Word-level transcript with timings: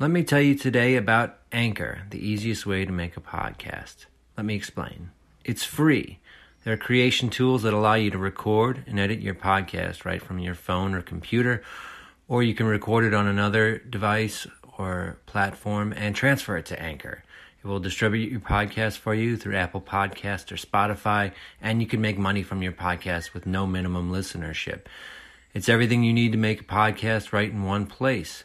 Let 0.00 0.12
me 0.12 0.22
tell 0.22 0.40
you 0.40 0.54
today 0.54 0.94
about 0.94 1.38
Anchor, 1.50 2.02
the 2.10 2.24
easiest 2.24 2.64
way 2.64 2.84
to 2.84 2.92
make 2.92 3.16
a 3.16 3.20
podcast. 3.20 4.06
Let 4.36 4.46
me 4.46 4.54
explain. 4.54 5.10
It's 5.44 5.64
free. 5.64 6.20
There 6.62 6.72
are 6.74 6.76
creation 6.76 7.30
tools 7.30 7.64
that 7.64 7.74
allow 7.74 7.94
you 7.94 8.12
to 8.12 8.18
record 8.18 8.84
and 8.86 9.00
edit 9.00 9.18
your 9.18 9.34
podcast 9.34 10.04
right 10.04 10.22
from 10.22 10.38
your 10.38 10.54
phone 10.54 10.94
or 10.94 11.02
computer, 11.02 11.64
or 12.28 12.44
you 12.44 12.54
can 12.54 12.66
record 12.66 13.06
it 13.06 13.12
on 13.12 13.26
another 13.26 13.78
device 13.78 14.46
or 14.78 15.18
platform 15.26 15.92
and 15.92 16.14
transfer 16.14 16.56
it 16.56 16.66
to 16.66 16.80
Anchor. 16.80 17.24
It 17.60 17.66
will 17.66 17.80
distribute 17.80 18.30
your 18.30 18.38
podcast 18.38 18.98
for 18.98 19.14
you 19.14 19.36
through 19.36 19.56
Apple 19.56 19.80
Podcast 19.80 20.52
or 20.52 20.54
Spotify, 20.54 21.32
and 21.60 21.82
you 21.82 21.88
can 21.88 22.00
make 22.00 22.18
money 22.18 22.44
from 22.44 22.62
your 22.62 22.70
podcast 22.70 23.34
with 23.34 23.46
no 23.46 23.66
minimum 23.66 24.12
listenership. 24.12 24.82
It's 25.54 25.68
everything 25.68 26.04
you 26.04 26.12
need 26.12 26.30
to 26.30 26.38
make 26.38 26.60
a 26.60 26.64
podcast 26.64 27.32
right 27.32 27.50
in 27.50 27.64
one 27.64 27.86
place. 27.86 28.44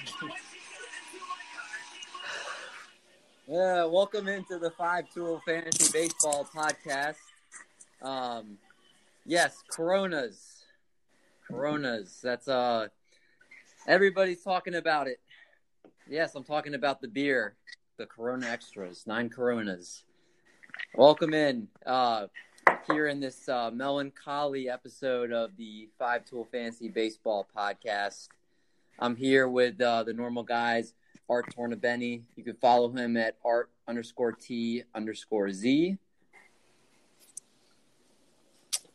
Yeah, 3.53 3.83
welcome 3.83 4.29
into 4.29 4.57
the 4.59 4.71
Five 4.71 5.09
Tool 5.13 5.41
Fantasy 5.45 5.91
Baseball 5.91 6.47
Podcast. 6.55 7.17
Um, 8.01 8.57
yes, 9.25 9.61
Coronas, 9.67 10.63
Coronas. 11.45 12.21
That's 12.23 12.47
uh, 12.47 12.87
everybody's 13.89 14.41
talking 14.41 14.75
about 14.75 15.07
it. 15.07 15.19
Yes, 16.09 16.33
I'm 16.35 16.45
talking 16.45 16.75
about 16.75 17.01
the 17.01 17.09
beer, 17.09 17.55
the 17.97 18.05
Corona 18.05 18.47
Extras, 18.47 19.05
nine 19.05 19.27
Coronas. 19.29 20.05
Welcome 20.95 21.33
in 21.33 21.67
uh, 21.85 22.27
here 22.89 23.07
in 23.07 23.19
this 23.19 23.49
uh, 23.49 23.69
melancholy 23.69 24.69
episode 24.69 25.33
of 25.33 25.57
the 25.57 25.89
Five 25.99 26.23
Tool 26.23 26.47
Fantasy 26.53 26.87
Baseball 26.87 27.45
Podcast. 27.53 28.29
I'm 28.97 29.17
here 29.17 29.49
with 29.49 29.81
uh, 29.81 30.03
the 30.03 30.13
normal 30.13 30.43
guys. 30.43 30.93
Art 31.31 31.55
Tornabeni. 31.55 32.23
You 32.35 32.43
can 32.43 32.57
follow 32.57 32.91
him 32.91 33.15
at 33.15 33.37
art 33.45 33.71
underscore 33.87 34.33
T 34.33 34.83
underscore 34.93 35.49
Z. 35.51 35.97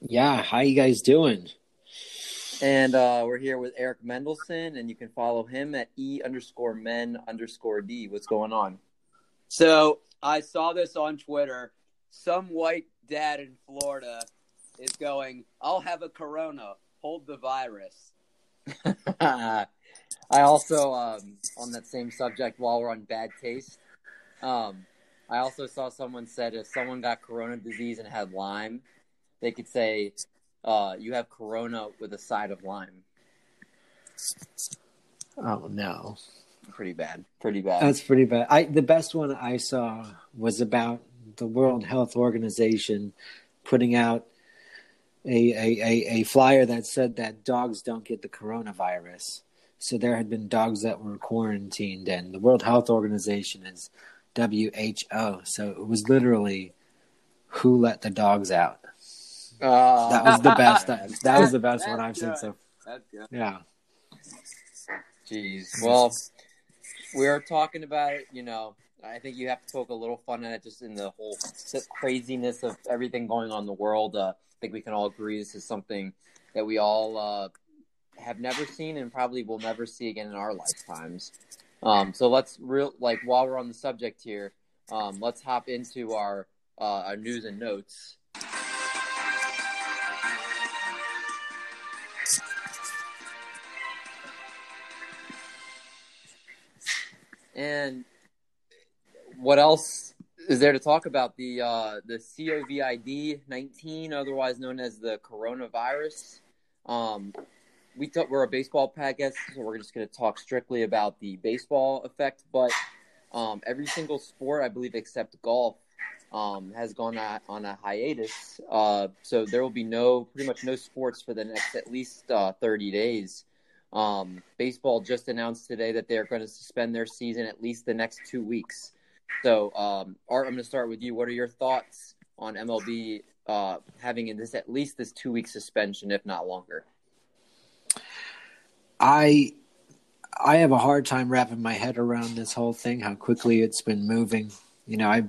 Yeah, 0.03 0.43
how 0.43 0.61
you 0.61 0.77
guys 0.77 1.01
doing? 1.01 1.49
And 2.61 2.95
uh, 2.95 3.23
we're 3.25 3.39
here 3.39 3.57
with 3.57 3.73
Eric 3.79 4.05
Mendelson, 4.05 4.79
and 4.79 4.91
you 4.91 4.95
can 4.95 5.09
follow 5.09 5.45
him 5.45 5.75
at 5.75 5.89
E 5.97 6.21
underscore 6.23 6.75
men 6.75 7.17
underscore 7.27 7.81
D. 7.81 8.07
What's 8.09 8.27
going 8.27 8.53
on? 8.53 8.79
So 9.49 10.01
I 10.23 10.41
saw 10.41 10.75
this 10.75 10.95
on 10.95 11.17
Twitter. 11.17 11.73
Some 12.11 12.49
white 12.49 12.85
dad 13.09 13.41
in 13.41 13.55
Florida 13.67 14.21
is 14.79 14.93
going, 14.93 15.45
I'll 15.63 15.81
have 15.81 16.03
a 16.03 16.11
corona. 16.11 16.75
Hold 17.01 17.27
the 17.27 17.39
virus. 17.39 18.13
I 19.21 19.67
also, 20.31 20.93
um, 20.93 21.39
on 21.57 21.73
that 21.73 21.87
same 21.87 22.11
subject, 22.11 22.59
while 22.59 22.81
we're 22.81 22.91
on 22.91 23.01
bad 23.01 23.31
taste, 23.41 23.79
um, 24.43 24.87
I 25.29 25.39
also 25.39 25.67
saw 25.67 25.89
someone 25.89 26.27
said 26.27 26.55
if 26.55 26.67
someone 26.67 27.01
got 27.01 27.23
corona 27.23 27.57
disease 27.57 27.99
and 27.99 28.07
had 28.07 28.33
Lyme, 28.33 28.81
they 29.41 29.51
could 29.51 29.69
say, 29.69 30.13
uh, 30.65 30.95
you 30.99 31.15
have 31.15 31.29
corona 31.31 31.89
with 32.01 32.13
a 32.13 32.19
side 32.19 32.51
of 32.51 32.63
Lyme. 32.63 33.03
Oh 35.39 35.69
no, 35.71 36.17
Pretty 36.73 36.93
bad. 36.93 37.25
Pretty 37.41 37.63
bad. 37.63 37.83
that's 37.83 38.01
pretty 38.01 38.25
bad. 38.25 38.47
I 38.51 38.65
the 38.65 38.83
best 38.83 39.15
one 39.15 39.35
I 39.35 39.57
saw 39.57 40.07
was 40.37 40.61
about 40.61 41.03
the 41.37 41.47
World 41.47 41.85
Health 41.85 42.17
Organization 42.17 43.13
putting 43.65 43.95
out 43.95 44.27
a 45.25 45.53
a, 45.53 45.83
a, 45.83 46.21
a 46.21 46.23
flyer 46.25 46.67
that 46.67 46.87
said 46.87 47.17
that 47.17 47.45
dogs 47.45 47.83
don't 47.83 48.05
get 48.05 48.23
the 48.23 48.29
coronavirus. 48.29 49.43
So 49.79 49.99
there 49.99 50.17
had 50.17 50.31
been 50.31 50.49
dogs 50.49 50.83
that 50.83 51.01
were 51.01 51.19
quarantined, 51.19 52.09
and 52.09 52.33
the 52.33 52.39
World 52.39 52.63
Health 52.63 52.89
Organization 52.91 53.67
is 53.67 53.91
WHO. 54.35 55.41
So 55.45 55.71
it 55.71 55.87
was 55.87 56.09
literally 56.09 56.73
who 57.49 57.77
let 57.77 58.03
the 58.03 58.11
dogs 58.11 58.51
out. 58.51 58.81
Uh, 59.61 60.11
That 60.11 60.25
was 60.25 60.41
the 60.41 60.55
best. 60.55 60.87
That, 60.87 61.11
that 61.23 61.41
was 61.41 61.53
the 61.53 61.59
best 61.59 61.85
That's 61.85 61.91
one 61.91 62.01
I've 62.01 62.17
seen. 62.17 62.37
So 62.37 62.57
That's 62.85 63.07
good. 63.11 63.27
yeah. 63.31 63.59
Jeez. 65.31 65.83
Well, 65.83 66.13
we 67.17 67.27
are 67.27 67.41
talking 67.41 67.83
about 67.83 68.13
it. 68.15 68.27
You 68.33 68.43
know, 68.43 68.77
I 69.05 69.19
think 69.19 69.37
you 69.37 69.49
have 69.49 69.65
to 69.65 69.73
poke 69.73 69.89
a 69.89 69.95
little 69.95 70.19
fun 70.27 70.45
at 70.45 70.53
it, 70.53 70.63
just 70.63 70.83
in 70.83 70.95
the 70.95 71.11
whole 71.11 71.37
craziness 71.91 72.63
of 72.63 72.77
everything 72.89 73.27
going 73.27 73.51
on 73.51 73.61
in 73.61 73.67
the 73.67 73.73
world. 73.73 74.17
Uh, 74.17 74.33
I 74.37 74.57
think 74.61 74.73
we 74.73 74.81
can 74.81 74.93
all 74.93 75.07
agree 75.07 75.39
this 75.39 75.55
is 75.55 75.65
something 75.65 76.13
that 76.55 76.65
we 76.65 76.79
all 76.79 77.19
uh, 77.19 77.49
have 78.19 78.41
never 78.41 78.67
seen 78.67 78.97
and 78.97 79.13
probably 79.13 79.43
will 79.43 79.59
never 79.59 79.87
see 79.87 80.09
again 80.09 80.27
in 80.27 80.35
our 80.35 80.55
lifetimes. 80.55 81.33
Um, 81.83 82.13
so 82.13 82.29
let's 82.29 82.59
real 82.61 82.95
like 83.01 83.21
while 83.25 83.47
we're 83.47 83.59
on 83.59 83.69
the 83.69 83.75
subject 83.75 84.23
here, 84.23 84.53
um, 84.91 85.19
let's 85.21 85.43
hop 85.43 85.69
into 85.69 86.15
our 86.15 86.47
uh, 86.79 87.03
our 87.07 87.17
news 87.17 87.45
and 87.45 87.59
notes. 87.59 88.17
And 97.55 98.05
what 99.39 99.59
else 99.59 100.15
is 100.49 100.61
there 100.61 100.73
to 100.73 100.79
talk 100.79 101.07
about? 101.07 101.37
The 101.37 101.63
uh, 101.63 101.95
the 102.05 102.19
COVID 102.19 103.41
nineteen, 103.49 104.13
otherwise 104.13 104.59
known 104.59 104.81
as 104.81 104.99
the 104.99 105.19
coronavirus. 105.19 106.41
Um, 106.87 107.33
we 107.97 108.07
thought 108.07 108.29
we're 108.29 108.43
a 108.43 108.49
baseball 108.49 108.93
podcast, 108.97 109.35
so 109.55 109.63
we're 109.63 109.79
just 109.79 109.95
going 109.95 110.07
to 110.07 110.13
talk 110.13 110.39
strictly 110.39 110.83
about 110.83 111.19
the 111.21 111.37
baseball 111.37 112.03
effect. 112.05 112.45
But 112.53 112.71
um, 113.33 113.61
every 113.67 113.87
single 113.87 114.19
sport, 114.19 114.63
I 114.63 114.69
believe, 114.69 114.95
except 114.95 115.41
golf, 115.43 115.77
um, 116.33 116.73
has 116.77 116.93
gone 116.93 117.19
on 117.49 117.65
a 117.65 117.79
hiatus. 117.83 118.61
Uh, 118.71 119.09
so 119.23 119.47
there 119.47 119.63
will 119.63 119.71
be 119.71 119.85
no, 119.85 120.25
pretty 120.25 120.47
much 120.47 120.65
no 120.65 120.77
sports 120.77 121.23
for 121.23 121.35
the 121.35 121.45
next 121.45 121.75
at 121.75 121.91
least 121.91 122.31
uh, 122.31 122.53
30 122.61 122.91
days. 122.91 123.45
Um, 123.93 124.43
baseball 124.59 125.01
just 125.01 125.29
announced 125.29 125.67
today 125.69 125.93
that 125.93 126.09
they're 126.09 126.25
going 126.25 126.43
to 126.43 126.49
suspend 126.49 126.95
their 126.95 127.07
season 127.07 127.47
at 127.47 127.63
least 127.63 127.87
the 127.87 127.95
next 127.95 128.21
two 128.29 128.43
weeks. 128.43 128.93
So, 129.43 129.73
um, 129.75 130.17
Art, 130.29 130.47
I'm 130.47 130.53
going 130.53 130.63
to 130.63 130.65
start 130.65 130.89
with 130.89 131.03
you. 131.03 131.15
What 131.15 131.29
are 131.29 131.33
your 131.33 131.49
thoughts 131.49 132.15
on 132.39 132.55
MLB 132.55 133.23
uh, 133.47 133.79
having 134.01 134.29
in 134.29 134.37
this 134.37 134.55
at 134.55 134.71
least 134.71 134.99
this 134.99 135.13
two 135.13 135.33
week 135.33 135.47
suspension, 135.47 136.11
if 136.11 136.27
not 136.27 136.47
longer? 136.47 136.85
I 138.99 139.53
I 140.39 140.57
have 140.57 140.73
a 140.73 140.79
hard 140.79 141.07
time 141.07 141.29
wrapping 141.31 141.63
my 141.63 141.73
head 141.73 141.99
around 141.99 142.37
this 142.37 142.53
whole 142.53 142.73
thing, 142.73 143.01
how 143.01 143.15
quickly 143.15 143.63
it's 143.63 143.83
been 143.83 144.07
moving. 144.07 144.53
You 144.87 144.99
know, 144.99 145.09
I've 145.09 145.29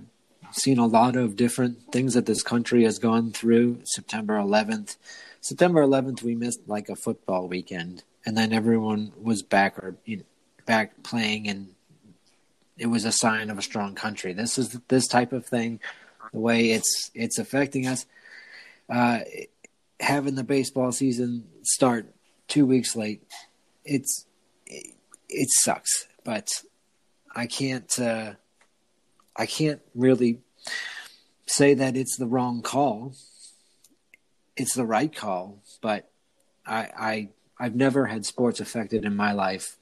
seen 0.51 0.79
a 0.79 0.85
lot 0.85 1.15
of 1.15 1.35
different 1.35 1.91
things 1.91 2.13
that 2.13 2.25
this 2.25 2.43
country 2.43 2.83
has 2.83 2.99
gone 2.99 3.31
through. 3.31 3.79
September 3.85 4.37
11th. 4.37 4.97
September 5.41 5.81
11th, 5.81 6.23
we 6.23 6.35
missed 6.35 6.67
like 6.67 6.89
a 6.89 6.95
football 6.95 7.47
weekend, 7.47 8.03
and 8.25 8.37
then 8.37 8.51
everyone 8.51 9.13
was 9.21 9.41
back 9.41 9.77
or 9.79 9.95
you 10.05 10.17
know, 10.17 10.23
back 10.65 11.03
playing, 11.03 11.47
and 11.47 11.69
it 12.77 12.87
was 12.87 13.05
a 13.05 13.11
sign 13.11 13.49
of 13.49 13.57
a 13.57 13.61
strong 13.61 13.95
country. 13.95 14.33
This 14.33 14.57
is 14.57 14.77
this 14.89 15.07
type 15.07 15.31
of 15.31 15.45
thing, 15.45 15.79
the 16.33 16.39
way 16.39 16.71
it's 16.71 17.11
it's 17.13 17.39
affecting 17.39 17.87
us. 17.87 18.05
Uh, 18.89 19.19
having 19.99 20.35
the 20.35 20.43
baseball 20.43 20.91
season 20.91 21.47
start 21.63 22.07
two 22.47 22.65
weeks 22.65 22.95
late 22.95 23.21
it's 23.87 24.25
it, 24.65 24.93
it 25.29 25.49
sucks 25.49 26.07
but 26.23 26.47
i 27.35 27.45
can't 27.45 27.99
uh 27.99 28.33
i 29.35 29.45
can't 29.45 29.81
really 29.95 30.39
say 31.45 31.73
that 31.73 31.95
it's 31.95 32.17
the 32.17 32.27
wrong 32.27 32.61
call 32.61 33.13
it's 34.55 34.75
the 34.75 34.85
right 34.85 35.15
call 35.15 35.59
but 35.81 36.09
i 36.65 36.89
i 36.97 37.29
i've 37.59 37.75
never 37.75 38.07
had 38.07 38.25
sports 38.25 38.59
affected 38.59 39.05
in 39.05 39.15
my 39.15 39.31
life 39.31 39.77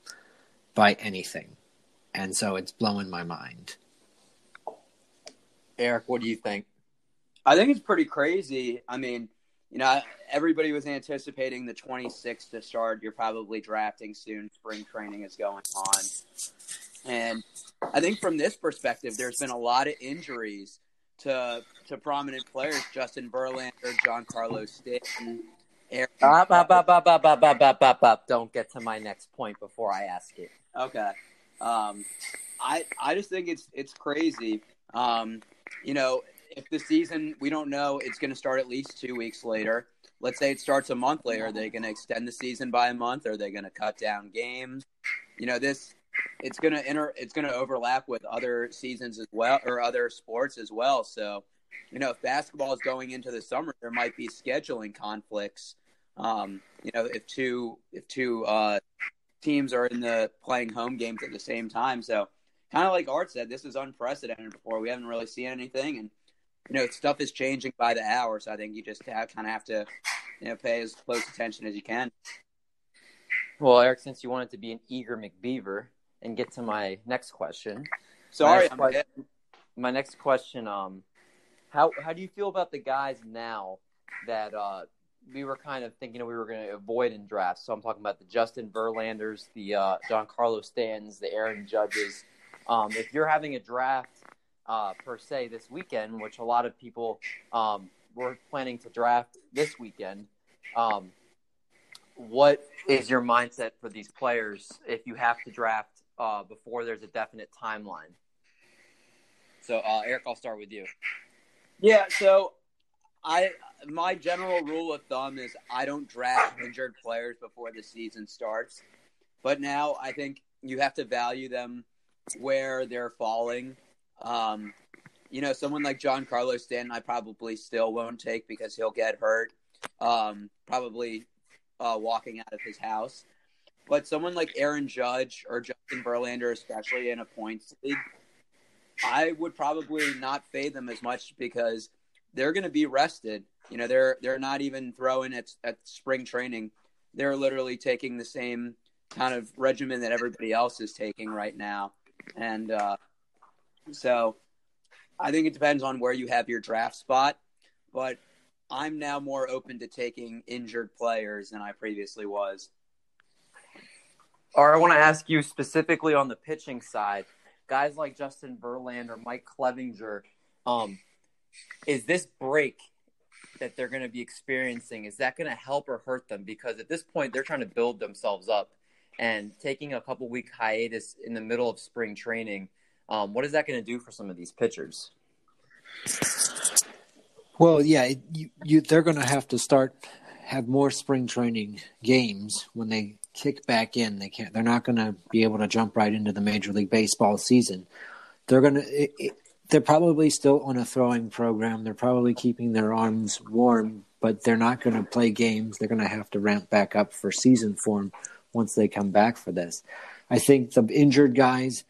by 0.74 0.94
anything 0.94 1.56
and 2.14 2.36
so 2.36 2.56
it's 2.56 2.72
blowing 2.72 3.10
my 3.10 3.24
mind 3.24 3.76
Eric, 5.78 6.04
what 6.08 6.22
do 6.22 6.28
you 6.28 6.36
think? 6.36 6.66
I 7.46 7.56
think 7.56 7.70
it's 7.70 7.80
pretty 7.80 8.06
crazy. 8.06 8.82
I 8.88 8.98
mean, 8.98 9.30
you 9.76 9.80
know, 9.80 10.00
everybody 10.32 10.72
was 10.72 10.88
anticipating 10.88 11.66
the 11.66 11.74
26th 11.74 12.50
to 12.52 12.62
start. 12.62 13.04
You're 13.04 13.12
probably 13.12 13.60
drafting 13.60 14.14
soon. 14.14 14.50
Spring 14.54 14.86
training 14.90 15.24
is 15.24 15.36
going 15.36 15.64
on. 15.76 16.02
And 17.04 17.44
I 17.94 18.00
think 18.00 18.22
from 18.22 18.38
this 18.38 18.56
perspective, 18.56 19.18
there's 19.18 19.36
been 19.36 19.50
a 19.50 19.58
lot 19.58 19.88
of 19.90 19.96
injuries 20.00 20.80
to 21.20 21.62
to 21.90 21.98
prominent 21.98 22.50
players: 22.50 22.82
Justin 22.94 23.30
Verlander, 23.30 23.94
Giancarlo 24.06 24.66
Stanton, 24.66 25.44
Aaron. 25.92 26.08
Up, 26.22 26.50
up, 26.50 26.72
up, 26.72 26.88
up, 26.88 27.06
up, 27.06 27.26
up, 27.26 27.44
up, 27.44 27.62
up, 27.62 27.82
up, 27.82 28.00
up. 28.02 28.28
Don't 28.28 28.54
get 28.54 28.72
to 28.72 28.80
my 28.80 28.98
next 28.98 29.30
point 29.34 29.60
before 29.60 29.92
I 29.92 30.04
ask 30.04 30.40
it. 30.40 30.52
Okay. 30.80 31.12
Um, 31.60 32.06
I 32.62 32.86
I 33.04 33.14
just 33.14 33.30
think 33.30 33.50
it's 33.50 33.68
it's 33.74 33.94
crazy. 33.94 34.62
Um, 34.94 35.42
you 35.84 35.94
know, 35.94 36.22
if 36.56 36.70
the 36.70 36.80
season 36.80 37.36
we 37.40 37.50
don't 37.50 37.70
know, 37.70 38.00
it's 38.04 38.18
going 38.18 38.32
to 38.32 38.36
start 38.36 38.60
at 38.60 38.68
least 38.68 39.00
two 39.00 39.16
weeks 39.16 39.44
later. 39.44 39.88
Let's 40.22 40.40
say 40.40 40.52
it 40.52 40.60
starts 40.60 40.90
a 40.90 40.96
month 40.96 41.22
later. 41.26 41.48
Are 41.48 41.52
they 41.52 41.70
going 41.70 41.84
to 41.84 41.90
extend 41.90 42.28
the 42.28 42.32
season 42.32 42.72
by 42.72 42.88
a 42.88 42.94
month? 42.94 43.26
Are 43.26 43.38
they 43.38 43.52
going 43.52 43.66
to 43.66 43.70
cut 43.70 43.98
down 43.98 44.32
games? 44.34 44.86
You 45.38 45.46
know, 45.46 45.60
this 45.60 45.94
it's 46.40 46.60
going 46.60 46.74
to 46.74 46.90
inter 46.90 47.14
it's 47.18 47.34
going 47.34 47.48
to 47.48 47.54
overlap 47.54 48.08
with 48.08 48.24
other 48.26 48.70
seasons 48.72 49.20
as 49.20 49.28
well 49.32 49.60
or 49.66 49.82
other 49.82 50.10
sports 50.10 50.58
as 50.58 50.72
well. 50.72 51.04
So, 51.04 51.44
you 51.92 52.00
know, 52.00 52.12
if 52.12 52.22
basketball 52.22 52.74
is 52.74 52.80
going 52.80 53.12
into 53.12 53.32
the 53.32 53.42
summer, 53.42 53.76
there 53.82 53.92
might 53.92 54.16
be 54.16 54.28
scheduling 54.28 54.96
conflicts. 54.96 55.76
Um, 56.18 56.62
you 56.84 56.92
know, 56.94 57.06
if 57.06 57.28
two 57.28 57.78
if 57.92 58.08
two 58.08 58.46
uh, 58.46 58.80
teams 59.42 59.74
are 59.74 59.88
in 59.88 60.00
the 60.00 60.32
playing 60.44 60.70
home 60.70 60.96
games 60.96 61.22
at 61.24 61.34
the 61.34 61.40
same 61.40 61.70
time. 61.70 62.02
So, 62.02 62.30
kind 62.72 62.88
of 62.88 62.94
like 62.94 63.10
Art 63.10 63.32
said, 63.32 63.50
this 63.50 63.66
is 63.66 63.76
unprecedented 63.76 64.52
before. 64.52 64.80
We 64.80 64.90
haven't 64.90 65.08
really 65.08 65.28
seen 65.28 65.48
anything, 65.48 66.00
and 66.00 66.10
you 66.70 66.76
know, 66.76 66.88
stuff 66.88 67.22
is 67.22 67.32
changing 67.32 67.74
by 67.78 67.94
the 67.94 68.04
hour. 68.04 68.40
So 68.40 68.52
I 68.52 68.58
think 68.58 68.76
you 68.76 68.84
just 68.84 69.04
have, 69.06 69.34
kind 69.34 69.48
of 69.48 69.54
have 69.54 69.64
to, 69.66 69.86
you 70.42 70.48
know, 70.50 70.56
pay 70.56 70.82
as 70.82 70.94
close 70.94 71.28
attention 71.28 71.66
as 71.66 71.76
you 71.76 71.82
can. 71.82 72.12
Well, 73.60 73.80
Eric, 73.80 74.00
since 74.00 74.24
you 74.24 74.30
wanted 74.30 74.50
to 74.52 74.58
be 74.58 74.72
an 74.72 74.80
eager 74.90 75.18
McBeaver 75.18 75.86
and 76.22 76.36
get 76.36 76.52
to 76.54 76.62
my 76.62 76.98
next 77.06 77.32
question, 77.32 77.86
Sorry, 78.32 78.64
next 78.64 78.72
I'm 78.72 78.78
question- 78.78 79.26
my 79.78 79.92
next 79.92 80.18
question, 80.20 80.68
um, 80.68 81.04
how 81.70 81.92
how 82.02 82.14
do 82.14 82.22
you 82.22 82.30
feel 82.30 82.48
about 82.48 82.72
the 82.72 82.80
guys 82.80 83.20
now 83.26 83.80
that 84.26 84.54
uh, 84.54 84.84
we 85.34 85.44
were 85.44 85.58
kind 85.58 85.84
of 85.84 85.94
thinking 85.96 86.26
we 86.26 86.34
were 86.34 86.46
going 86.46 86.68
to 86.68 86.74
avoid 86.74 87.12
in 87.12 87.28
drafts? 87.28 87.66
So 87.66 87.74
I'm 87.74 87.82
talking 87.82 88.02
about 88.02 88.18
the 88.18 88.26
Justin 88.26 88.70
Verlanders, 88.70 89.50
the 89.54 89.76
uh, 89.76 89.98
Giancarlo 90.10 90.64
Stans, 90.64 91.20
the 91.20 91.32
Aaron 91.34 91.68
Judges. 91.68 92.24
Um, 92.68 92.92
if 92.92 93.14
you're 93.14 93.28
having 93.28 93.56
a 93.56 93.60
draft 93.60 94.24
uh, 94.68 94.94
per 95.04 95.18
se 95.18 95.50
this 95.50 95.70
weekend, 95.70 96.20
which 96.22 96.40
a 96.40 96.44
lot 96.44 96.66
of 96.66 96.78
people 96.80 97.20
um, 97.54 97.90
were 98.16 98.38
planning 98.50 98.78
to 98.80 98.90
draft 98.90 99.38
this 99.54 99.80
weekend, 99.80 100.28
um, 100.76 101.12
what 102.16 102.64
is 102.88 103.10
your 103.10 103.22
mindset 103.22 103.72
for 103.82 103.90
these 103.90 104.10
players 104.10 104.72
if 104.88 105.06
you 105.06 105.16
have 105.16 105.38
to 105.44 105.52
draft 105.52 106.02
uh, 106.18 106.44
before 106.44 106.86
there's 106.86 107.04
a 107.04 107.08
definite 107.08 107.50
timeline? 107.62 108.14
So, 109.62 109.80
uh, 109.80 110.02
Eric, 110.06 110.24
I'll 110.28 110.36
start 110.36 110.58
with 110.58 110.72
you. 110.72 110.86
Yeah, 111.82 112.06
so 112.10 112.54
I 113.24 113.52
my 113.88 114.16
general 114.16 114.62
rule 114.62 114.94
of 114.94 115.02
thumb 115.10 115.38
is 115.40 115.56
I 115.70 115.86
don't 115.86 116.08
draft 116.08 116.62
injured 116.62 116.94
players 117.04 117.36
before 117.42 117.72
the 117.76 117.84
season 117.84 118.28
starts. 118.28 118.82
But 119.44 119.60
now 119.60 119.96
I 120.02 120.12
think 120.12 120.42
you 120.62 120.80
have 120.80 120.94
to 120.96 121.06
value 121.06 121.50
them 121.50 121.84
where 122.40 122.86
they're 122.86 123.12
falling. 123.12 123.76
Um, 124.22 124.74
you 125.30 125.42
know, 125.42 125.54
someone 125.54 125.84
like 125.84 126.00
Giancarlo 126.00 126.60
Stanton, 126.60 126.92
I 126.92 127.00
probably 127.00 127.56
still 127.56 127.94
won't 127.94 128.20
take 128.20 128.48
because 128.48 128.76
he'll 128.76 128.92
get 128.92 129.20
hurt. 129.20 129.52
Um, 130.00 130.50
probably 130.66 131.26
uh, 131.80 131.98
walking 132.00 132.40
out 132.40 132.54
of 132.54 132.60
his 132.62 132.78
house. 132.78 133.26
But 133.88 134.08
someone 134.08 134.34
like 134.34 134.54
Aaron 134.56 134.88
Judge 134.88 135.46
or 135.48 135.62
Justin 135.62 136.04
Verlander, 136.04 136.52
especially 136.52 137.12
in 137.12 137.20
a 137.20 137.26
points 137.26 137.76
league, 137.84 137.98
I 139.04 139.34
would 139.34 139.56
probably 139.56 140.14
not 140.20 140.44
fade 140.52 140.74
them 140.74 140.90
as 140.90 141.04
much 141.04 141.36
because 141.38 141.90
they're 142.34 142.54
going 142.54 142.64
to 142.64 142.70
be 142.70 142.86
rested. 142.86 143.44
You 143.70 143.78
know, 143.78 143.88
they're 143.88 144.18
they're 144.22 144.40
not 144.40 144.62
even 144.62 144.94
throwing 144.94 145.34
at 145.34 145.52
at 145.64 145.78
spring 145.84 146.26
training. 146.26 146.72
They're 147.14 147.36
literally 147.36 147.78
taking 147.78 148.18
the 148.18 148.26
same 148.26 148.76
kind 149.10 149.34
of 149.34 149.52
regimen 149.58 150.02
that 150.02 150.12
everybody 150.12 150.52
else 150.52 150.82
is 150.82 150.94
taking 150.94 151.30
right 151.30 151.56
now, 151.56 151.94
and 152.36 152.72
uh, 152.72 152.98
so 153.92 154.36
I 155.20 155.32
think 155.32 155.48
it 155.48 155.54
depends 155.54 155.84
on 155.84 156.00
where 156.00 156.14
you 156.14 156.28
have 156.28 156.50
your 156.50 156.60
draft 156.60 156.96
spot. 156.96 157.38
But 157.94 158.20
I'm 158.70 159.00
now 159.00 159.20
more 159.20 159.50
open 159.50 159.80
to 159.80 159.88
taking 159.88 160.44
injured 160.48 160.96
players 160.96 161.52
than 161.52 161.62
I 161.62 161.72
previously 161.72 162.26
was. 162.26 162.70
Or 164.54 164.74
I 164.74 164.78
want 164.78 164.94
to 164.94 165.00
ask 165.00 165.30
you 165.30 165.42
specifically 165.42 166.14
on 166.14 166.28
the 166.28 166.36
pitching 166.36 166.82
side, 166.82 167.26
guys 167.68 167.96
like 167.98 168.18
Justin 168.18 168.58
Verlander, 168.60 169.12
or 169.12 169.18
Mike 169.18 169.46
Clevinger, 169.46 170.22
um, 170.66 170.98
is 171.86 172.06
this 172.06 172.28
break 172.40 172.80
that 173.60 173.76
they're 173.76 173.88
going 173.88 174.04
to 174.04 174.10
be 174.10 174.22
experiencing 174.22 175.06
is 175.06 175.18
that 175.18 175.38
going 175.38 175.50
to 175.50 175.56
help 175.56 175.88
or 175.88 176.02
hurt 176.06 176.28
them? 176.28 176.44
Because 176.44 176.80
at 176.80 176.90
this 176.90 177.04
point, 177.04 177.34
they're 177.34 177.44
trying 177.44 177.62
to 177.62 177.66
build 177.66 178.00
themselves 178.00 178.50
up, 178.50 178.72
and 179.20 179.52
taking 179.62 179.94
a 179.94 180.02
couple 180.02 180.28
week 180.28 180.50
hiatus 180.58 181.16
in 181.26 181.34
the 181.34 181.42
middle 181.42 181.70
of 181.70 181.80
spring 181.80 182.16
training, 182.16 182.70
um, 183.10 183.34
what 183.34 183.46
is 183.46 183.52
that 183.52 183.68
going 183.68 183.80
to 183.80 183.86
do 183.86 184.00
for 184.00 184.12
some 184.12 184.30
of 184.30 184.38
these 184.38 184.52
pitchers? 184.52 185.12
Well, 187.58 187.82
yeah, 187.82 188.14
you, 188.34 188.50
you 188.64 188.82
they're 188.82 189.02
going 189.02 189.18
to 189.18 189.26
have 189.26 189.48
to 189.50 189.58
start 189.58 189.94
have 190.44 190.68
more 190.68 190.92
spring 190.92 191.26
training 191.26 191.82
games 192.04 192.68
when 192.74 192.90
they 192.90 193.16
kick 193.34 193.66
back 193.66 193.98
in. 193.98 194.20
They 194.20 194.30
can't. 194.30 194.54
They're 194.54 194.64
not 194.64 194.84
going 194.84 194.98
to 194.98 195.16
be 195.32 195.44
able 195.44 195.60
to 195.60 195.68
jump 195.68 195.96
right 195.96 196.14
into 196.14 196.32
the 196.32 196.42
Major 196.42 196.72
League 196.74 196.90
Baseball 196.90 197.38
season. 197.38 197.88
They're 198.48 198.62
going 198.62 198.76
to. 198.76 199.10
They're 199.70 199.82
probably 199.82 200.30
still 200.30 200.62
on 200.64 200.78
a 200.78 200.86
throwing 200.86 201.30
program. 201.32 201.84
They're 201.84 201.96
probably 201.96 202.36
keeping 202.36 202.74
their 202.74 202.94
arms 202.94 203.42
warm, 203.42 204.06
but 204.20 204.44
they're 204.44 204.58
not 204.58 204.82
going 204.82 204.96
to 204.96 205.10
play 205.10 205.32
games. 205.32 205.78
They're 205.78 205.88
going 205.88 206.02
to 206.02 206.08
have 206.08 206.30
to 206.32 206.40
ramp 206.40 206.70
back 206.70 206.96
up 206.96 207.14
for 207.14 207.32
season 207.32 207.76
form 207.76 208.12
once 208.54 208.76
they 208.76 208.88
come 208.88 209.10
back 209.10 209.38
for 209.38 209.52
this. 209.52 209.82
I 210.30 210.38
think 210.38 210.74
the 210.74 210.86
injured 210.92 211.34
guys, 211.36 211.84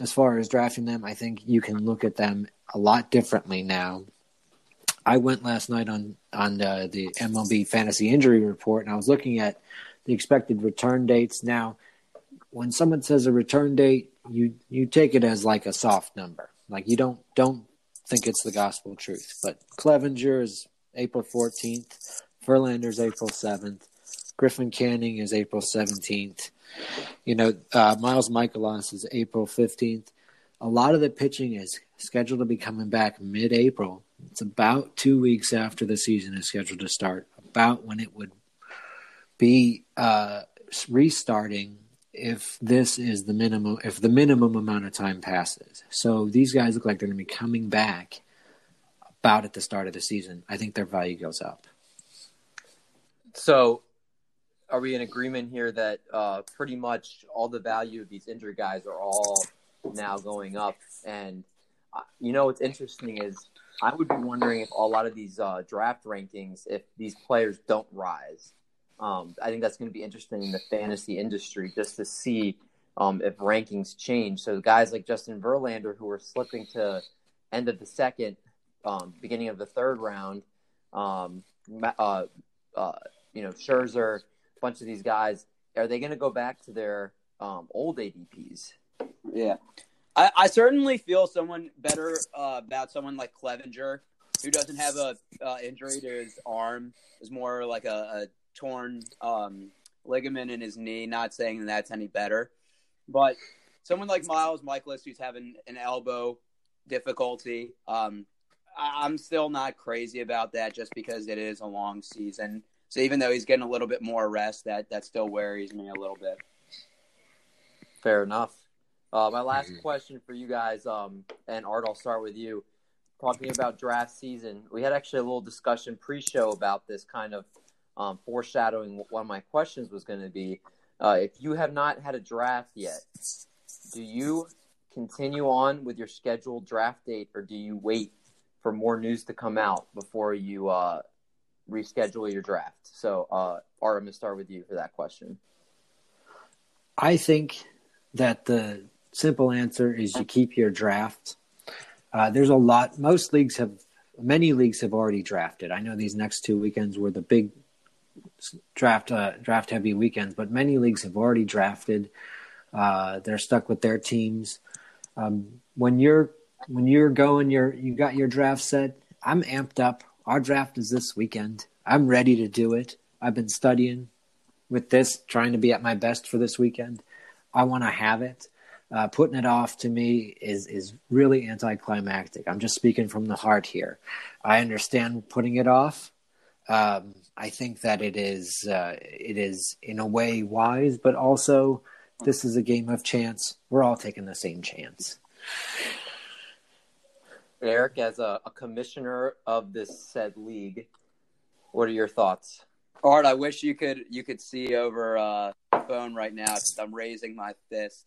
as 0.00 0.12
far 0.12 0.38
as 0.38 0.48
drafting 0.48 0.84
them, 0.84 1.04
I 1.04 1.14
think 1.14 1.42
you 1.46 1.60
can 1.60 1.84
look 1.84 2.04
at 2.04 2.16
them 2.16 2.46
a 2.72 2.78
lot 2.78 3.10
differently 3.10 3.62
now 3.62 4.04
I 5.06 5.18
went 5.18 5.44
last 5.44 5.68
night 5.68 5.88
on 5.88 6.16
on 6.32 6.60
uh, 6.60 6.88
the 6.90 7.08
MLB 7.20 7.68
fantasy 7.68 8.08
injury 8.08 8.40
report, 8.40 8.84
and 8.84 8.92
I 8.92 8.96
was 8.96 9.08
looking 9.08 9.38
at 9.38 9.60
the 10.04 10.14
expected 10.14 10.62
return 10.62 11.06
dates. 11.06 11.42
Now, 11.42 11.76
when 12.50 12.72
someone 12.72 13.02
says 13.02 13.26
a 13.26 13.32
return 13.32 13.76
date, 13.76 14.12
you 14.30 14.54
you 14.70 14.86
take 14.86 15.14
it 15.14 15.24
as 15.24 15.44
like 15.44 15.66
a 15.66 15.72
soft 15.72 16.16
number, 16.16 16.48
like 16.68 16.88
you 16.88 16.96
don't 16.96 17.18
don't 17.34 17.64
think 18.08 18.26
it's 18.26 18.42
the 18.42 18.52
gospel 18.52 18.96
truth. 18.96 19.38
But 19.42 19.58
Clevinger 19.76 20.42
is 20.42 20.66
April 20.94 21.22
fourteenth, 21.22 22.22
Verlander's 22.46 23.00
April 23.00 23.28
seventh, 23.28 23.86
Griffin 24.36 24.70
Canning 24.70 25.18
is 25.18 25.32
April 25.32 25.62
seventeenth. 25.62 26.50
You 27.24 27.34
know, 27.34 27.54
uh, 27.72 27.96
Miles 28.00 28.28
Mikolas 28.28 28.92
is 28.92 29.06
April 29.12 29.46
fifteenth. 29.46 30.10
A 30.60 30.68
lot 30.68 30.94
of 30.94 31.00
the 31.00 31.10
pitching 31.10 31.54
is 31.54 31.78
scheduled 31.98 32.40
to 32.40 32.44
be 32.44 32.56
coming 32.56 32.88
back 32.88 33.20
mid-April. 33.20 34.02
It's 34.30 34.40
about 34.40 34.96
two 34.96 35.20
weeks 35.20 35.52
after 35.52 35.84
the 35.84 35.96
season 35.96 36.34
is 36.34 36.48
scheduled 36.48 36.80
to 36.80 36.88
start, 36.88 37.26
about 37.38 37.84
when 37.84 38.00
it 38.00 38.14
would 38.16 38.32
be 39.36 39.84
uh, 39.96 40.42
restarting 40.88 41.78
if 42.12 42.58
this 42.62 42.98
is 42.98 43.24
the 43.24 43.32
minimum, 43.34 43.78
if 43.84 44.00
the 44.00 44.08
minimum 44.08 44.54
amount 44.54 44.86
of 44.86 44.92
time 44.92 45.20
passes. 45.20 45.84
So 45.90 46.26
these 46.26 46.54
guys 46.54 46.74
look 46.74 46.84
like 46.84 46.98
they're 46.98 47.08
going 47.08 47.18
to 47.18 47.24
be 47.24 47.36
coming 47.36 47.68
back 47.68 48.22
about 49.20 49.44
at 49.44 49.52
the 49.52 49.60
start 49.60 49.86
of 49.86 49.92
the 49.92 50.00
season. 50.00 50.44
I 50.48 50.56
think 50.56 50.74
their 50.74 50.86
value 50.86 51.18
goes 51.18 51.42
up. 51.42 51.66
So, 53.34 53.82
are 54.74 54.80
we 54.80 54.96
in 54.96 55.02
agreement 55.02 55.52
here 55.52 55.70
that 55.70 56.00
uh, 56.12 56.42
pretty 56.56 56.74
much 56.74 57.24
all 57.32 57.48
the 57.48 57.60
value 57.60 58.02
of 58.02 58.08
these 58.08 58.26
injured 58.26 58.56
guys 58.56 58.86
are 58.86 58.98
all 58.98 59.46
now 59.92 60.18
going 60.18 60.56
up? 60.56 60.74
And 61.04 61.44
uh, 61.92 62.00
you 62.18 62.32
know 62.32 62.46
what's 62.46 62.60
interesting 62.60 63.22
is 63.22 63.38
I 63.80 63.94
would 63.94 64.08
be 64.08 64.16
wondering 64.16 64.62
if 64.62 64.70
a 64.72 64.82
lot 64.82 65.06
of 65.06 65.14
these 65.14 65.38
uh, 65.38 65.62
draft 65.68 66.04
rankings, 66.04 66.66
if 66.68 66.82
these 66.98 67.14
players 67.14 67.60
don't 67.68 67.86
rise. 67.92 68.52
Um, 68.98 69.36
I 69.40 69.50
think 69.50 69.62
that's 69.62 69.76
going 69.76 69.88
to 69.88 69.92
be 69.92 70.02
interesting 70.02 70.42
in 70.42 70.50
the 70.50 70.60
fantasy 70.70 71.18
industry 71.18 71.70
just 71.72 71.94
to 71.96 72.04
see 72.04 72.58
um, 72.96 73.22
if 73.22 73.36
rankings 73.36 73.96
change. 73.96 74.40
So 74.40 74.60
guys 74.60 74.90
like 74.90 75.06
Justin 75.06 75.40
Verlander, 75.40 75.96
who 75.96 76.10
are 76.10 76.18
slipping 76.18 76.66
to 76.72 77.00
end 77.52 77.68
of 77.68 77.78
the 77.78 77.86
second, 77.86 78.36
um, 78.84 79.14
beginning 79.20 79.50
of 79.50 79.56
the 79.56 79.66
third 79.66 80.00
round, 80.00 80.42
um, 80.92 81.44
uh, 81.96 82.24
uh, 82.76 82.92
you 83.34 83.42
know, 83.42 83.50
Scherzer, 83.50 84.22
a 84.56 84.60
bunch 84.60 84.80
of 84.80 84.86
these 84.86 85.02
guys, 85.02 85.46
are 85.76 85.86
they 85.86 85.98
going 85.98 86.10
to 86.10 86.16
go 86.16 86.30
back 86.30 86.62
to 86.62 86.72
their 86.72 87.12
um, 87.40 87.68
old 87.72 87.98
ADPs? 87.98 88.72
Yeah. 89.32 89.56
I, 90.16 90.30
I 90.36 90.46
certainly 90.46 90.98
feel 90.98 91.26
someone 91.26 91.70
better 91.78 92.16
uh, 92.34 92.60
about 92.64 92.90
someone 92.90 93.16
like 93.16 93.32
Clevinger, 93.34 94.00
who 94.42 94.50
doesn't 94.50 94.76
have 94.76 94.96
a 94.96 95.16
uh, 95.42 95.56
injury 95.62 96.00
to 96.00 96.08
his 96.08 96.38
arm, 96.46 96.92
is 97.20 97.30
more 97.30 97.64
like 97.64 97.84
a, 97.84 97.88
a 97.88 98.26
torn 98.54 99.00
um, 99.20 99.70
ligament 100.04 100.50
in 100.50 100.60
his 100.60 100.76
knee. 100.76 101.06
Not 101.06 101.34
saying 101.34 101.66
that's 101.66 101.90
any 101.90 102.06
better, 102.06 102.50
but 103.08 103.36
someone 103.82 104.06
like 104.08 104.26
Miles 104.26 104.62
Mikolas 104.62 105.04
who's 105.04 105.18
having 105.18 105.54
an 105.66 105.76
elbow 105.76 106.38
difficulty. 106.86 107.72
Um, 107.88 108.26
I- 108.76 109.04
I'm 109.04 109.18
still 109.18 109.50
not 109.50 109.76
crazy 109.76 110.20
about 110.20 110.52
that 110.52 110.74
just 110.74 110.92
because 110.94 111.26
it 111.26 111.38
is 111.38 111.60
a 111.60 111.66
long 111.66 112.02
season. 112.02 112.62
So 112.94 113.00
even 113.00 113.18
though 113.18 113.32
he's 113.32 113.44
getting 113.44 113.64
a 113.64 113.68
little 113.68 113.88
bit 113.88 114.02
more 114.02 114.30
rest, 114.30 114.66
that 114.66 114.88
that 114.90 115.04
still 115.04 115.28
worries 115.28 115.74
me 115.74 115.88
a 115.88 116.00
little 116.00 116.14
bit. 116.14 116.38
Fair 118.00 118.22
enough. 118.22 118.54
Uh, 119.12 119.30
my 119.32 119.40
last 119.40 119.72
question 119.82 120.20
for 120.24 120.32
you 120.32 120.46
guys, 120.46 120.86
um, 120.86 121.24
and 121.48 121.66
Art, 121.66 121.86
I'll 121.88 121.96
start 121.96 122.22
with 122.22 122.36
you. 122.36 122.62
Talking 123.20 123.50
about 123.50 123.80
draft 123.80 124.12
season, 124.12 124.62
we 124.70 124.80
had 124.80 124.92
actually 124.92 125.18
a 125.18 125.22
little 125.24 125.40
discussion 125.40 125.98
pre-show 126.00 126.50
about 126.50 126.86
this, 126.86 127.04
kind 127.04 127.34
of 127.34 127.46
um, 127.96 128.20
foreshadowing 128.24 128.96
what 128.96 129.10
one 129.10 129.22
of 129.22 129.26
my 129.26 129.40
questions 129.40 129.90
was 129.90 130.04
going 130.04 130.22
to 130.22 130.28
be. 130.28 130.60
Uh, 131.00 131.18
if 131.20 131.32
you 131.40 131.54
have 131.54 131.72
not 131.72 132.00
had 132.00 132.14
a 132.14 132.20
draft 132.20 132.70
yet, 132.76 133.00
do 133.92 134.02
you 134.04 134.46
continue 134.92 135.48
on 135.48 135.82
with 135.82 135.98
your 135.98 136.06
scheduled 136.06 136.64
draft 136.64 137.04
date, 137.06 137.28
or 137.34 137.42
do 137.42 137.56
you 137.56 137.76
wait 137.76 138.12
for 138.62 138.70
more 138.70 139.00
news 139.00 139.24
to 139.24 139.34
come 139.34 139.58
out 139.58 139.92
before 139.96 140.32
you 140.32 140.68
uh, 140.68 141.02
reschedule 141.70 142.32
your 142.32 142.42
draft? 142.42 142.76
So, 142.82 143.26
uh, 143.30 143.58
Art, 143.82 143.98
I'm 143.98 144.04
going 144.04 144.06
to 144.06 144.12
start 144.12 144.36
with 144.36 144.50
you 144.50 144.64
for 144.68 144.74
that 144.74 144.94
question. 144.94 145.38
I 146.96 147.16
think 147.16 147.64
that 148.14 148.44
the 148.44 148.84
simple 149.12 149.50
answer 149.50 149.92
is 149.92 150.14
you 150.16 150.24
keep 150.24 150.56
your 150.56 150.70
draft. 150.70 151.36
Uh, 152.12 152.30
there's 152.30 152.50
a 152.50 152.56
lot. 152.56 152.98
Most 152.98 153.32
leagues 153.32 153.56
have, 153.56 153.72
many 154.20 154.52
leagues 154.52 154.80
have 154.82 154.94
already 154.94 155.22
drafted. 155.22 155.70
I 155.72 155.80
know 155.80 155.96
these 155.96 156.14
next 156.14 156.42
two 156.42 156.58
weekends 156.58 156.98
were 156.98 157.10
the 157.10 157.22
big 157.22 157.50
draft 158.74 159.10
uh, 159.10 159.32
draft 159.42 159.70
heavy 159.70 159.94
weekends, 159.94 160.34
but 160.34 160.50
many 160.50 160.78
leagues 160.78 161.02
have 161.02 161.16
already 161.16 161.44
drafted. 161.44 162.10
Uh, 162.72 163.20
they're 163.20 163.38
stuck 163.38 163.68
with 163.68 163.80
their 163.80 163.98
teams. 163.98 164.58
Um, 165.16 165.60
when 165.74 165.98
you're 165.98 166.30
when 166.68 166.86
you're 166.86 167.10
going, 167.10 167.50
you're 167.50 167.72
you 167.72 167.94
got 167.94 168.14
your 168.14 168.28
draft 168.28 168.62
set. 168.62 168.98
I'm 169.22 169.42
amped 169.42 169.80
up. 169.80 170.04
Our 170.26 170.40
draft 170.40 170.78
is 170.78 170.90
this 170.90 171.14
weekend. 171.14 171.66
I'm 171.84 172.06
ready 172.06 172.36
to 172.36 172.48
do 172.48 172.72
it. 172.72 172.96
I've 173.20 173.34
been 173.34 173.48
studying 173.48 174.08
with 174.70 174.88
this, 174.88 175.22
trying 175.26 175.52
to 175.52 175.58
be 175.58 175.72
at 175.72 175.82
my 175.82 175.94
best 175.94 176.26
for 176.26 176.38
this 176.38 176.58
weekend. 176.58 177.02
I 177.52 177.64
want 177.64 177.84
to 177.84 177.90
have 177.90 178.22
it. 178.22 178.48
Uh, 178.94 179.08
putting 179.08 179.36
it 179.36 179.44
off 179.44 179.78
to 179.78 179.88
me 179.88 180.36
is 180.40 180.66
is 180.66 180.94
really 181.10 181.48
anticlimactic. 181.48 182.44
I'm 182.46 182.58
just 182.58 182.74
speaking 182.74 183.08
from 183.08 183.26
the 183.26 183.34
heart 183.34 183.66
here. 183.66 183.98
I 184.44 184.60
understand 184.60 185.28
putting 185.28 185.56
it 185.56 185.66
off. 185.66 186.12
Um, 186.68 187.14
I 187.36 187.50
think 187.50 187.80
that 187.80 188.02
it 188.02 188.16
is 188.16 188.66
uh, 188.68 188.96
it 189.00 189.36
is 189.36 189.76
in 189.82 189.98
a 189.98 190.06
way 190.06 190.42
wise, 190.42 190.96
but 190.96 191.14
also 191.14 191.82
this 192.24 192.44
is 192.44 192.56
a 192.56 192.62
game 192.62 192.88
of 192.88 193.02
chance. 193.02 193.56
We're 193.68 193.82
all 193.82 193.96
taking 193.96 194.26
the 194.26 194.34
same 194.34 194.62
chance. 194.62 195.18
Eric, 197.64 197.98
as 197.98 198.18
a, 198.18 198.40
a 198.44 198.50
commissioner 198.50 199.34
of 199.46 199.72
this 199.72 200.06
said 200.06 200.36
league, 200.36 200.86
what 201.72 201.88
are 201.88 201.92
your 201.92 202.08
thoughts? 202.08 202.64
Art, 203.02 203.24
I 203.24 203.34
wish 203.34 203.62
you 203.62 203.74
could 203.74 204.04
you 204.10 204.22
could 204.22 204.40
see 204.40 204.74
over 204.76 205.16
uh, 205.16 205.52
the 205.72 205.80
phone 205.88 206.14
right 206.14 206.32
now. 206.32 206.54
I'm 206.78 206.94
raising 206.94 207.34
my 207.34 207.54
fist. 207.70 208.06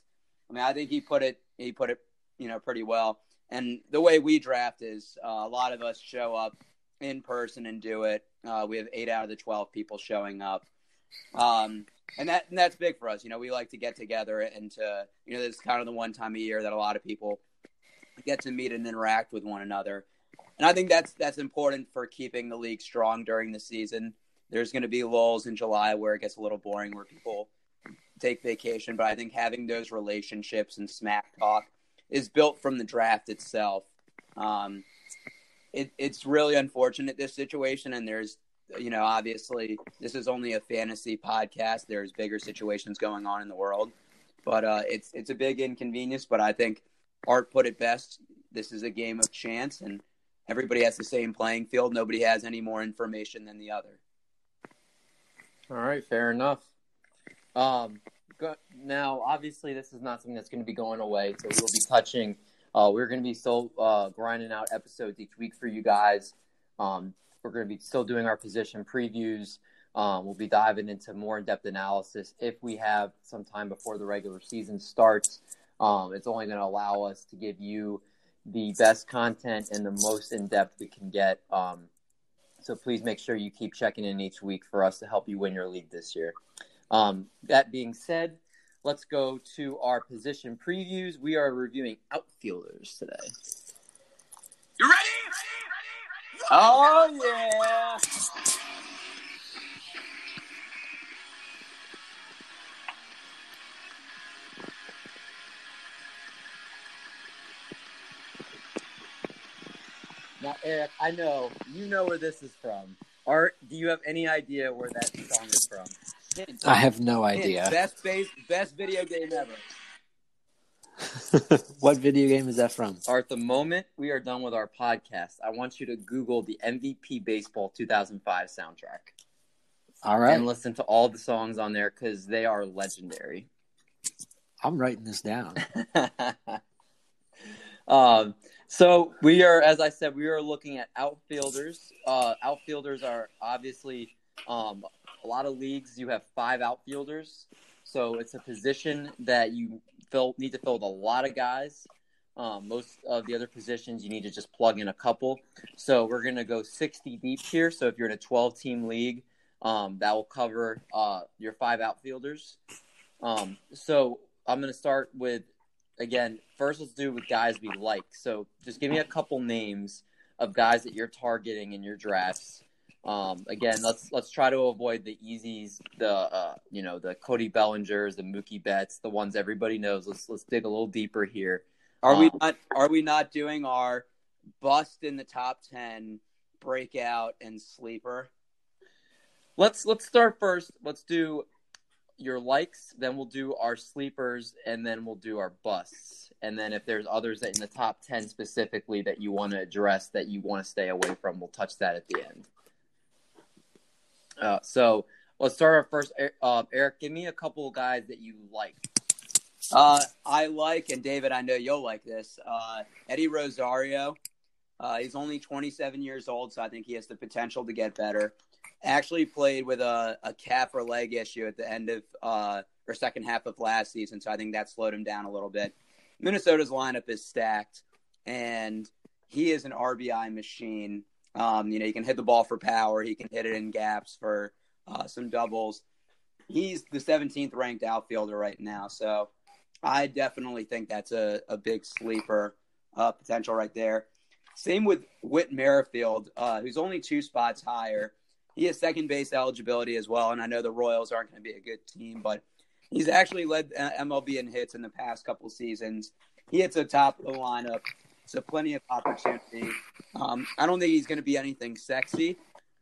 I 0.49 0.53
mean, 0.53 0.63
I 0.63 0.73
think 0.73 0.89
he 0.89 1.01
put 1.01 1.23
it 1.23 1.39
he 1.57 1.71
put 1.71 1.89
it 1.89 1.99
you 2.37 2.47
know 2.47 2.59
pretty 2.59 2.83
well. 2.83 3.19
And 3.49 3.79
the 3.91 4.01
way 4.01 4.19
we 4.19 4.39
draft 4.39 4.81
is 4.81 5.17
uh, 5.23 5.27
a 5.45 5.47
lot 5.47 5.73
of 5.73 5.81
us 5.81 5.99
show 5.99 6.35
up 6.35 6.63
in 6.99 7.21
person 7.21 7.65
and 7.65 7.81
do 7.81 8.03
it. 8.03 8.23
Uh, 8.45 8.65
we 8.67 8.77
have 8.77 8.87
eight 8.93 9.09
out 9.09 9.23
of 9.23 9.29
the 9.29 9.35
twelve 9.35 9.71
people 9.71 9.97
showing 9.97 10.41
up, 10.41 10.65
um, 11.35 11.85
and 12.17 12.29
that 12.29 12.45
and 12.49 12.57
that's 12.57 12.75
big 12.75 12.97
for 12.97 13.09
us. 13.09 13.23
You 13.23 13.29
know, 13.29 13.39
we 13.39 13.51
like 13.51 13.69
to 13.71 13.77
get 13.77 13.95
together 13.95 14.41
and 14.41 14.71
to 14.71 15.05
you 15.25 15.33
know 15.33 15.41
this 15.41 15.55
is 15.55 15.61
kind 15.61 15.79
of 15.79 15.85
the 15.85 15.91
one 15.91 16.13
time 16.13 16.35
a 16.35 16.39
year 16.39 16.61
that 16.61 16.73
a 16.73 16.77
lot 16.77 16.95
of 16.95 17.03
people 17.03 17.39
get 18.25 18.41
to 18.41 18.51
meet 18.51 18.71
and 18.71 18.87
interact 18.87 19.33
with 19.33 19.43
one 19.43 19.61
another. 19.61 20.05
And 20.57 20.65
I 20.65 20.73
think 20.73 20.89
that's 20.89 21.13
that's 21.13 21.37
important 21.37 21.87
for 21.93 22.07
keeping 22.07 22.49
the 22.49 22.57
league 22.57 22.81
strong 22.81 23.23
during 23.23 23.51
the 23.51 23.59
season. 23.59 24.13
There's 24.49 24.71
going 24.71 24.83
to 24.83 24.87
be 24.87 25.03
lulls 25.03 25.45
in 25.45 25.55
July 25.55 25.95
where 25.95 26.15
it 26.15 26.21
gets 26.21 26.37
a 26.37 26.41
little 26.41 26.57
boring, 26.57 26.95
where 26.95 27.05
people 27.05 27.49
take 28.19 28.41
vacation. 28.41 28.95
But 28.95 29.05
I 29.05 29.15
think 29.15 29.33
having 29.33 29.67
those 29.67 29.91
relationships 29.91 30.77
and 30.77 30.89
smack 30.89 31.25
talk 31.37 31.65
is 32.09 32.29
built 32.29 32.61
from 32.61 32.77
the 32.77 32.83
draft 32.83 33.29
itself. 33.29 33.83
Um, 34.35 34.83
it, 35.73 35.91
it's 35.97 36.25
really 36.25 36.55
unfortunate 36.55 37.17
this 37.17 37.35
situation, 37.35 37.93
and 37.93 38.07
there's 38.07 38.37
you 38.77 38.89
know 38.89 39.03
obviously 39.03 39.77
this 39.99 40.15
is 40.15 40.27
only 40.27 40.53
a 40.53 40.59
fantasy 40.59 41.17
podcast. 41.17 41.85
There's 41.87 42.11
bigger 42.11 42.39
situations 42.39 42.97
going 42.97 43.25
on 43.25 43.41
in 43.41 43.47
the 43.47 43.55
world, 43.55 43.91
but 44.43 44.63
uh, 44.63 44.81
it's 44.87 45.11
it's 45.13 45.29
a 45.29 45.35
big 45.35 45.59
inconvenience. 45.59 46.25
But 46.25 46.41
I 46.41 46.53
think 46.53 46.81
Art 47.27 47.51
put 47.51 47.65
it 47.65 47.79
best. 47.79 48.19
This 48.51 48.71
is 48.71 48.83
a 48.83 48.89
game 48.89 49.19
of 49.19 49.31
chance, 49.31 49.81
and 49.81 50.01
everybody 50.49 50.83
has 50.83 50.97
the 50.97 51.03
same 51.03 51.33
playing 51.33 51.65
field. 51.65 51.93
Nobody 51.93 52.21
has 52.21 52.43
any 52.43 52.61
more 52.61 52.81
information 52.81 53.45
than 53.45 53.57
the 53.57 53.71
other. 53.71 53.99
All 55.69 55.77
right, 55.77 56.03
fair 56.05 56.31
enough. 56.31 56.63
Um, 57.55 57.99
now, 58.81 59.21
obviously, 59.21 59.73
this 59.73 59.93
is 59.93 60.01
not 60.01 60.21
something 60.21 60.35
that's 60.35 60.49
going 60.49 60.61
to 60.61 60.65
be 60.65 60.73
going 60.73 60.99
away, 60.99 61.35
so 61.41 61.47
we'll 61.49 61.73
be 61.73 61.81
touching. 61.89 62.37
Uh, 62.73 62.91
we're 62.93 63.07
going 63.07 63.19
to 63.19 63.23
be 63.23 63.33
still 63.33 63.71
uh, 63.79 64.09
grinding 64.09 64.51
out 64.51 64.67
episodes 64.71 65.19
each 65.19 65.37
week 65.37 65.55
for 65.55 65.67
you 65.67 65.81
guys. 65.81 66.33
Um, 66.79 67.13
we're 67.43 67.51
going 67.51 67.67
to 67.67 67.73
be 67.73 67.79
still 67.79 68.03
doing 68.03 68.25
our 68.25 68.37
position 68.37 68.85
previews. 68.85 69.57
Um, 69.95 70.25
we'll 70.25 70.35
be 70.35 70.47
diving 70.47 70.89
into 70.89 71.13
more 71.13 71.39
in-depth 71.39 71.65
analysis 71.65 72.35
if 72.39 72.61
we 72.61 72.75
have 72.75 73.13
some 73.23 73.43
time 73.43 73.67
before 73.67 73.97
the 73.97 74.05
regular 74.05 74.39
season 74.39 74.79
starts. 74.79 75.41
Um, 75.79 76.13
it's 76.13 76.27
only 76.27 76.45
going 76.45 76.57
to 76.57 76.63
allow 76.63 77.03
us 77.03 77.25
to 77.25 77.35
give 77.35 77.59
you 77.59 78.01
the 78.45 78.73
best 78.77 79.07
content 79.07 79.69
and 79.71 79.85
the 79.85 79.91
most 79.91 80.31
in-depth 80.31 80.79
we 80.79 80.87
can 80.87 81.09
get. 81.09 81.41
Um, 81.51 81.89
so 82.59 82.75
please 82.75 83.03
make 83.03 83.19
sure 83.19 83.35
you 83.35 83.51
keep 83.51 83.73
checking 83.73 84.05
in 84.05 84.19
each 84.19 84.41
week 84.41 84.63
for 84.69 84.83
us 84.83 84.99
to 84.99 85.07
help 85.07 85.27
you 85.29 85.37
win 85.37 85.53
your 85.53 85.67
league 85.67 85.89
this 85.89 86.15
year. 86.15 86.33
Um, 86.89 87.27
that 87.43 87.71
being 87.71 87.93
said, 87.93 88.37
let's 88.83 89.03
go 89.03 89.39
to 89.55 89.77
our 89.79 90.01
position 90.01 90.57
previews. 90.57 91.19
We 91.19 91.35
are 91.35 91.53
reviewing 91.53 91.97
outfielders 92.11 92.95
today. 92.97 93.13
You 94.79 94.89
ready? 94.89 95.09
Oh 96.49 97.09
yeah! 97.21 98.63
Now, 110.47 110.55
Eric, 110.63 110.91
I 111.01 111.11
know 111.11 111.51
you 111.73 111.87
know 111.87 112.05
where 112.05 112.17
this 112.17 112.41
is 112.41 112.51
from. 112.61 112.95
Art, 113.25 113.55
do 113.69 113.75
you 113.75 113.89
have 113.89 113.99
any 114.07 114.29
idea 114.29 114.71
where 114.71 114.89
that 114.93 115.13
song 115.29 115.45
is 115.47 115.67
from? 115.67 115.85
I 116.65 116.75
have 116.75 117.01
no 117.01 117.25
idea. 117.25 117.67
Best 117.69 118.01
base, 118.01 118.29
best 118.47 118.77
video 118.77 119.03
game 119.03 119.27
ever. 119.33 119.51
what 121.81 121.97
video 121.97 122.29
game 122.29 122.47
is 122.47 122.55
that 122.55 122.71
from? 122.71 122.97
Art, 123.09 123.27
the 123.27 123.35
moment 123.35 123.87
we 123.97 124.09
are 124.09 124.21
done 124.21 124.41
with 124.41 124.53
our 124.53 124.71
podcast, 124.79 125.35
I 125.45 125.49
want 125.49 125.81
you 125.81 125.85
to 125.87 125.97
Google 125.97 126.43
the 126.43 126.57
MVP 126.65 127.25
Baseball 127.25 127.73
2005 127.75 128.47
soundtrack 128.47 129.11
All 130.01 130.17
right, 130.17 130.35
and 130.35 130.45
listen 130.45 130.73
to 130.75 130.83
all 130.83 131.09
the 131.09 131.17
songs 131.17 131.57
on 131.57 131.73
there 131.73 131.89
because 131.93 132.25
they 132.25 132.45
are 132.45 132.65
legendary. 132.65 133.49
I'm 134.63 134.77
writing 134.77 135.03
this 135.03 135.21
down. 135.21 135.55
um, 137.89 138.33
so 138.67 139.13
we 139.21 139.43
are, 139.43 139.61
as 139.61 139.79
I 139.79 139.89
said, 139.89 140.15
we 140.15 140.27
are 140.27 140.41
looking 140.41 140.77
at 140.77 140.89
outfielders. 140.95 141.91
Uh, 142.05 142.35
outfielders 142.43 143.03
are 143.03 143.29
obviously 143.41 144.15
um, 144.47 144.83
a 145.23 145.27
lot 145.27 145.45
of 145.45 145.57
leagues. 145.57 145.97
You 145.97 146.09
have 146.09 146.23
five 146.35 146.61
outfielders, 146.61 147.47
so 147.83 148.19
it's 148.19 148.33
a 148.33 148.39
position 148.39 149.11
that 149.19 149.53
you 149.53 149.81
fill 150.11 150.35
need 150.37 150.51
to 150.53 150.59
fill 150.59 150.73
with 150.73 150.83
a 150.83 150.85
lot 150.85 151.25
of 151.25 151.35
guys. 151.35 151.87
Um, 152.35 152.67
most 152.67 152.99
of 153.09 153.25
the 153.25 153.33
other 153.33 153.47
positions 153.47 154.03
you 154.03 154.09
need 154.09 154.23
to 154.23 154.29
just 154.29 154.51
plug 154.53 154.79
in 154.79 154.89
a 154.89 154.93
couple. 154.93 155.39
So 155.75 156.05
we're 156.05 156.21
gonna 156.21 156.43
go 156.43 156.61
60 156.61 157.17
deep 157.17 157.41
here. 157.41 157.71
So 157.71 157.87
if 157.87 157.97
you're 157.97 158.07
in 158.07 158.13
a 158.13 158.17
12 158.17 158.59
team 158.59 158.87
league, 158.87 159.23
um, 159.63 159.97
that 159.99 160.13
will 160.13 160.23
cover 160.23 160.83
uh, 160.93 161.21
your 161.39 161.53
five 161.53 161.81
outfielders. 161.81 162.57
Um, 163.23 163.57
so 163.73 164.19
I'm 164.45 164.61
gonna 164.61 164.73
start 164.73 165.09
with 165.17 165.43
again. 165.99 166.39
First, 166.57 166.79
let's 166.79 166.93
do 166.93 167.11
with 167.11 167.27
guys 167.27 167.61
we 167.61 167.69
like. 167.77 168.03
So 168.11 168.47
just 168.63 168.79
give 168.79 168.91
me 168.91 168.99
a 168.99 169.03
couple 169.03 169.39
names 169.39 170.03
of 170.39 170.53
guys 170.53 170.83
that 170.83 170.93
you're 170.93 171.07
targeting 171.07 171.73
in 171.73 171.83
your 171.83 171.95
drafts. 171.95 172.63
Um, 173.03 173.45
again, 173.47 173.77
let's 173.83 174.11
let's 174.11 174.29
try 174.29 174.49
to 174.49 174.59
avoid 174.63 175.05
the 175.05 175.17
easies, 175.23 175.79
the 175.97 176.11
uh, 176.11 176.55
you 176.71 176.83
know 176.83 176.99
the 176.99 177.15
Cody 177.15 177.49
Bellingers, 177.49 178.15
the 178.15 178.23
Mookie 178.23 178.61
Betts, 178.61 178.99
the 178.99 179.09
ones 179.09 179.35
everybody 179.35 179.77
knows. 179.77 180.07
Let's 180.07 180.27
let's 180.27 180.43
dig 180.43 180.65
a 180.65 180.67
little 180.67 180.87
deeper 180.87 181.23
here. 181.23 181.63
Are 182.03 182.15
we 182.15 182.27
Um, 182.27 182.37
not? 182.41 182.55
Are 182.75 182.89
we 182.89 183.01
not 183.01 183.31
doing 183.31 183.65
our 183.65 184.05
bust 184.61 185.03
in 185.03 185.15
the 185.15 185.23
top 185.23 185.61
ten, 185.71 186.19
breakout, 186.59 187.35
and 187.39 187.61
sleeper? 187.61 188.29
Let's 189.55 189.85
let's 189.85 190.05
start 190.05 190.37
first. 190.39 190.71
Let's 190.83 191.03
do 191.03 191.43
your 192.17 192.39
likes, 192.39 192.93
then 192.97 193.15
we'll 193.15 193.25
do 193.25 193.55
our 193.55 193.75
sleepers, 193.75 194.53
and 194.65 194.85
then 194.85 195.05
we'll 195.05 195.15
do 195.15 195.37
our 195.37 195.53
busts. 195.63 196.31
And 196.41 196.57
then 196.57 196.73
if 196.73 196.85
there's 196.85 197.05
others 197.09 197.39
that 197.41 197.55
in 197.55 197.61
the 197.61 197.67
top 197.67 198.01
ten 198.01 198.27
specifically 198.27 199.01
that 199.03 199.19
you 199.19 199.31
want 199.31 199.51
to 199.53 199.59
address 199.59 200.07
that 200.09 200.27
you 200.27 200.41
want 200.41 200.63
to 200.63 200.69
stay 200.69 200.89
away 200.89 201.15
from, 201.21 201.39
we'll 201.39 201.49
touch 201.49 201.77
that 201.79 201.95
at 201.95 202.07
the 202.07 202.23
end. 202.23 202.47
Uh, 204.39 204.59
so 204.61 205.05
let's 205.39 205.55
start 205.55 205.75
our 205.75 205.83
first. 205.83 206.11
Uh, 206.41 206.63
Eric, 206.71 206.99
give 206.99 207.11
me 207.11 207.27
a 207.27 207.31
couple 207.31 207.67
of 207.67 207.73
guys 207.73 208.03
that 208.07 208.19
you 208.19 208.35
like. 208.51 208.75
Uh, 209.71 210.01
I 210.25 210.47
like, 210.47 210.89
and 210.89 211.03
David, 211.03 211.31
I 211.31 211.41
know 211.41 211.55
you'll 211.55 211.83
like 211.83 212.03
this. 212.03 212.39
Uh, 212.45 212.83
Eddie 213.09 213.27
Rosario. 213.27 214.15
Uh, 214.79 214.97
he's 214.99 215.15
only 215.15 215.39
27 215.39 216.01
years 216.01 216.27
old, 216.27 216.53
so 216.53 216.61
I 216.61 216.69
think 216.69 216.85
he 216.85 216.93
has 216.93 217.07
the 217.07 217.15
potential 217.15 217.65
to 217.65 217.73
get 217.73 217.95
better. 217.95 218.33
Actually, 218.83 219.25
played 219.25 219.65
with 219.65 219.81
a, 219.81 220.17
a 220.23 220.33
calf 220.33 220.69
or 220.73 220.83
leg 220.83 221.13
issue 221.13 221.47
at 221.47 221.57
the 221.57 221.69
end 221.69 221.89
of 221.89 222.03
uh, 222.21 222.61
or 222.87 222.93
second 222.93 223.23
half 223.23 223.45
of 223.45 223.59
last 223.59 223.91
season, 223.91 224.21
so 224.21 224.31
I 224.31 224.37
think 224.37 224.53
that 224.53 224.69
slowed 224.69 224.93
him 224.93 225.03
down 225.03 225.25
a 225.25 225.31
little 225.31 225.49
bit. 225.49 225.75
Minnesota's 226.19 226.69
lineup 226.69 227.09
is 227.09 227.25
stacked, 227.25 227.83
and 228.25 228.89
he 229.27 229.51
is 229.51 229.65
an 229.65 229.71
RBI 229.71 230.33
machine. 230.33 231.03
Um, 231.35 231.71
you 231.71 231.79
know, 231.79 231.85
he 231.85 231.93
can 231.93 232.03
hit 232.03 232.15
the 232.15 232.23
ball 232.23 232.43
for 232.43 232.57
power. 232.57 233.03
He 233.03 233.15
can 233.15 233.29
hit 233.31 233.45
it 233.45 233.55
in 233.55 233.71
gaps 233.71 234.17
for 234.19 234.53
uh, 234.87 235.05
some 235.05 235.29
doubles. 235.29 235.81
He's 236.47 236.85
the 236.91 236.99
17th 236.99 237.55
ranked 237.55 237.83
outfielder 237.83 238.37
right 238.37 238.59
now, 238.59 238.87
so 238.87 239.29
I 239.83 240.07
definitely 240.07 240.63
think 240.63 240.89
that's 240.89 241.11
a, 241.11 241.41
a 241.49 241.57
big 241.57 241.85
sleeper 241.85 242.55
uh, 242.95 243.11
potential 243.11 243.53
right 243.53 243.73
there. 243.73 244.05
Same 244.55 244.85
with 244.85 245.05
Whit 245.21 245.51
Merrifield, 245.51 246.31
uh, 246.35 246.61
who's 246.61 246.77
only 246.77 246.99
two 246.99 247.21
spots 247.21 247.61
higher. 247.61 248.13
He 248.57 248.65
has 248.65 248.79
second 248.79 249.07
base 249.07 249.33
eligibility 249.33 249.97
as 249.97 250.09
well, 250.09 250.31
and 250.31 250.41
I 250.41 250.47
know 250.47 250.63
the 250.63 250.71
Royals 250.71 251.11
aren't 251.11 251.29
going 251.29 251.43
to 251.43 251.47
be 251.47 251.55
a 251.55 251.59
good 251.59 251.85
team, 251.85 252.21
but 252.23 252.41
he's 252.89 253.07
actually 253.07 253.45
led 253.45 253.71
uh, 253.77 253.91
MLB 253.99 254.39
in 254.39 254.47
hits 254.47 254.73
in 254.73 254.81
the 254.81 254.89
past 254.89 255.23
couple 255.23 255.47
seasons. 255.47 256.11
He 256.49 256.61
hits 256.61 256.75
the 256.75 256.83
top 256.83 257.19
of 257.19 257.25
the 257.25 257.33
lineup, 257.33 257.81
so 258.25 258.41
plenty 258.41 258.73
of 258.73 258.81
opportunity. 258.89 259.69
Um, 260.15 260.47
I 260.57 260.65
don't 260.65 260.79
think 260.79 260.91
he's 260.91 261.05
going 261.05 261.19
to 261.19 261.23
be 261.23 261.37
anything 261.37 261.75
sexy, 261.75 262.35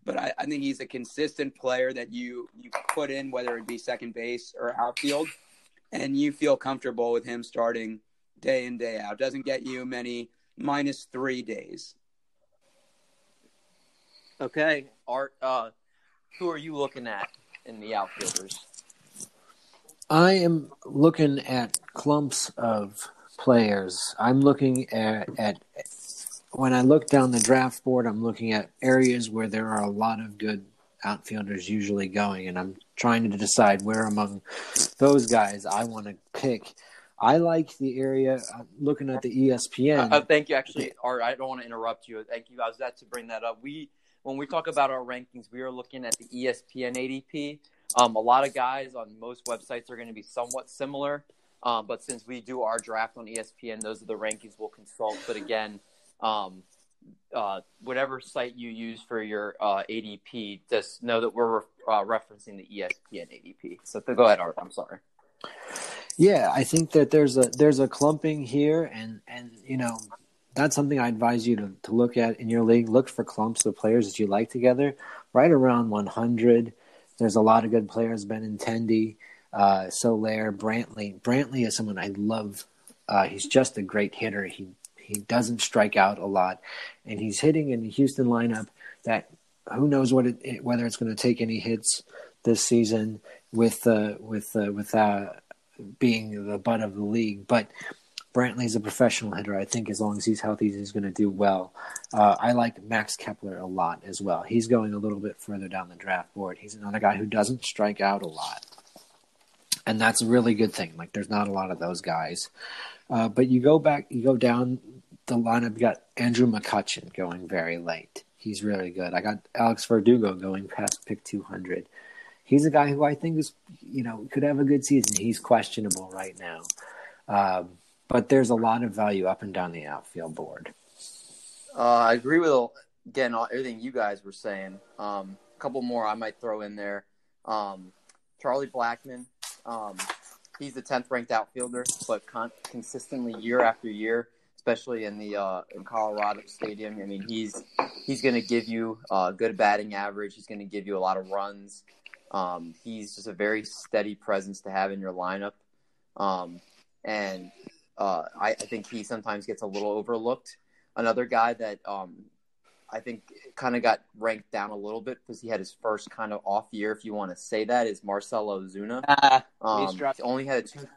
but 0.05 0.17
I, 0.17 0.31
I 0.37 0.45
think 0.45 0.63
he's 0.63 0.79
a 0.79 0.85
consistent 0.85 1.53
player 1.53 1.91
that 1.91 2.09
you 2.09 2.47
you 2.57 2.69
put 2.93 3.11
in, 3.11 3.29
whether 3.29 3.57
it 3.57 3.67
be 3.67 3.77
second 3.77 4.13
base 4.13 4.55
or 4.57 4.79
outfield, 4.79 5.27
and 5.91 6.15
you 6.15 6.31
feel 6.31 6.55
comfortable 6.55 7.11
with 7.11 7.25
him 7.25 7.43
starting 7.43 7.99
day 8.39 8.65
in 8.65 8.77
day 8.77 8.97
out. 8.99 9.17
Doesn't 9.17 9.45
get 9.45 9.65
you 9.65 9.85
many 9.85 10.29
minus 10.57 11.09
three 11.11 11.41
days. 11.41 11.95
Okay, 14.39 14.85
Art. 15.07 15.33
Uh, 15.41 15.69
who 16.39 16.49
are 16.49 16.57
you 16.57 16.75
looking 16.75 17.07
at 17.07 17.29
in 17.65 17.79
the 17.79 17.95
outfielders? 17.95 18.59
I 20.09 20.33
am 20.33 20.71
looking 20.85 21.39
at 21.39 21.79
clumps 21.93 22.51
of 22.57 23.07
players. 23.37 24.15
I'm 24.19 24.41
looking 24.41 24.89
at, 24.91 25.29
at 25.37 25.57
when 26.51 26.73
I 26.73 26.81
look 26.81 27.07
down 27.07 27.31
the 27.31 27.39
draft 27.39 27.83
board, 27.83 28.05
I'm 28.05 28.23
looking 28.23 28.53
at 28.53 28.69
areas 28.81 29.29
where 29.29 29.47
there 29.47 29.67
are 29.69 29.83
a 29.83 29.89
lot 29.89 30.19
of 30.19 30.37
good 30.37 30.65
outfielders 31.03 31.69
usually 31.69 32.07
going, 32.07 32.47
and 32.47 32.57
I'm 32.57 32.75
trying 32.95 33.29
to 33.29 33.37
decide 33.37 33.81
where 33.81 34.03
among 34.03 34.41
those 34.97 35.27
guys 35.27 35.65
I 35.65 35.83
want 35.83 36.07
to 36.07 36.15
pick. 36.33 36.73
I 37.19 37.37
like 37.37 37.77
the 37.77 37.99
area. 37.99 38.35
uh, 38.35 38.63
looking 38.79 39.09
at 39.09 39.21
the 39.21 39.49
ESPN. 39.49 40.11
Uh, 40.11 40.21
thank 40.21 40.49
you. 40.49 40.55
Actually, 40.55 40.93
Art, 41.01 41.21
I 41.21 41.35
don't 41.35 41.47
want 41.47 41.61
to 41.61 41.65
interrupt 41.65 42.07
you. 42.07 42.23
Thank 42.29 42.49
you. 42.49 42.61
I 42.61 42.67
was 42.67 42.75
about 42.75 42.97
to 42.97 43.05
bring 43.05 43.27
that 43.27 43.43
up. 43.43 43.59
We, 43.61 43.89
when 44.25 44.37
we 44.37 44.47
talk 44.47 44.65
about 44.65 44.89
our 44.89 45.01
rankings, 45.01 45.51
we 45.51 45.61
are 45.61 45.69
looking 45.69 46.03
at 46.03 46.17
the 46.17 46.25
ESPN 46.25 46.95
ADP. 46.95 47.59
Um, 47.95 48.15
a 48.15 48.19
lot 48.19 48.45
of 48.45 48.55
guys 48.55 48.95
on 48.95 49.19
most 49.19 49.45
websites 49.45 49.91
are 49.91 49.95
going 49.95 50.07
to 50.07 50.15
be 50.15 50.23
somewhat 50.23 50.67
similar, 50.67 51.23
um, 51.61 51.85
but 51.85 52.03
since 52.03 52.25
we 52.25 52.41
do 52.41 52.63
our 52.63 52.79
draft 52.79 53.17
on 53.17 53.27
ESPN, 53.27 53.81
those 53.81 54.01
are 54.01 54.05
the 54.05 54.17
rankings 54.17 54.53
we'll 54.57 54.69
consult. 54.69 55.15
But 55.27 55.35
again, 55.35 55.79
um, 56.21 56.63
uh, 57.35 57.61
whatever 57.81 58.19
site 58.19 58.55
you 58.55 58.71
use 58.71 58.99
for 59.07 59.21
your 59.21 59.55
uh, 59.61 59.83
ADP, 59.87 60.61
just 60.71 61.03
know 61.03 61.21
that 61.21 61.29
we're 61.29 61.59
uh, 61.59 62.03
referencing 62.03 62.57
the 62.57 62.67
ESPN 62.73 63.27
ADP. 63.29 63.77
So 63.83 63.99
go 63.99 64.25
ahead, 64.25 64.39
Art. 64.39 64.55
I'm 64.57 64.71
sorry. 64.71 64.97
Yeah, 66.17 66.49
I 66.51 66.63
think 66.63 66.91
that 66.91 67.11
there's 67.11 67.37
a 67.37 67.51
there's 67.59 67.79
a 67.79 67.87
clumping 67.87 68.43
here, 68.43 68.89
and 68.91 69.21
and 69.27 69.51
you 69.67 69.77
know 69.77 69.99
that's 70.55 70.75
something 70.75 70.99
I 70.99 71.09
advise 71.09 71.47
you 71.47 71.57
to, 71.57 71.71
to 71.83 71.91
look 71.91 72.17
at 72.17 72.39
in 72.39 72.49
your 72.49 72.63
league. 72.63 72.89
Look 72.89 73.09
for 73.09 73.23
clumps 73.23 73.65
of 73.65 73.75
players 73.75 74.07
that 74.07 74.19
you 74.19 74.27
like 74.27 74.49
together, 74.49 74.95
right 75.33 75.51
around 75.51 75.89
100. 75.89 76.73
There's 77.17 77.35
a 77.35 77.41
lot 77.41 77.65
of 77.65 77.71
good 77.71 77.87
players. 77.87 78.25
Benintendi, 78.25 79.15
uh, 79.53 79.89
Soler, 79.89 80.51
Brantley. 80.51 81.19
Brantley 81.21 81.67
is 81.67 81.75
someone 81.75 81.97
I 81.97 82.11
love. 82.17 82.65
Uh, 83.07 83.25
he's 83.25 83.45
just 83.45 83.77
a 83.77 83.81
great 83.81 84.15
hitter. 84.15 84.45
He 84.45 84.69
he 84.97 85.15
doesn't 85.15 85.61
strike 85.61 85.95
out 85.95 86.17
a 86.17 86.25
lot, 86.25 86.61
and 87.05 87.19
he's 87.19 87.39
hitting 87.39 87.69
in 87.69 87.83
the 87.83 87.89
Houston 87.89 88.25
lineup 88.25 88.67
that 89.03 89.29
who 89.71 89.87
knows 89.87 90.11
what 90.11 90.25
it, 90.25 90.37
it 90.43 90.63
whether 90.63 90.85
it's 90.85 90.97
going 90.97 91.15
to 91.15 91.21
take 91.21 91.41
any 91.41 91.59
hits 91.59 92.01
this 92.43 92.65
season 92.65 93.21
with 93.53 93.85
uh, 93.85 94.15
with 94.19 94.55
uh, 94.55 94.71
with 94.71 94.95
uh, 94.95 95.27
being 95.99 96.47
the 96.47 96.57
butt 96.57 96.81
of 96.81 96.95
the 96.95 97.03
league, 97.03 97.45
but. 97.47 97.67
Brantley's 98.35 98.75
a 98.75 98.81
professional 98.81 99.31
hitter. 99.31 99.57
I 99.57 99.63
think 99.63 99.89
as 99.89 100.01
long 100.01 100.17
as 100.17 100.25
he's 100.25 100.41
healthy, 100.41 100.69
he's 100.69 100.91
going 100.91 101.03
to 101.03 101.09
do 101.09 101.29
well. 101.29 101.71
Uh, 102.13 102.35
I 102.37 102.51
like 102.51 102.83
Max 102.83 103.15
Kepler 103.15 103.57
a 103.57 103.65
lot 103.65 104.01
as 104.05 104.21
well. 104.21 104.43
He's 104.43 104.67
going 104.67 104.93
a 104.93 104.97
little 104.97 105.21
bit 105.21 105.39
further 105.39 105.69
down 105.69 105.87
the 105.87 105.95
draft 105.95 106.33
board. 106.35 106.57
He's 106.59 106.75
another 106.75 106.99
guy 106.99 107.15
who 107.15 107.25
doesn't 107.25 107.63
strike 107.63 108.01
out 108.01 108.23
a 108.23 108.27
lot, 108.27 108.65
and 109.87 110.01
that's 110.01 110.21
a 110.21 110.25
really 110.25 110.53
good 110.53 110.73
thing. 110.73 110.95
Like 110.97 111.13
there's 111.13 111.29
not 111.29 111.47
a 111.47 111.53
lot 111.53 111.71
of 111.71 111.79
those 111.79 112.01
guys. 112.01 112.49
Uh, 113.09 113.29
but 113.29 113.47
you 113.47 113.61
go 113.61 113.79
back, 113.79 114.07
you 114.09 114.21
go 114.21 114.35
down 114.35 114.79
the 115.27 115.35
lineup. 115.35 115.75
You 115.75 115.79
got 115.79 116.01
Andrew 116.17 116.45
McCutchen 116.45 117.13
going 117.13 117.47
very 117.47 117.77
late. 117.77 118.25
He's 118.35 118.65
really 118.65 118.89
good. 118.89 119.13
I 119.13 119.21
got 119.21 119.47
Alex 119.55 119.85
Verdugo 119.85 120.33
going 120.33 120.67
past 120.67 121.05
pick 121.05 121.23
200. 121.23 121.87
He's 122.43 122.65
a 122.65 122.69
guy 122.69 122.89
who 122.89 123.05
I 123.05 123.15
think 123.15 123.39
is, 123.39 123.53
you 123.81 124.03
know, 124.03 124.27
could 124.29 124.43
have 124.43 124.59
a 124.59 124.65
good 124.65 124.83
season. 124.83 125.15
He's 125.17 125.39
questionable 125.39 126.11
right 126.13 126.37
now. 126.37 126.61
Um, 127.27 127.69
but 128.07 128.29
there's 128.29 128.49
a 128.49 128.55
lot 128.55 128.83
of 128.83 128.91
value 128.91 129.25
up 129.25 129.41
and 129.41 129.53
down 129.53 129.71
the 129.71 129.85
outfield 129.85 130.35
board. 130.35 130.73
Uh, 131.77 131.81
I 131.81 132.13
agree 132.13 132.39
with 132.39 132.69
again 133.07 133.33
all, 133.33 133.47
everything 133.51 133.79
you 133.79 133.91
guys 133.91 134.23
were 134.23 134.31
saying. 134.31 134.79
Um, 134.97 135.37
a 135.55 135.59
couple 135.59 135.81
more 135.81 136.05
I 136.07 136.15
might 136.15 136.39
throw 136.39 136.61
in 136.61 136.75
there. 136.75 137.05
Um, 137.45 137.91
Charlie 138.41 138.67
Blackmon, 138.67 139.25
um, 139.65 139.97
he's 140.59 140.73
the 140.73 140.81
tenth 140.81 141.07
ranked 141.09 141.31
outfielder, 141.31 141.83
but 142.07 142.25
con- 142.25 142.51
consistently 142.63 143.39
year 143.41 143.61
after 143.61 143.89
year, 143.89 144.29
especially 144.55 145.05
in 145.05 145.17
the 145.17 145.37
uh, 145.37 145.61
in 145.75 145.83
Colorado 145.83 146.41
Stadium. 146.45 146.99
I 147.01 147.05
mean, 147.05 147.25
he's 147.27 147.63
he's 148.05 148.21
going 148.21 148.35
to 148.35 148.41
give 148.41 148.65
you 148.65 148.99
a 149.11 149.33
good 149.33 149.57
batting 149.57 149.93
average. 149.93 150.35
He's 150.35 150.47
going 150.47 150.59
to 150.59 150.65
give 150.65 150.87
you 150.87 150.97
a 150.97 150.99
lot 150.99 151.17
of 151.17 151.29
runs. 151.29 151.83
Um, 152.31 152.73
he's 152.83 153.15
just 153.15 153.27
a 153.27 153.33
very 153.33 153.63
steady 153.63 154.15
presence 154.15 154.61
to 154.61 154.71
have 154.71 154.91
in 154.91 154.99
your 154.99 155.13
lineup, 155.13 155.53
um, 156.17 156.59
and 157.03 157.51
uh, 157.97 158.23
I, 158.39 158.51
I 158.51 158.53
think 158.53 158.89
he 158.89 159.03
sometimes 159.03 159.45
gets 159.45 159.61
a 159.61 159.67
little 159.67 159.91
overlooked. 159.91 160.57
Another 160.95 161.25
guy 161.25 161.53
that 161.53 161.79
um, 161.85 162.15
I 162.89 162.99
think 162.99 163.23
kind 163.55 163.75
of 163.75 163.81
got 163.81 164.01
ranked 164.17 164.51
down 164.51 164.69
a 164.69 164.75
little 164.75 165.01
bit 165.01 165.17
because 165.19 165.41
he 165.41 165.47
had 165.47 165.59
his 165.59 165.75
first 165.81 166.09
kind 166.09 166.33
of 166.33 166.41
off 166.45 166.67
year, 166.71 166.91
if 166.91 167.03
you 167.03 167.13
want 167.13 167.31
to 167.31 167.37
say 167.37 167.65
that, 167.65 167.87
is 167.87 168.03
Marcell 168.03 168.47
Ozuna. 168.47 169.03
Ah, 169.07 169.45
Um, 169.61 169.97
he 170.17 170.23
only 170.23 170.45
had 170.45 170.59
a 170.59 170.67
two, 170.67 170.87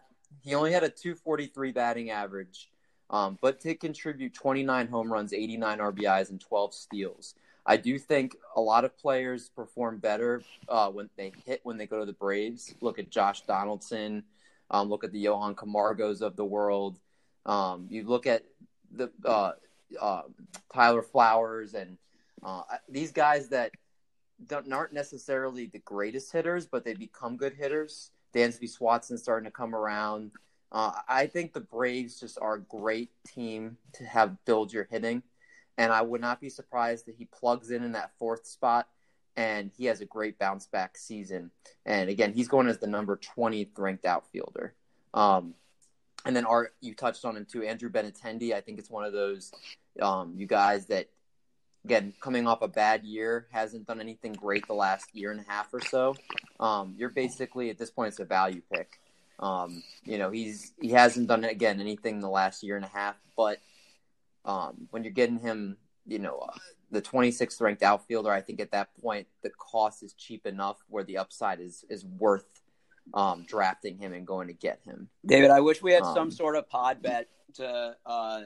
he 0.43 0.55
only 0.55 0.73
had 0.73 0.85
a 0.85 0.89
243 0.89 1.73
batting 1.73 2.11
average, 2.11 2.71
um, 3.11 3.39
but 3.41 3.61
to 3.61 3.75
contribute 3.75 4.35
29 4.35 4.89
home 4.89 5.13
runs, 5.13 5.33
89 5.33 5.79
RBIs, 5.79 6.31
and 6.31 6.41
12 6.41 6.75
steals. 6.75 7.35
I 7.67 7.77
do 7.77 7.99
think 7.99 8.35
a 8.57 8.61
lot 8.61 8.85
of 8.85 8.97
players 8.97 9.51
perform 9.51 9.99
better 9.99 10.43
uh, 10.69 10.89
when 10.89 11.11
they 11.17 11.33
hit 11.45 11.61
when 11.65 11.77
they 11.77 11.87
go 11.87 11.99
to 12.01 12.07
the 12.07 12.15
Braves. 12.15 12.75
Look 12.81 12.99
at 12.99 13.11
Josh 13.11 13.43
Donaldson. 13.43 14.25
Um, 14.71 14.89
look 14.89 15.05
at 15.05 15.13
the 15.13 15.19
Johan 15.19 15.55
Camargos 15.55 16.21
of 16.21 16.37
the 16.37 16.45
world. 16.45 16.99
Um, 17.47 17.87
you 17.89 18.07
look 18.07 18.27
at 18.27 18.45
the 18.91 19.11
uh, 19.25 19.53
uh, 20.01 20.23
Tyler 20.73 21.03
Flowers 21.03 21.75
and 21.75 21.97
uh, 22.43 22.63
these 22.89 23.13
guys 23.13 23.49
that 23.49 23.73
aren't 24.71 24.93
necessarily 24.93 25.67
the 25.67 25.81
greatest 25.81 26.33
hitters, 26.33 26.67
but 26.67 26.85
they 26.85 26.95
become 26.95 27.37
good 27.37 27.55
hitters. 27.55 28.11
Dansby 28.35 28.69
Swanson's 28.69 29.23
starting 29.23 29.47
to 29.47 29.51
come 29.51 29.75
around. 29.75 30.33
Uh, 30.71 30.93
I 31.09 31.27
think 31.27 31.53
the 31.53 31.61
Braves 31.61 32.21
just 32.21 32.39
are 32.41 32.55
a 32.55 32.61
great 32.61 33.11
team 33.27 33.79
to 33.95 34.05
have 34.05 34.45
build 34.45 34.73
your 34.73 34.87
hitting, 34.91 35.23
and 35.79 35.91
I 35.91 36.03
would 36.03 36.21
not 36.21 36.41
be 36.41 36.51
surprised 36.51 37.07
that 37.07 37.15
he 37.17 37.25
plugs 37.25 37.71
in 37.71 37.83
in 37.83 37.93
that 37.93 38.13
fourth 38.19 38.47
spot 38.47 38.87
and 39.39 39.71
he 39.79 39.85
has 39.85 40.01
a 40.01 40.05
great 40.05 40.37
bounce 40.37 40.67
back 40.67 40.99
season. 40.99 41.53
And 41.87 42.11
again, 42.11 42.33
he's 42.33 42.49
going 42.49 42.67
as 42.67 42.79
the 42.79 42.89
number 42.89 43.17
20th 43.17 43.71
ranked 43.79 44.05
outfielder. 44.05 44.75
Um, 45.15 45.55
and 46.27 46.35
then 46.35 46.45
Art, 46.45 46.75
you 46.81 46.93
touched 46.93 47.25
on 47.25 47.37
him 47.37 47.47
too, 47.49 47.63
Andrew 47.63 47.89
Benintendi. 47.89 48.53
I 48.53 48.61
think 48.61 48.81
it's 48.81 48.91
one 48.91 49.05
of 49.05 49.13
those 49.13 49.53
um, 50.03 50.35
you 50.37 50.47
guys 50.47 50.87
that 50.87 51.09
again 51.85 52.13
coming 52.21 52.49
off 52.49 52.63
a 52.63 52.69
bad 52.69 53.05
year, 53.05 53.47
hasn't 53.53 53.87
done 53.87 54.01
anything 54.01 54.33
great 54.33 54.67
the 54.67 54.75
last 54.75 55.15
year 55.15 55.31
and 55.31 55.41
a 55.41 55.45
half 55.49 55.73
or 55.73 55.81
so. 55.81 56.17
Um, 56.59 56.95
you're 56.99 57.09
basically 57.09 57.71
at 57.71 57.79
this 57.79 57.93
point 57.93 58.09
it's 58.09 58.19
a 58.19 58.25
value 58.25 58.63
pick. 58.73 58.99
Um, 59.39 59.85
you 60.05 60.19
know, 60.19 60.31
he's 60.31 60.73
he 60.81 60.89
hasn't 60.91 61.29
done 61.29 61.45
again 61.45 61.81
anything 61.81 62.19
the 62.19 62.29
last 62.29 62.65
year 62.65 62.75
and 62.75 62.85
a 62.85 62.89
half, 62.89 63.15
but 63.37 63.61
um, 64.45 64.89
when 64.91 65.05
you're 65.05 65.13
getting 65.13 65.39
him, 65.39 65.77
you 66.09 66.19
know, 66.19 66.39
uh, 66.39 66.59
the 66.91 67.03
26th 67.03 67.61
ranked 67.61 67.83
outfielder, 67.83 68.31
I 68.33 68.41
think 68.41 68.61
at 68.61 68.73
that 68.73 68.89
point 69.01 69.27
the 69.43 69.51
cost 69.51 70.03
is 70.03 70.15
cheap 70.15 70.47
enough 70.47 70.79
where 70.89 71.05
the 71.05 71.19
upside 71.19 71.61
is 71.61 71.85
is 71.89 72.05
worth 72.05 72.47
um, 73.15 73.45
drafting 73.47 73.99
him 73.99 74.13
and 74.13 74.27
going 74.27 74.49
to 74.49 74.55
get 74.55 74.81
him. 74.85 75.09
David, 75.25 75.51
I 75.51 75.61
wish 75.61 75.83
we 75.83 75.93
had 75.93 76.03
Um, 76.03 76.15
some 76.15 76.31
sort 76.31 76.57
of 76.57 76.69
pod 76.69 77.03
bet 77.03 77.29
to 77.55 77.95
uh, 78.07 78.41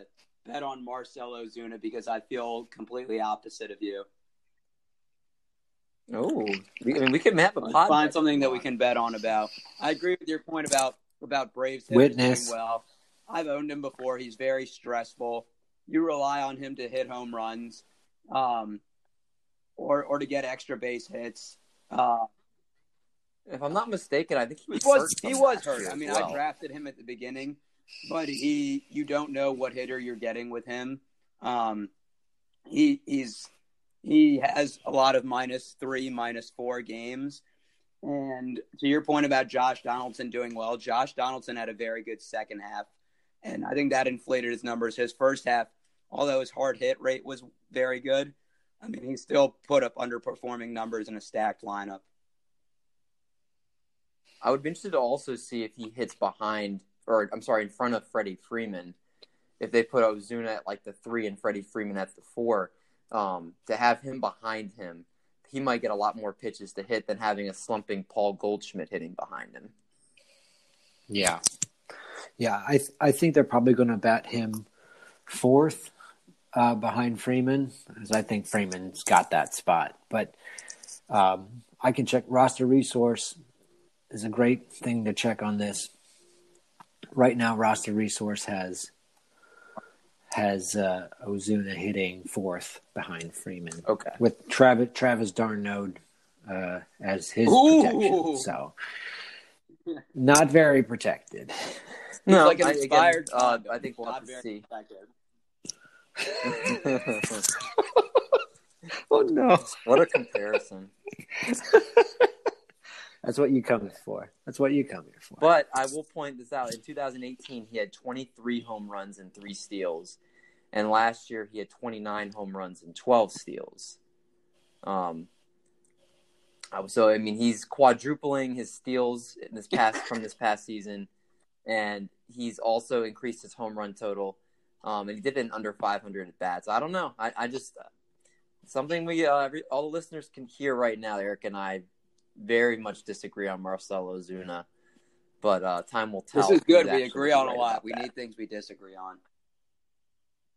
bet 0.44 0.62
on 0.62 0.84
Marcell 0.84 1.32
Ozuna 1.32 1.80
because 1.80 2.08
I 2.08 2.20
feel 2.20 2.64
completely 2.64 3.20
opposite 3.20 3.70
of 3.70 3.78
you. 3.80 4.04
Oh, 6.12 6.44
I 6.46 6.84
mean, 6.84 7.12
we 7.12 7.18
can 7.18 7.38
have 7.38 7.56
a 7.56 7.60
pod 7.60 7.88
find 7.88 8.12
something 8.12 8.40
that 8.40 8.50
we 8.50 8.58
can 8.58 8.76
bet 8.76 8.96
on 8.96 9.14
about. 9.14 9.50
I 9.80 9.90
agree 9.90 10.16
with 10.18 10.28
your 10.28 10.40
point 10.40 10.66
about 10.66 10.96
about 11.22 11.54
Braves 11.54 11.86
Witness. 11.88 12.50
well. 12.50 12.84
I've 13.28 13.46
owned 13.46 13.70
him 13.70 13.80
before. 13.80 14.18
He's 14.18 14.34
very 14.34 14.66
stressful. 14.66 15.46
You 15.92 16.06
rely 16.06 16.42
on 16.42 16.56
him 16.56 16.76
to 16.76 16.88
hit 16.88 17.06
home 17.08 17.34
runs, 17.34 17.84
um, 18.30 18.80
or 19.76 20.02
or 20.04 20.18
to 20.18 20.26
get 20.26 20.44
extra 20.44 20.76
base 20.76 21.06
hits. 21.06 21.58
Uh, 21.90 22.26
If 23.46 23.62
I'm 23.62 23.72
not 23.72 23.88
mistaken, 23.90 24.38
I 24.38 24.46
think 24.46 24.60
he 24.60 24.66
he 24.66 24.72
was 24.72 24.84
was 24.84 25.14
hurt 25.22 25.28
he 25.28 25.34
was 25.34 25.64
hurt. 25.64 25.92
I 25.92 25.94
mean, 25.94 26.10
well. 26.10 26.24
I 26.24 26.32
drafted 26.32 26.70
him 26.70 26.86
at 26.86 26.96
the 26.96 27.02
beginning, 27.02 27.56
but 28.08 28.28
he 28.28 28.86
you 28.88 29.04
don't 29.04 29.32
know 29.32 29.52
what 29.52 29.72
hitter 29.74 29.98
you're 29.98 30.16
getting 30.16 30.48
with 30.48 30.64
him. 30.64 31.00
Um, 31.40 31.88
he 32.64 33.02
he's 33.04 33.48
he 34.02 34.38
has 34.38 34.78
a 34.86 34.90
lot 34.90 35.16
of 35.16 35.24
minus 35.24 35.76
three, 35.78 36.08
minus 36.08 36.50
four 36.56 36.80
games. 36.82 37.42
And 38.02 38.60
to 38.80 38.88
your 38.88 39.02
point 39.02 39.26
about 39.26 39.48
Josh 39.48 39.82
Donaldson 39.82 40.30
doing 40.30 40.54
well, 40.54 40.76
Josh 40.76 41.14
Donaldson 41.14 41.56
had 41.56 41.68
a 41.68 41.74
very 41.74 42.02
good 42.02 42.20
second 42.20 42.60
half, 42.60 42.86
and 43.42 43.64
I 43.64 43.74
think 43.74 43.92
that 43.92 44.06
inflated 44.08 44.50
his 44.50 44.64
numbers. 44.64 44.96
His 44.96 45.12
first 45.12 45.46
half, 45.46 45.68
although 46.12 46.40
his 46.40 46.50
hard 46.50 46.76
hit 46.76 47.00
rate 47.00 47.24
was 47.24 47.42
very 47.72 47.98
good, 47.98 48.34
I 48.80 48.88
mean 48.88 49.04
he 49.04 49.16
still 49.16 49.56
put 49.66 49.82
up 49.82 49.96
underperforming 49.96 50.70
numbers 50.70 51.08
in 51.08 51.16
a 51.16 51.20
stacked 51.20 51.64
lineup. 51.64 52.00
I 54.42 54.50
would 54.50 54.62
be 54.62 54.68
interested 54.68 54.92
to 54.92 54.98
also 54.98 55.36
see 55.36 55.62
if 55.62 55.74
he 55.74 55.90
hits 55.90 56.14
behind, 56.14 56.80
or 57.06 57.28
I'm 57.32 57.42
sorry, 57.42 57.62
in 57.62 57.68
front 57.68 57.94
of 57.94 58.06
Freddie 58.08 58.36
Freeman. 58.36 58.94
If 59.60 59.70
they 59.70 59.84
put 59.84 60.04
Ozuna 60.04 60.56
at 60.56 60.66
like 60.66 60.82
the 60.82 60.92
three 60.92 61.26
and 61.26 61.38
Freddie 61.38 61.62
Freeman 61.62 61.96
at 61.96 62.14
the 62.16 62.22
four, 62.34 62.72
um, 63.12 63.52
to 63.68 63.76
have 63.76 64.00
him 64.00 64.20
behind 64.20 64.72
him, 64.72 65.04
he 65.48 65.60
might 65.60 65.82
get 65.82 65.92
a 65.92 65.94
lot 65.94 66.16
more 66.16 66.32
pitches 66.32 66.72
to 66.72 66.82
hit 66.82 67.06
than 67.06 67.18
having 67.18 67.48
a 67.48 67.54
slumping 67.54 68.04
Paul 68.04 68.32
Goldschmidt 68.32 68.88
hitting 68.90 69.14
behind 69.14 69.54
him. 69.54 69.68
Yeah, 71.08 71.38
yeah. 72.36 72.62
I 72.66 72.78
th- 72.78 72.90
I 73.00 73.12
think 73.12 73.34
they're 73.34 73.44
probably 73.44 73.74
going 73.74 73.88
to 73.88 73.96
bat 73.96 74.26
him 74.26 74.66
fourth 75.26 75.90
uh, 76.54 76.74
behind 76.74 77.20
Freeman, 77.20 77.72
because 77.88 78.10
I 78.12 78.22
think 78.22 78.46
Freeman's 78.46 79.04
got 79.04 79.30
that 79.30 79.54
spot. 79.54 79.96
But 80.08 80.34
um, 81.08 81.62
I 81.80 81.92
can 81.92 82.06
check 82.06 82.24
roster 82.28 82.66
resource 82.66 83.34
is 84.10 84.24
a 84.24 84.28
great 84.28 84.72
thing 84.72 85.04
to 85.06 85.12
check 85.12 85.42
on 85.42 85.58
this. 85.58 85.88
Right 87.14 87.36
now, 87.36 87.56
roster 87.56 87.92
resource 87.92 88.44
has 88.44 88.90
has 90.34 90.74
uh, 90.76 91.08
Ozuna 91.26 91.74
hitting 91.74 92.22
fourth 92.24 92.80
behind 92.94 93.34
Freeman 93.34 93.82
Okay. 93.86 94.10
with 94.18 94.48
Travis 94.48 94.88
Travis 94.94 95.30
d'Arnaud 95.30 95.92
uh, 96.50 96.80
as 97.02 97.30
his 97.30 97.48
Ooh. 97.50 97.82
protection. 97.82 98.36
So 98.38 98.72
not 100.14 100.50
very 100.50 100.82
protected. 100.82 101.52
No, 102.24 102.46
like 102.46 102.60
an 102.60 102.66
I- 102.66 102.70
again, 102.70 102.82
inspired. 102.82 103.28
uh. 103.32 103.58
I 103.70 103.78
think 103.78 103.98
we'll 103.98 104.10
have 104.12 104.22
to 104.22 104.26
very 104.26 104.42
see. 104.42 104.64
Oh 109.10 109.20
no. 109.20 109.58
what 109.84 110.00
a 110.00 110.06
comparison! 110.06 110.90
That's 113.22 113.38
what 113.38 113.50
you 113.50 113.62
come 113.62 113.90
for. 114.04 114.32
That's 114.44 114.58
what 114.58 114.72
you 114.72 114.84
come 114.84 115.04
here 115.04 115.20
for. 115.20 115.36
But 115.40 115.68
I 115.74 115.86
will 115.86 116.02
point 116.02 116.38
this 116.38 116.52
out. 116.52 116.74
In 116.74 116.80
2018, 116.80 117.68
he 117.70 117.78
had 117.78 117.92
23 117.92 118.62
home 118.62 118.90
runs 118.90 119.18
and 119.18 119.32
three 119.32 119.54
steals, 119.54 120.18
and 120.72 120.90
last 120.90 121.30
year 121.30 121.48
he 121.50 121.58
had 121.58 121.70
29 121.70 122.32
home 122.32 122.56
runs 122.56 122.82
and 122.82 122.96
12 122.96 123.32
steals. 123.32 123.98
Um, 124.82 125.28
so 126.86 127.10
I 127.10 127.18
mean, 127.18 127.36
he's 127.36 127.64
quadrupling 127.64 128.54
his 128.54 128.72
steals 128.72 129.36
in 129.36 129.54
this 129.54 129.68
past 129.68 129.98
from 129.98 130.22
this 130.22 130.34
past 130.34 130.66
season, 130.66 131.06
and 131.66 132.08
he's 132.34 132.58
also 132.58 133.04
increased 133.04 133.42
his 133.42 133.54
home 133.54 133.78
run 133.78 133.94
total. 133.94 134.38
Um, 134.84 135.08
and 135.08 135.16
he 135.16 135.22
did 135.22 135.36
it 135.36 135.40
in 135.40 135.52
under 135.52 135.72
500 135.72 136.28
at 136.28 136.38
bats. 136.38 136.68
I 136.68 136.80
don't 136.80 136.92
know. 136.92 137.14
I, 137.18 137.32
I 137.36 137.48
just 137.48 137.76
uh, 137.78 137.84
something 138.66 139.04
we 139.04 139.26
uh, 139.26 139.38
every, 139.38 139.62
all 139.70 139.82
the 139.82 139.96
listeners 139.96 140.28
can 140.32 140.46
hear 140.46 140.74
right 140.74 140.98
now. 140.98 141.18
Eric 141.18 141.44
and 141.44 141.56
I 141.56 141.82
very 142.36 142.76
much 142.76 143.04
disagree 143.04 143.48
on 143.48 143.60
Marcell 143.60 144.06
Ozuna, 144.06 144.64
but 145.40 145.62
uh, 145.62 145.82
time 145.82 146.12
will 146.12 146.22
tell. 146.22 146.48
This 146.48 146.58
is 146.58 146.64
good. 146.64 146.86
We 146.86 147.02
agree 147.02 147.32
on 147.32 147.48
a 147.48 147.54
lot. 147.54 147.84
We 147.84 147.92
that. 147.92 148.02
need 148.02 148.14
things 148.14 148.36
we 148.36 148.46
disagree 148.46 148.96
on. 148.96 149.18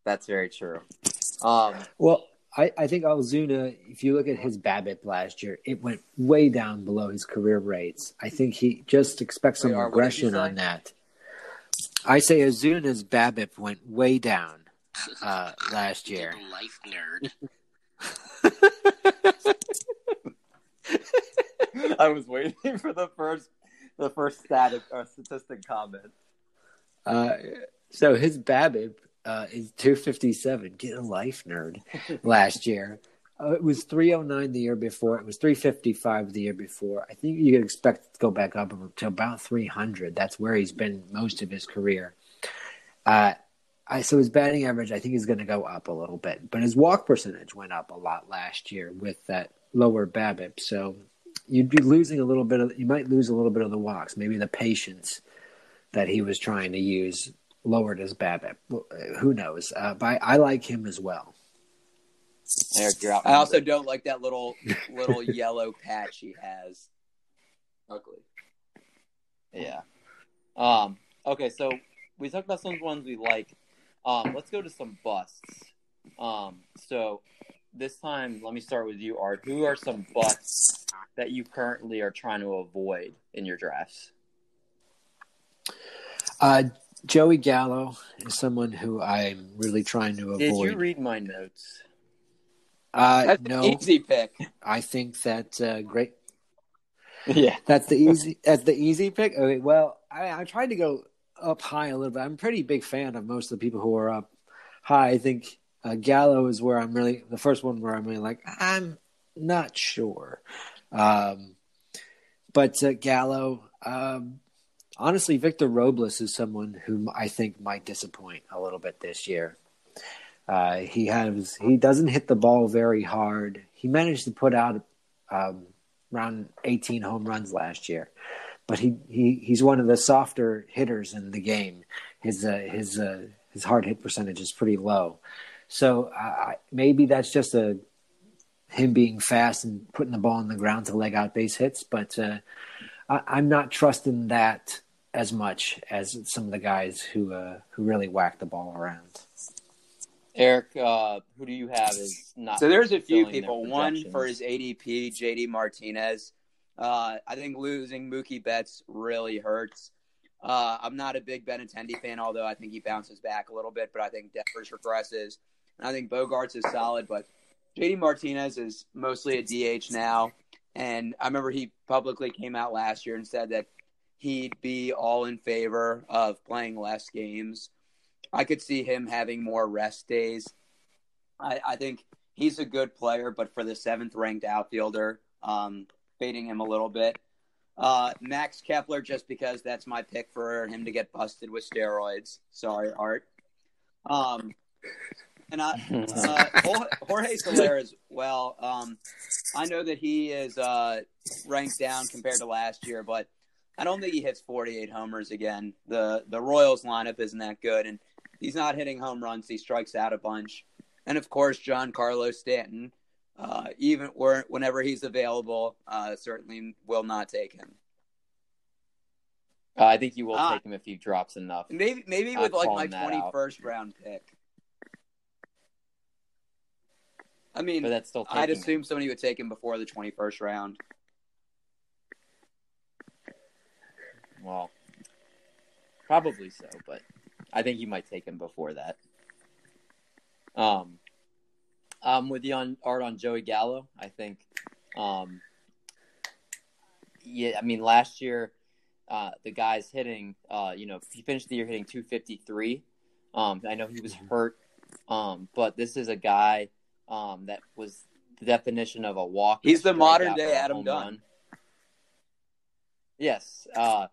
That's 0.05 0.27
very 0.27 0.49
true. 0.49 0.81
Um, 1.41 1.75
Well, 1.97 2.25
I, 2.57 2.71
I 2.77 2.87
think 2.87 3.03
Ozuna, 3.03 3.75
if 3.87 4.03
you 4.03 4.15
look 4.15 4.27
at 4.27 4.37
his 4.37 4.57
BABIP 4.57 4.99
last 5.03 5.43
year, 5.43 5.59
it 5.65 5.81
went 5.81 6.01
way 6.17 6.49
down 6.49 6.85
below 6.85 7.09
his 7.09 7.25
career 7.25 7.59
rates. 7.59 8.13
I 8.21 8.29
think 8.29 8.53
he 8.53 8.83
just 8.87 9.21
expects 9.21 9.61
some 9.61 9.71
Wait, 9.71 9.77
Art, 9.77 9.93
what 9.93 10.03
did 10.03 10.17
you 10.19 10.27
regression 10.27 10.35
on 10.35 10.55
that. 10.55 10.93
I 12.05 12.19
say 12.19 12.39
Ozuna's 12.41 13.03
BABIP 13.03 13.57
went 13.57 13.87
way 13.89 14.19
down 14.19 14.61
uh, 15.21 15.51
last 15.71 16.09
year. 16.09 16.33
Life 16.51 16.79
nerd. 16.87 17.31
I 21.99 22.09
was 22.09 22.27
waiting 22.27 22.77
for 22.77 22.93
the 22.93 23.09
first 23.15 23.49
the 23.97 24.09
first 24.09 24.43
static 24.43 24.81
or 24.91 25.05
statistic 25.05 25.65
comment. 25.65 26.11
Uh, 27.05 27.33
so 27.91 28.15
his 28.15 28.37
BABIP 28.37 28.95
uh, 29.25 29.47
is 29.51 29.71
257. 29.77 30.75
Get 30.77 30.97
a 30.97 31.01
life, 31.01 31.43
nerd. 31.45 31.81
Last 32.23 32.67
year, 32.67 32.99
uh, 33.39 33.51
it 33.51 33.63
was 33.63 33.83
309 33.83 34.51
the 34.51 34.59
year 34.59 34.75
before. 34.75 35.19
It 35.19 35.25
was 35.25 35.37
355 35.37 36.31
the 36.31 36.41
year 36.41 36.53
before. 36.53 37.05
I 37.09 37.15
think 37.15 37.37
you 37.39 37.53
could 37.53 37.63
expect 37.63 38.05
it 38.05 38.13
to 38.13 38.19
go 38.19 38.31
back 38.31 38.55
up 38.55 38.73
to 38.97 39.07
about 39.07 39.41
300. 39.41 40.15
That's 40.15 40.39
where 40.39 40.55
he's 40.55 40.71
been 40.71 41.03
most 41.11 41.41
of 41.41 41.51
his 41.51 41.65
career. 41.65 42.15
Uh, 43.05 43.33
I, 43.87 44.01
so 44.01 44.17
his 44.17 44.29
batting 44.29 44.65
average, 44.65 44.91
I 44.91 44.99
think, 44.99 45.15
is 45.15 45.25
going 45.25 45.39
to 45.39 45.45
go 45.45 45.63
up 45.63 45.89
a 45.89 45.93
little 45.93 46.17
bit, 46.17 46.49
but 46.49 46.61
his 46.61 46.75
walk 46.75 47.05
percentage 47.05 47.53
went 47.53 47.73
up 47.73 47.91
a 47.91 47.95
lot 47.95 48.29
last 48.29 48.71
year 48.71 48.91
with 48.91 49.23
that 49.27 49.51
lower 49.73 50.07
BABIP. 50.07 50.59
So 50.59 50.95
you'd 51.47 51.69
be 51.69 51.83
losing 51.83 52.19
a 52.19 52.25
little 52.25 52.45
bit 52.45 52.61
of, 52.61 52.79
you 52.79 52.85
might 52.85 53.09
lose 53.09 53.29
a 53.29 53.35
little 53.35 53.51
bit 53.51 53.63
of 53.63 53.69
the 53.69 53.77
walks, 53.77 54.17
maybe 54.17 54.37
the 54.37 54.47
patience 54.47 55.21
that 55.91 56.07
he 56.07 56.21
was 56.21 56.39
trying 56.39 56.71
to 56.71 56.79
use 56.79 57.31
lowered 57.63 57.99
his 57.99 58.13
BABIP. 58.13 58.55
Who 59.19 59.33
knows? 59.33 59.71
Uh, 59.75 59.93
but 59.93 60.05
I, 60.05 60.19
I 60.21 60.37
like 60.37 60.63
him 60.63 60.87
as 60.87 60.99
well. 60.99 61.35
Eric, 62.79 63.01
you're 63.01 63.11
out. 63.11 63.25
I 63.25 63.33
also 63.33 63.59
don't 63.59 63.85
like 63.85 64.03
that 64.03 64.21
little 64.21 64.55
little 64.91 65.23
yellow 65.23 65.71
patch 65.71 66.19
he 66.19 66.35
has. 66.41 66.89
ugly. 67.89 68.23
Yeah. 69.53 69.81
Um. 70.55 70.97
Okay, 71.25 71.49
so 71.49 71.71
we 72.17 72.29
talked 72.29 72.45
about 72.45 72.61
some 72.61 72.79
ones 72.79 73.05
we 73.05 73.15
like. 73.15 73.55
Um. 74.05 74.33
Let's 74.35 74.49
go 74.49 74.61
to 74.61 74.69
some 74.69 74.97
busts. 75.03 75.41
Um. 76.19 76.59
So 76.87 77.21
this 77.73 77.97
time, 77.97 78.41
let 78.43 78.53
me 78.53 78.61
start 78.61 78.85
with 78.85 78.97
you, 78.97 79.17
Art. 79.17 79.41
Who 79.45 79.63
are 79.65 79.75
some 79.75 80.05
busts 80.13 80.85
that 81.17 81.31
you 81.31 81.43
currently 81.43 82.01
are 82.01 82.11
trying 82.11 82.41
to 82.41 82.55
avoid 82.55 83.15
in 83.33 83.45
your 83.45 83.57
drafts? 83.57 84.11
Uh, 86.39 86.63
Joey 87.05 87.37
Gallo 87.37 87.97
is 88.25 88.35
someone 88.35 88.71
who 88.71 89.01
I'm 89.01 89.51
really 89.57 89.83
trying 89.83 90.17
to 90.17 90.29
avoid. 90.29 90.39
Did 90.39 90.51
avoid. 90.51 90.71
you 90.71 90.77
read 90.77 90.99
my 90.99 91.19
notes? 91.19 91.83
Uh, 92.95 93.25
That's 93.25 93.43
no, 93.43 93.63
easy 93.63 93.99
pick. 93.99 94.33
I 94.63 94.81
think 94.81 95.21
that 95.23 95.59
uh, 95.61 95.81
great. 95.81 96.13
Yeah. 97.27 97.57
That's 97.65 97.87
the 97.87 97.95
easy. 98.09 98.37
That's 98.43 98.63
the 98.63 98.73
easy 98.73 99.09
pick. 99.09 99.33
Okay, 99.37 99.59
well, 99.59 99.99
I, 100.09 100.31
I 100.31 100.43
tried 100.45 100.67
to 100.67 100.75
go 100.75 101.03
up 101.41 101.61
high 101.61 101.87
a 101.87 101.97
little 101.97 102.11
bit. 102.11 102.21
I'm 102.21 102.33
a 102.33 102.37
pretty 102.37 102.63
big 102.63 102.83
fan 102.83 103.15
of 103.15 103.25
most 103.25 103.51
of 103.51 103.59
the 103.59 103.65
people 103.65 103.81
who 103.81 103.95
are 103.97 104.09
up 104.09 104.31
high. 104.81 105.09
I 105.09 105.17
think 105.17 105.59
uh, 105.83 105.95
Gallo 105.95 106.47
is 106.47 106.61
where 106.61 106.79
I'm 106.79 106.93
really 106.93 107.23
the 107.29 107.37
first 107.37 107.63
one 107.63 107.81
where 107.81 107.95
I'm 107.95 108.05
really 108.05 108.17
like 108.17 108.39
I'm 108.59 108.97
not 109.35 109.77
sure. 109.77 110.41
Um, 110.91 111.55
but 112.53 112.81
uh, 112.81 112.93
Gallo, 112.93 113.65
um, 113.85 114.39
honestly, 114.97 115.37
Victor 115.37 115.67
Robles 115.67 116.21
is 116.21 116.33
someone 116.33 116.81
who 116.85 117.11
I 117.13 117.27
think 117.27 117.59
might 117.59 117.85
disappoint 117.85 118.43
a 118.51 118.61
little 118.61 118.79
bit 118.79 119.01
this 119.01 119.27
year. 119.27 119.57
Uh, 120.47 120.77
he 120.77 121.07
has 121.07 121.55
he 121.55 121.77
doesn't 121.77 122.07
hit 122.07 122.27
the 122.27 122.35
ball 122.35 122.67
very 122.67 123.03
hard. 123.03 123.63
He 123.73 123.87
managed 123.87 124.25
to 124.25 124.31
put 124.31 124.53
out 124.53 124.83
um, 125.31 125.63
around 126.13 126.49
18 126.63 127.01
home 127.01 127.25
runs 127.25 127.51
last 127.51 127.89
year, 127.89 128.09
but 128.67 128.79
he, 128.79 128.95
he 129.09 129.41
he's 129.43 129.63
one 129.63 129.79
of 129.79 129.87
the 129.87 129.97
softer 129.97 130.67
hitters 130.69 131.13
in 131.13 131.31
the 131.31 131.41
game. 131.41 131.83
His 132.21 132.45
uh, 132.45 132.67
his 132.71 132.99
uh, 132.99 133.27
his 133.51 133.63
hard 133.63 133.85
hit 133.85 134.01
percentage 134.01 134.39
is 134.39 134.51
pretty 134.51 134.77
low, 134.77 135.19
so 135.67 136.11
maybe 136.71 137.07
that's 137.07 137.31
just 137.31 137.55
a 137.55 137.79
him 138.75 138.93
being 138.93 139.19
fast 139.19 139.63
and 139.63 139.91
putting 139.93 140.11
the 140.11 140.17
ball 140.17 140.37
on 140.37 140.47
the 140.47 140.55
ground 140.55 140.85
to 140.87 140.97
leg 140.97 141.13
out 141.13 141.33
base 141.33 141.55
hits. 141.55 141.83
But 141.83 142.17
uh, 142.19 142.39
I, 143.09 143.21
I'm 143.27 143.49
not 143.49 143.71
trusting 143.71 144.27
that 144.27 144.81
as 145.13 145.31
much 145.31 145.79
as 145.89 146.17
some 146.25 146.45
of 146.45 146.51
the 146.51 146.59
guys 146.59 147.01
who 147.01 147.33
uh, 147.33 147.59
who 147.71 147.83
really 147.83 148.07
whack 148.07 148.39
the 148.39 148.45
ball 148.45 148.73
around. 148.75 149.24
Eric, 150.35 150.75
uh, 150.75 151.21
who 151.37 151.45
do 151.45 151.53
you 151.53 151.69
have 151.69 151.91
as 151.91 152.33
not? 152.35 152.59
So 152.59 152.67
there's 152.67 152.91
a 152.91 152.99
few 152.99 153.25
people. 153.25 153.65
One 153.65 154.11
for 154.11 154.25
his 154.25 154.41
ADP, 154.41 155.15
JD 155.15 155.47
Martinez. 155.47 156.33
Uh, 156.77 157.15
I 157.25 157.35
think 157.35 157.57
losing 157.57 158.11
Mookie 158.11 158.43
Betts 158.43 158.83
really 158.87 159.37
hurts. 159.37 159.91
Uh, 160.43 160.77
I'm 160.81 160.97
not 160.97 161.15
a 161.15 161.21
big 161.21 161.45
Benintendi 161.45 161.99
fan, 162.01 162.19
although 162.19 162.45
I 162.45 162.53
think 162.53 162.73
he 162.73 162.79
bounces 162.79 163.19
back 163.19 163.49
a 163.49 163.53
little 163.53 163.71
bit. 163.71 163.91
But 163.93 164.01
I 164.01 164.09
think 164.09 164.33
Devers 164.33 164.71
regresses. 164.71 165.37
And 165.79 165.87
I 165.87 165.91
think 165.91 166.09
Bogaerts 166.09 166.55
is 166.55 166.65
solid, 166.71 167.07
but 167.07 167.25
JD 167.77 167.97
Martinez 167.97 168.57
is 168.57 168.85
mostly 168.93 169.37
a 169.39 169.77
DH 169.79 169.91
now. 169.91 170.31
And 170.75 171.15
I 171.19 171.27
remember 171.27 171.51
he 171.51 171.71
publicly 171.87 172.29
came 172.29 172.55
out 172.55 172.73
last 172.73 173.05
year 173.05 173.15
and 173.15 173.25
said 173.25 173.49
that 173.49 173.67
he'd 174.17 174.59
be 174.61 174.91
all 174.91 175.25
in 175.25 175.37
favor 175.37 176.03
of 176.09 176.43
playing 176.45 176.77
less 176.77 177.09
games. 177.09 177.69
I 178.35 178.43
could 178.43 178.61
see 178.61 178.83
him 178.83 179.07
having 179.07 179.43
more 179.43 179.65
rest 179.65 180.07
days. 180.07 180.45
I, 181.39 181.61
I 181.65 181.75
think 181.77 182.03
he's 182.33 182.59
a 182.59 182.65
good 182.65 182.93
player, 182.93 183.31
but 183.31 183.53
for 183.53 183.63
the 183.63 183.75
seventh 183.75 184.13
ranked 184.13 184.43
outfielder, 184.43 185.21
um, 185.41 185.87
fading 186.19 186.45
him 186.45 186.59
a 186.59 186.65
little 186.65 186.89
bit. 186.89 187.17
Uh, 187.77 188.13
Max 188.21 188.61
Kepler, 188.61 189.01
just 189.01 189.27
because 189.27 189.61
that's 189.61 189.87
my 189.87 190.01
pick 190.01 190.29
for 190.33 190.67
him 190.67 190.85
to 190.85 190.91
get 190.91 191.11
busted 191.11 191.49
with 191.49 191.67
steroids. 191.69 192.39
Sorry, 192.51 192.91
Art. 192.97 193.25
Um, 194.05 194.53
and 195.51 195.61
I, 195.61 195.81
uh, 195.91 196.61
Jorge- 197.07 197.37
Soler 197.37 197.77
as 197.77 197.93
well. 198.09 198.55
Um, 198.59 198.97
I 199.55 199.65
know 199.65 199.83
that 199.83 199.97
he 199.97 200.31
is 200.31 200.57
uh, 200.57 201.01
ranked 201.47 201.79
down 201.79 202.05
compared 202.07 202.37
to 202.39 202.45
last 202.45 202.85
year, 202.85 203.03
but 203.03 203.27
I 203.77 203.83
don't 203.83 204.01
think 204.01 204.13
he 204.13 204.21
hits 204.21 204.41
48 204.41 204.89
homers 204.91 205.31
again. 205.31 205.73
The 205.87 206.23
the 206.27 206.41
Royals 206.41 206.83
lineup 206.83 207.19
isn't 207.19 207.39
that 207.39 207.61
good, 207.61 207.85
and 207.85 207.99
he's 208.39 208.55
not 208.55 208.75
hitting 208.75 208.99
home 208.99 209.23
runs. 209.23 209.47
He 209.47 209.57
strikes 209.57 209.95
out 209.95 210.13
a 210.13 210.17
bunch, 210.17 210.65
and 211.05 211.17
of 211.17 211.29
course, 211.29 211.59
Giancarlo 211.59 212.33
Stanton. 212.33 212.91
Uh, 213.37 213.65
even 213.77 214.07
where, 214.07 214.45
whenever 214.47 214.81
he's 214.81 215.03
available, 215.03 215.75
uh, 215.87 216.15
certainly 216.15 216.73
will 216.87 217.03
not 217.03 217.27
take 217.27 217.51
him. 217.51 217.75
Uh, 219.77 219.83
I 219.85 219.97
think 219.97 220.15
you 220.15 220.25
will 220.25 220.35
Ah. 220.37 220.53
take 220.53 220.65
him 220.65 220.71
if 220.71 220.85
he 220.85 220.95
drops 220.95 221.35
enough. 221.35 221.65
Maybe 221.69 222.05
maybe 222.07 222.37
with 222.37 222.53
like 222.53 222.69
my 222.69 222.87
twenty 222.87 223.21
first 223.33 223.61
round 223.61 223.93
pick. 224.01 224.23
I 227.53 227.61
mean, 227.61 227.81
But 227.83 227.89
that's 227.89 228.07
still. 228.07 228.25
I'd 228.29 228.49
assume 228.49 228.85
somebody 228.85 229.09
would 229.09 229.17
take 229.19 229.37
him 229.37 229.49
before 229.49 229.77
the 229.77 229.85
twenty 229.85 230.11
first 230.11 230.39
round. 230.39 230.77
Well, 234.43 234.69
probably 236.07 236.49
so, 236.51 236.67
but 236.85 237.01
I 237.55 237.63
think 237.63 237.79
you 237.79 237.87
might 237.87 238.07
take 238.07 238.27
him 238.27 238.37
before 238.37 238.73
that. 238.73 238.97
Um, 240.55 240.99
um, 242.03 242.29
with 242.29 242.43
you 242.43 242.53
on 242.53 242.77
art 242.83 243.01
on 243.01 243.17
Joey 243.17 243.41
Gallo, 243.41 243.87
I 243.97 244.09
think. 244.09 244.39
Um, 244.97 245.41
yeah, 247.23 247.57
I 247.57 247.63
mean, 247.63 247.79
last 247.79 248.21
year, 248.21 248.51
uh, 249.07 249.31
the 249.43 249.51
guy's 249.51 249.89
hitting. 249.89 250.35
Uh, 250.49 250.73
you 250.75 250.85
know, 250.85 250.99
he 251.11 251.21
finished 251.21 251.47
the 251.47 251.55
year 251.55 251.65
hitting 251.65 251.85
253. 251.85 252.83
Um, 253.33 253.61
I 253.67 253.75
know 253.75 253.87
he 253.87 254.01
was 254.01 254.13
hurt, 254.13 254.57
um, 255.09 255.47
but 255.55 255.77
this 255.77 255.97
is 255.97 256.09
a 256.09 256.15
guy 256.15 256.69
um, 257.07 257.45
that 257.47 257.61
was 257.75 258.03
the 258.39 258.45
definition 258.45 259.05
of 259.05 259.17
a 259.17 259.25
walk. 259.25 259.61
He's 259.63 259.81
the 259.81 259.93
modern 259.93 260.35
day 260.35 260.53
Adam 260.53 260.83
Dunn. 260.83 261.03
run. 261.03 261.21
Yes, 263.17 263.65
uh, 263.75 264.07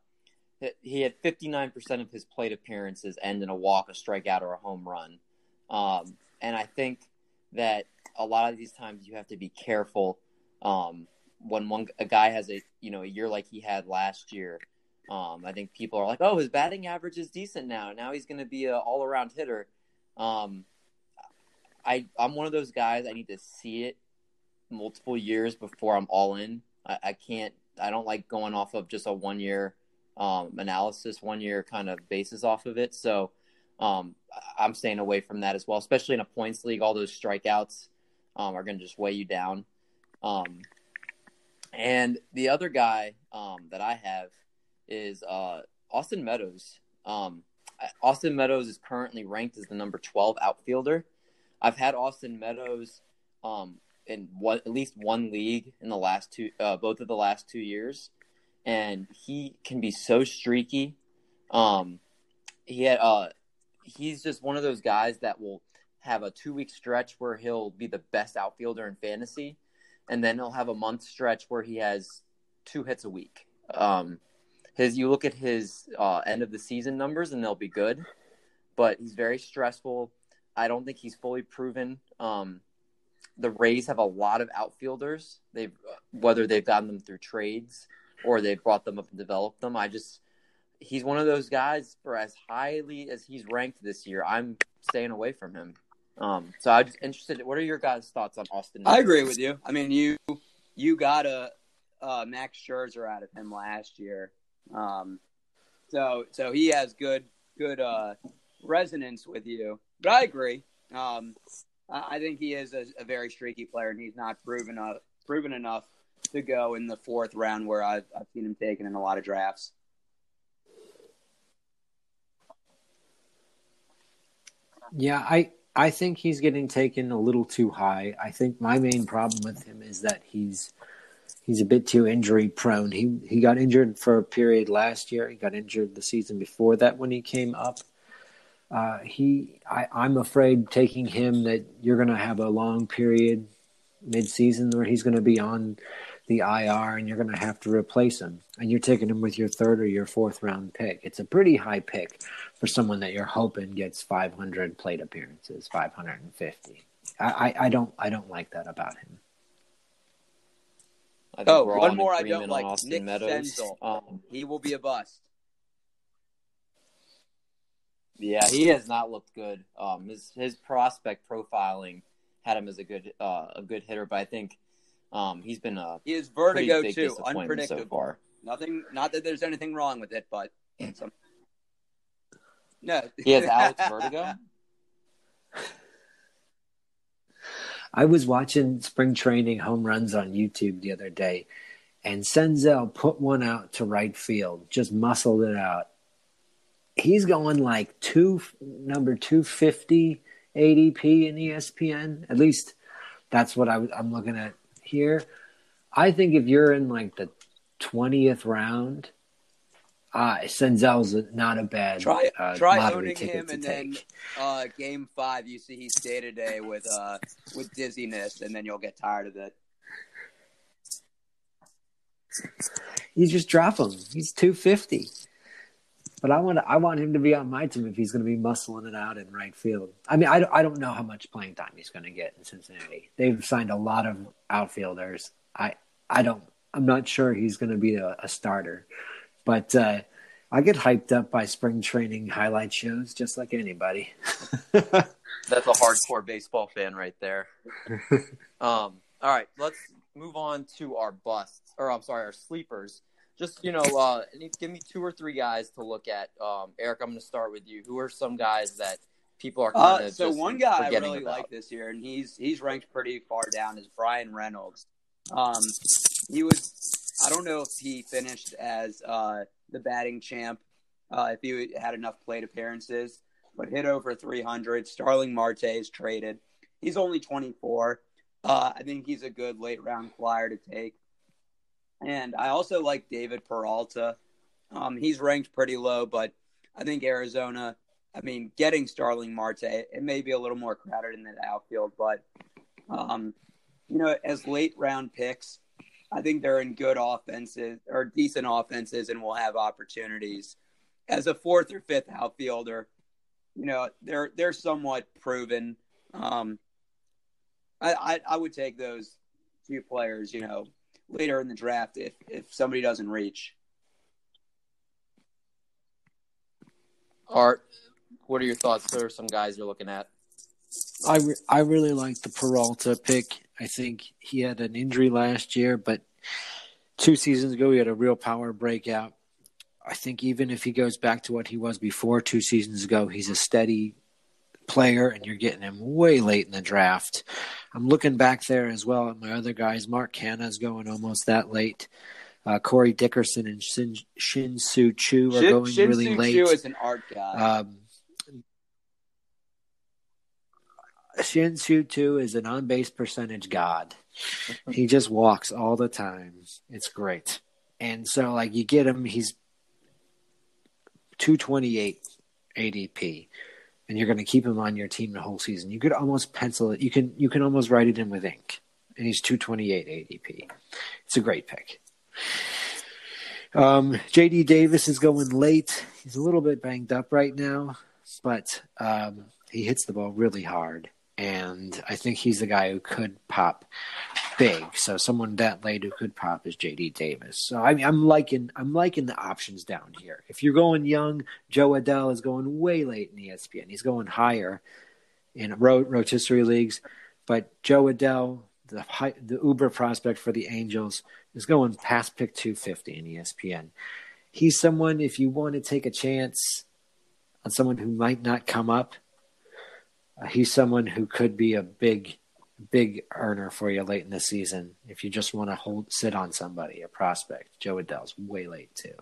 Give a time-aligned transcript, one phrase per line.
[0.80, 4.58] he had 59% of his plate appearances end in a walk, a strikeout, or a
[4.58, 5.18] home run.
[5.70, 7.00] Um, and I think
[7.52, 10.18] that a lot of these times you have to be careful
[10.62, 11.06] um,
[11.38, 14.60] when one a guy has a you know a year like he had last year.
[15.10, 17.92] Um, I think people are like, oh, his batting average is decent now.
[17.92, 19.66] Now he's going to be an all around hitter.
[20.16, 20.64] Um,
[21.84, 23.06] I I'm one of those guys.
[23.08, 23.96] I need to see it
[24.70, 26.62] multiple years before I'm all in.
[26.86, 27.54] I, I can't.
[27.80, 29.74] I don't like going off of just a one year
[30.16, 32.94] um, analysis, one year kind of basis off of it.
[32.94, 33.30] So
[33.80, 34.14] um,
[34.58, 36.82] I'm staying away from that as well, especially in a points league.
[36.82, 37.88] All those strikeouts
[38.36, 39.64] um, are going to just weigh you down.
[40.22, 40.60] Um,
[41.72, 44.28] and the other guy um, that I have
[44.88, 46.78] is uh, Austin Meadows.
[47.06, 47.42] Um,
[48.02, 51.04] Austin Meadows is currently ranked as the number 12 outfielder.
[51.60, 53.00] I've had Austin Meadows
[53.42, 57.16] um, in one, at least one league in the last two, uh, both of the
[57.16, 58.10] last two years,
[58.64, 60.96] and he can be so streaky.
[61.50, 61.98] Um,
[62.64, 63.28] he had, uh,
[63.84, 65.62] he's just one of those guys that will
[66.00, 69.56] have a two week stretch where he'll be the best outfielder in fantasy,
[70.08, 72.22] and then he'll have a month stretch where he has
[72.64, 73.46] two hits a week.
[73.74, 74.18] Um,
[74.74, 78.04] his you look at his uh, end of the season numbers and they'll be good,
[78.76, 80.10] but he's very stressful.
[80.56, 81.98] I don't think he's fully proven.
[82.20, 82.60] Um,
[83.38, 85.40] the Rays have a lot of outfielders.
[85.54, 85.72] They've
[86.10, 87.86] whether they've gotten them through trades
[88.24, 89.76] or they've brought them up and developed them.
[89.76, 90.20] I just
[90.82, 94.24] he's one of those guys for as highly as he's ranked this year.
[94.26, 95.74] I'm staying away from him.
[96.18, 97.42] Um, so I'm just interested.
[97.42, 98.82] What are your guys' thoughts on Austin?
[98.84, 99.58] I agree with you.
[99.64, 100.16] I mean, you
[100.74, 101.50] you got a
[102.02, 104.32] uh, Max Scherzer out of him last year,
[104.74, 105.18] um,
[105.88, 107.24] so so he has good
[107.58, 108.14] good uh,
[108.62, 109.80] resonance with you.
[110.02, 110.64] But I agree.
[110.94, 111.34] Um,
[111.88, 114.94] I I think he is a, a very streaky player, and he's not proven uh,
[115.26, 115.84] proven enough
[116.32, 119.18] to go in the fourth round where I've, I've seen him taken in a lot
[119.18, 119.72] of drafts.
[124.94, 128.14] Yeah, I I think he's getting taken a little too high.
[128.22, 130.72] I think my main problem with him is that he's
[131.44, 132.92] he's a bit too injury prone.
[132.92, 135.28] He he got injured for a period last year.
[135.28, 137.78] He got injured the season before that when he came up.
[138.70, 143.46] Uh, he I, I'm afraid taking him that you're going to have a long period
[144.04, 145.76] mid-season where he's going to be on
[146.28, 148.42] the IR and you're going to have to replace him.
[148.58, 151.00] And you're taking him with your third or your fourth round pick.
[151.02, 152.20] It's a pretty high pick
[152.54, 156.82] for someone that you're hoping gets 500 plate appearances, 550.
[157.18, 159.18] I, I, I don't I don't like that about him.
[161.34, 162.64] I think Oh, we're all one in more I don't like.
[162.64, 163.54] Austin Nick Meadows.
[163.56, 163.76] Senzel.
[163.82, 165.18] Um, He will be a bust.
[168.18, 169.64] yeah, he has not looked good.
[169.78, 172.02] Um, his his prospect profiling
[172.42, 174.56] had him as a good uh, a good hitter, but I think
[175.12, 177.82] um, he's been a He is vertigo big too, unpredictable.
[177.82, 178.18] so far.
[178.42, 178.84] Nothing.
[178.92, 180.50] Not that there's anything wrong with it, but
[180.94, 181.12] some...
[182.80, 183.02] no.
[183.22, 184.34] He has Alex Vertigo.
[187.94, 191.46] I was watching spring training home runs on YouTube the other day,
[192.02, 195.88] and Senzel put one out to right field, just muscled it out.
[196.96, 200.22] He's going like two number two fifty
[200.56, 202.24] ADP in ESPN.
[202.30, 202.72] At least
[203.30, 205.22] that's what I, I'm looking at here.
[205.92, 207.28] I think if you're in like the
[207.78, 209.10] twentieth round,
[210.14, 213.62] uh, Senzel's not a bad Try uh, try owning him, and take.
[213.62, 213.96] then
[214.38, 217.18] uh, game five, you see he's day to day with uh
[217.56, 219.54] with dizziness, and then you'll get tired of it.
[223.14, 223.92] You just drop him.
[224.12, 225.08] He's two fifty.
[226.22, 228.30] But I want I want him to be on my team if he's going to
[228.30, 229.90] be muscling it out in right field.
[230.08, 232.34] I mean, I don't, I don't know how much playing time he's going to get
[232.38, 233.10] in Cincinnati.
[233.16, 234.16] They've signed a lot of
[234.48, 235.32] outfielders.
[235.54, 235.74] I
[236.08, 236.44] I don't.
[236.72, 238.86] I'm not sure he's going to be a, a starter.
[239.44, 240.02] But uh,
[240.50, 244.12] I get hyped up by spring training highlight shows, just like anybody.
[244.72, 247.48] That's a hardcore baseball fan right there.
[248.60, 249.78] um, all right, let's
[250.14, 253.02] move on to our busts, or I'm sorry, our sleepers.
[253.42, 254.22] Just you know, uh,
[254.60, 256.28] give me two or three guys to look at.
[256.40, 257.82] Um, Eric, I'm going to start with you.
[257.84, 258.98] Who are some guys that
[259.40, 261.38] people are kind Uh, of so just one guy I really about?
[261.38, 264.86] like this year, and he's he's ranked pretty far down, is Bryan Reynolds.
[265.32, 265.60] Um,
[266.30, 266.72] he was
[267.26, 269.40] I don't know if he finished as uh,
[269.72, 270.60] the batting champ,
[271.10, 273.22] uh, if he had enough plate appearances,
[273.56, 274.86] but hit over 300.
[274.86, 276.38] Starling Marte is traded.
[276.80, 278.00] He's only 24.
[278.44, 280.94] Uh, I think he's a good late round flyer to take.
[282.04, 284.16] And I also like David Peralta.
[284.72, 286.32] Um, he's ranked pretty low, but
[286.76, 287.76] I think Arizona,
[288.14, 291.92] I mean, getting Starling Marte, it may be a little more crowded in the outfield,
[291.98, 292.24] but,
[292.88, 293.34] um,
[293.88, 295.60] you know, as late round picks,
[296.10, 300.56] I think they're in good offenses or decent offenses and will have opportunities.
[301.08, 302.88] As a fourth or fifth outfielder,
[303.54, 305.76] you know, they're they're somewhat proven.
[306.14, 306.58] Um,
[307.80, 309.18] I, I I would take those
[309.66, 310.66] two players, you know,
[311.08, 313.54] later in the draft if if somebody doesn't reach.
[317.28, 317.64] Art,
[318.26, 318.90] what are your thoughts?
[318.90, 320.08] There are some guys you're looking at.
[321.06, 323.46] I, re- I really like the Peralta pick.
[323.58, 326.02] I think he had an injury last year, but
[326.96, 329.14] two seasons ago he had a real power breakout.
[329.84, 333.08] I think even if he goes back to what he was before two seasons ago,
[333.08, 333.94] he's a steady
[334.68, 337.24] player, and you're getting him way late in the draft.
[337.74, 339.88] I'm looking back there as well at my other guys.
[339.88, 341.88] Mark Canha's going almost that late.
[342.44, 346.34] Uh, Corey Dickerson and Shin, Shin Soo Choo are Shin, going Shin really Soo late.
[346.34, 347.60] Choo is an art guy.
[347.60, 347.78] Um,
[351.22, 353.94] Shin Soo Choo is an on base percentage god.
[354.70, 356.34] he just walks all the time.
[356.68, 357.40] It's great.
[357.80, 359.34] And so like you get him, he's
[361.18, 362.00] two twenty eight
[362.56, 363.28] ADP.
[363.92, 365.70] And you're gonna keep him on your team the whole season.
[365.70, 368.62] You could almost pencil it you can you can almost write it in with ink.
[368.96, 370.48] And he's two twenty eight ADP.
[371.04, 371.82] It's a great pick.
[373.54, 375.84] Um, JD Davis is going late.
[376.02, 377.76] He's a little bit banged up right now,
[378.24, 380.88] but um, he hits the ball really hard.
[381.22, 383.64] And I think he's the guy who could pop
[384.38, 384.64] big.
[384.74, 387.46] So someone that late who could pop is JD Davis.
[387.46, 390.24] So I mean, I'm liking I'm liking the options down here.
[390.26, 393.70] If you're going young, Jo Adell is going way late in ESPN.
[393.70, 394.62] He's going higher
[395.32, 396.80] in ro- rotisserie leagues,
[397.24, 401.04] but Jo Adell, the high, the Uber prospect for the Angels,
[401.36, 403.68] is going past pick 250 in ESPN.
[404.32, 406.64] He's someone if you want to take a chance
[407.44, 408.96] on someone who might not come up.
[410.28, 412.18] He's someone who could be a big,
[412.70, 416.14] big earner for you late in the season if you just want to hold sit
[416.14, 417.58] on somebody, a prospect.
[417.60, 418.94] Jo Adell's way late too.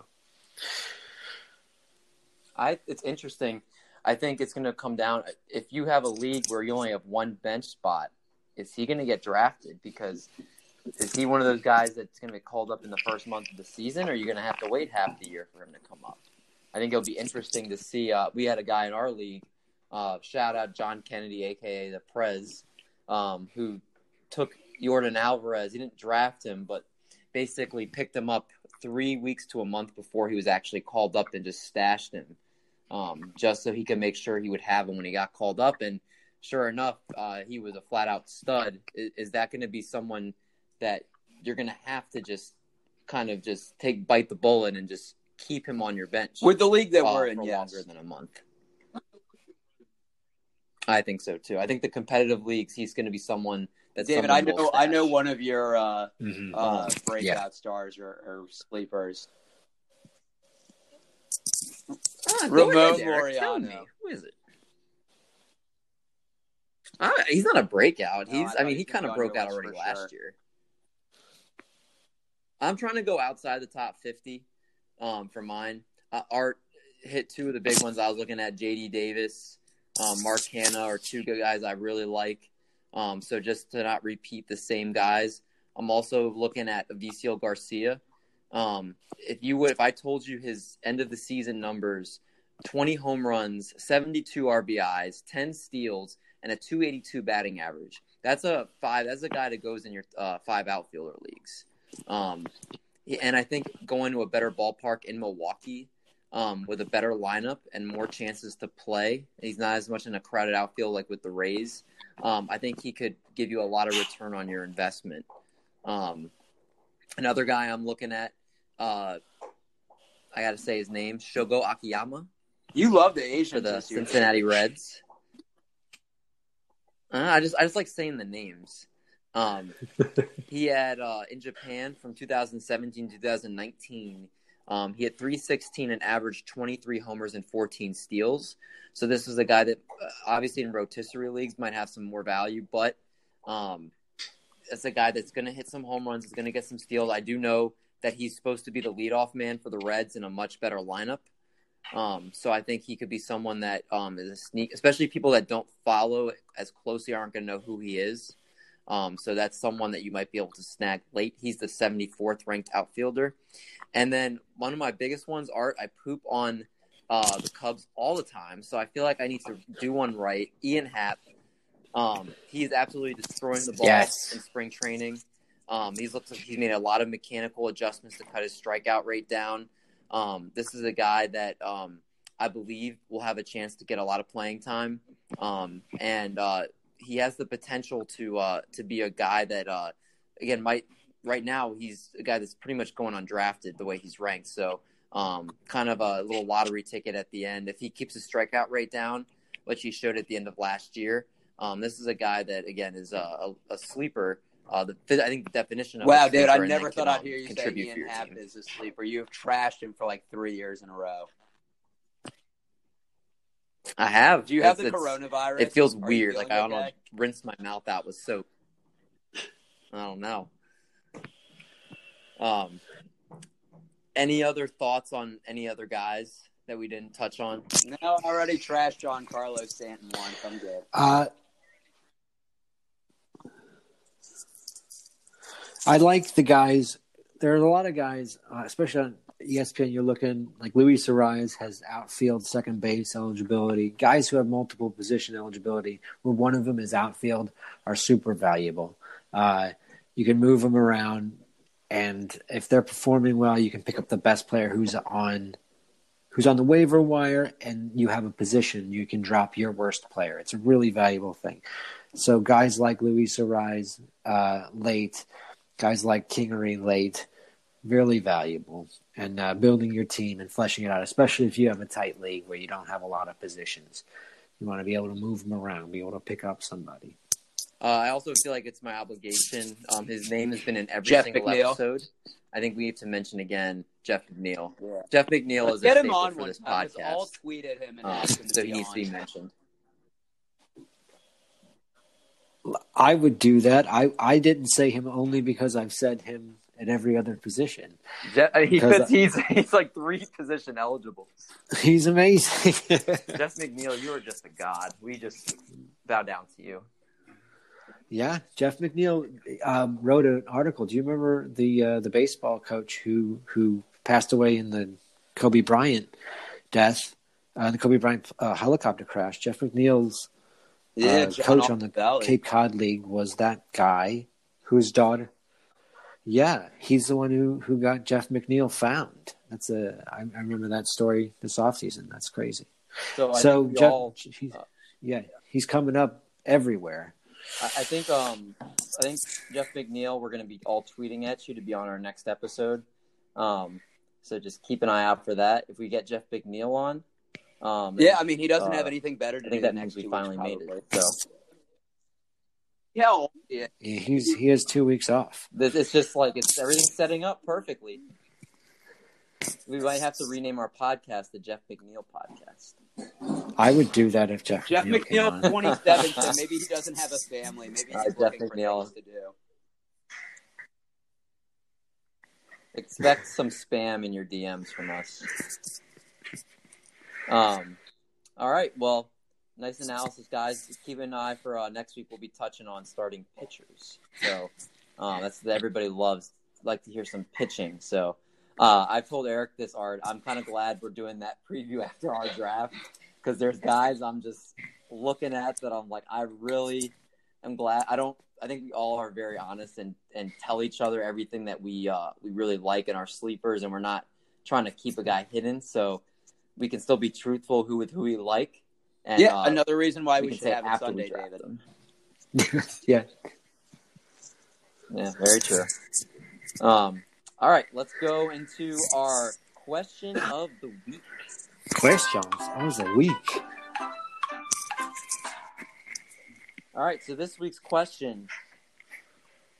[2.57, 3.61] I it's interesting.
[4.03, 6.91] I think it's going to come down if you have a league where you only
[6.91, 8.09] have one bench spot.
[8.57, 9.79] Is he going to get drafted?
[9.83, 10.27] Because
[10.97, 13.27] is he one of those guys that's going to get called up in the first
[13.27, 15.47] month of the season, or are you going to have to wait half the year
[15.53, 16.17] for him to come up?
[16.73, 18.11] I think it'll be interesting to see.
[18.11, 19.43] Uh, we had a guy in our league,
[19.91, 22.63] uh, shout out John Kennedy, aka the Prez,
[23.09, 23.81] um, who
[24.29, 25.73] took Yordan Alvarez.
[25.73, 26.85] He didn't draft him, but
[27.33, 28.49] basically picked him up
[28.81, 32.25] three weeks to a month before he was actually called up and just stashed him
[32.89, 35.59] um, just so he could make sure he would have him when he got called
[35.59, 35.81] up.
[35.81, 35.99] And
[36.41, 38.79] sure enough, uh, he was a flat out stud.
[38.95, 40.33] Is, is that going to be someone
[40.79, 41.03] that
[41.43, 42.53] you're going to have to just
[43.07, 46.59] kind of just take bite the bullet and just keep him on your bench With
[46.59, 47.57] the league that uh, we're in, for yes.
[47.57, 48.41] longer than a month?
[50.91, 51.57] I think so too.
[51.57, 54.55] I think the competitive leagues, he's going to be someone that's David, someone I know
[54.55, 56.51] will I know one of your uh, Mhm.
[56.53, 59.27] uh, breakout stars or, or sleepers.
[62.29, 63.37] Ah, Ramon ahead, Derek.
[63.37, 63.85] Tell Laureano.
[64.01, 64.33] Who is it?
[66.99, 68.27] Ah, he's not a breakout.
[68.27, 68.55] No, He's.
[68.55, 70.09] I I, mean, he he kind of gonna be on broke out already for last
[70.09, 70.09] sure.
[70.11, 70.33] year.
[72.59, 74.45] I'm trying to go outside the top 50
[74.99, 75.81] um, for mine.
[76.11, 76.59] Uh, Art
[77.01, 77.97] hit two of the big ones.
[77.97, 78.89] I was looking at J.D.
[78.89, 79.57] Davis,
[80.01, 82.49] um, Mark Canha are two good guys I really like.
[82.93, 85.41] Um, so just to not repeat the same guys,
[85.77, 88.01] I'm also looking at Avisail Garcia.
[88.51, 92.19] Um, if you would, if I told you his end of the season numbers,
[92.65, 98.01] 20 home runs, 72 RBIs, 10 steals, and a 282 batting average.
[98.23, 99.07] That's a five.
[99.07, 101.65] That's a guy that goes in your uh, five outfielder leagues.
[102.07, 102.45] Um,
[103.21, 105.89] and I think going to a better ballpark in Milwaukee
[106.33, 109.25] um, with a better lineup and more chances to play.
[109.41, 111.83] He's not as much in a crowded outfield like with the Rays.
[112.23, 115.25] Um, I think he could give you a lot of return on your investment.
[115.83, 116.29] Um,
[117.17, 118.33] another guy I'm looking at,
[118.79, 119.17] uh,
[120.35, 122.25] I got to say his name, Shogo Akiyama
[122.73, 123.99] You love the for the this year.
[123.99, 125.01] Cincinnati Reds.
[127.13, 128.87] Uh, I just I just like saying the names.
[129.33, 129.73] Um,
[130.47, 134.29] he had uh, in Japan from 2017 to 2019.
[134.67, 138.57] Um, he had 316 and averaged 23 homers and 14 steals.
[138.93, 142.23] So this is a guy that uh, obviously in rotisserie leagues might have some more
[142.23, 142.97] value, but
[143.45, 143.91] um,
[144.71, 146.25] it's a guy that's going to hit some home runs.
[146.25, 147.11] Is going to get some steals.
[147.11, 150.23] I do know that he's supposed to be the leadoff man for the Reds in
[150.23, 151.19] a much better lineup.
[151.93, 155.31] Um, so I think he could be someone that um, is a sneak, especially people
[155.31, 158.35] that don't follow as closely aren't going to know who he is.
[158.91, 161.33] Um, so that's someone that you might be able to snag late.
[161.39, 163.35] He's the 74th ranked outfielder.
[163.93, 166.67] And then one of my biggest ones, Art, I poop on
[167.09, 168.61] uh, the Cubs all the time.
[168.61, 170.51] So I feel like I need to do one right.
[170.61, 171.19] Ian Happ,
[171.95, 174.33] um, he's absolutely destroying the ball Yes.
[174.33, 175.21] in spring training.
[175.69, 179.05] Um, he's looks like he's made a lot of mechanical adjustments to cut his strikeout
[179.05, 179.69] rate down.
[180.09, 181.99] Um, this is a guy that um,
[182.37, 184.99] I believe will have a chance to get a lot of playing time,
[185.39, 186.63] um, and uh,
[187.01, 189.91] he has the potential to uh, to be a guy that uh,
[190.41, 190.85] again might
[191.23, 194.47] right now he's a guy that's pretty much going undrafted the way he's ranked.
[194.47, 194.79] So
[195.11, 198.69] um, kind of a little lottery ticket at the end if he keeps his strikeout
[198.69, 199.25] rate down,
[199.65, 201.25] which he showed at the end of last year.
[201.59, 204.41] Um, this is a guy that again is a, a, a sleeper.
[204.69, 207.21] Uh, the, I think the definition of Wow, a dude, I never thought can, I'd
[207.21, 209.03] hear you say Ian Happ is a sleeper.
[209.03, 211.25] You have trashed him for like three years in a row.
[213.97, 214.45] I have.
[214.45, 215.01] Do you have It's- the it's-
[215.31, 215.61] coronavirus?
[215.61, 216.35] It feels Are weird.
[216.35, 216.93] Like I don't know, okay?
[217.13, 218.47] rinse my mouth out with soap.
[219.93, 220.49] I don't know.
[222.39, 222.79] Um,
[224.15, 227.63] any other thoughts on any other guys that we didn't touch on?
[227.85, 230.45] No, I already trashed Giancarlo Stanton once.
[230.45, 230.83] I'm good.
[230.93, 231.25] Uh,
[235.85, 236.97] I like the guys.
[237.39, 239.15] There are a lot of guys, uh, especially on
[239.47, 239.91] ESPN.
[239.91, 243.89] You're looking like Luis Arraez has outfield, second base eligibility.
[243.89, 247.51] Guys who have multiple position eligibility, where one of them is outfield,
[247.85, 248.97] are super valuable.
[249.33, 249.71] Uh,
[250.15, 251.37] you can move them around,
[251.89, 255.55] and if they're performing well, you can pick up the best player who's on
[256.29, 258.93] who's on the waiver wire, and you have a position.
[258.93, 260.39] You can drop your worst player.
[260.39, 261.61] It's a really valuable thing.
[262.15, 265.25] So guys like Luis Arraez uh, late,
[265.77, 267.27] guys like Kingery late,
[267.83, 268.87] really valuable.
[269.17, 272.19] And uh, building your team and fleshing it out, especially if you have a tight
[272.21, 274.03] league where you don't have a lot of positions.
[274.59, 277.17] You want to be able to move them around, be able to pick up somebody.
[277.81, 279.75] Uh, I also feel like it's my obligation.
[279.89, 281.71] Um, his name has been in every Jeff single McNeil.
[281.71, 282.03] episode.
[282.53, 284.73] I think we need to mention again Jeff McNeil.
[284.79, 285.01] Yeah.
[285.11, 286.81] Jeff McNeil Let's is get a him staple on for one this time.
[286.83, 288.89] Let's all podcast, tweet at him and um, ask him to so be he needs
[288.89, 289.51] to be mentioned.
[292.95, 293.91] I would do that.
[293.91, 297.93] I, I didn't say him only because I've said him at every other position.
[298.33, 301.27] Jeff, he fits, he's he's like three position eligible.
[301.79, 302.73] He's amazing.
[303.37, 304.91] Jeff McNeil, you are just a god.
[304.99, 305.55] We just
[306.07, 306.81] bow down to you.
[308.09, 309.29] Yeah, Jeff McNeil
[309.63, 310.85] um, wrote an article.
[310.85, 314.89] Do you remember the uh, the baseball coach who who passed away in the
[315.35, 316.13] Kobe Bryant
[316.71, 317.15] death,
[317.55, 319.37] uh, the Kobe Bryant uh, helicopter crash?
[319.39, 320.29] Jeff McNeil's
[320.95, 322.25] Yeah, uh, coach on the Valley.
[322.25, 324.27] Cape Cod League was that guy
[324.63, 325.31] whose daughter.
[326.25, 329.33] Yeah, he's the one who who got Jeff McNeil found.
[329.49, 332.09] That's a I, I remember that story this offseason.
[332.09, 332.67] That's crazy.
[333.15, 334.63] So I so think Jeff, all, he's, uh,
[335.01, 337.15] yeah, he's coming up everywhere.
[337.61, 339.19] I, I think um I think
[339.53, 342.83] Jeff McNeil, we're gonna be all tweeting at you to be on our next episode.
[343.35, 343.79] Um,
[344.21, 345.65] so just keep an eye out for that.
[345.69, 347.03] If we get Jeff McNeil on,
[347.63, 349.49] um, Yeah, I mean, he doesn't Uh, have anything better to I do.
[349.49, 350.83] think the that next means we finally made it.
[350.93, 351.29] So
[352.93, 353.67] Yeah, yeah.
[353.79, 355.47] He's he has two weeks off.
[355.57, 358.01] it's just like it's everything's setting up perfectly.
[359.65, 362.73] We might have to rename our podcast the Jeff McNeil podcast.
[363.57, 367.11] I would do that if Jeff, Jeff McNeil McNeil, 27, so maybe he doesn't have
[367.11, 367.69] a family.
[367.69, 368.83] Maybe he's Uh, Jeff looking for McNeil.
[368.83, 369.31] things to do.
[372.73, 375.81] Expect some spam in your DMs from us.
[377.29, 377.77] Um,
[378.37, 378.71] all right.
[378.77, 379.09] Well,
[379.61, 380.77] nice analysis, guys.
[380.85, 382.07] Keep an eye for uh, next week.
[382.09, 383.99] We'll be touching on starting pitchers.
[384.21, 384.49] So
[384.99, 386.31] um, that's that everybody loves.
[386.63, 387.77] Like to hear some pitching.
[387.79, 388.17] So
[388.59, 390.01] uh, I've told Eric this art.
[390.03, 392.73] I'm kind of glad we're doing that preview after our draft
[393.23, 394.55] because there's guys I'm just
[394.89, 396.91] looking at that I'm like I really
[397.43, 397.85] am glad.
[397.89, 398.17] I don't.
[398.43, 401.87] I think we all are very honest and and tell each other everything that we
[401.87, 404.05] uh, we really like in our sleepers, and we're not
[404.43, 405.61] trying to keep a guy hidden.
[405.61, 406.01] So
[406.57, 408.61] we can still be truthful who with who we like.
[409.05, 411.59] And, yeah, uh, another reason why we, can should have it Sunday, we draft David.
[412.33, 412.63] them.
[412.87, 413.03] yeah,
[414.93, 415.63] Yeah, very true.
[416.61, 417.03] Um,
[417.39, 421.01] all right, let's go into our question of the week.
[421.75, 422.25] questions.
[422.39, 423.41] That was a week.
[426.75, 428.27] All right, so this week's question: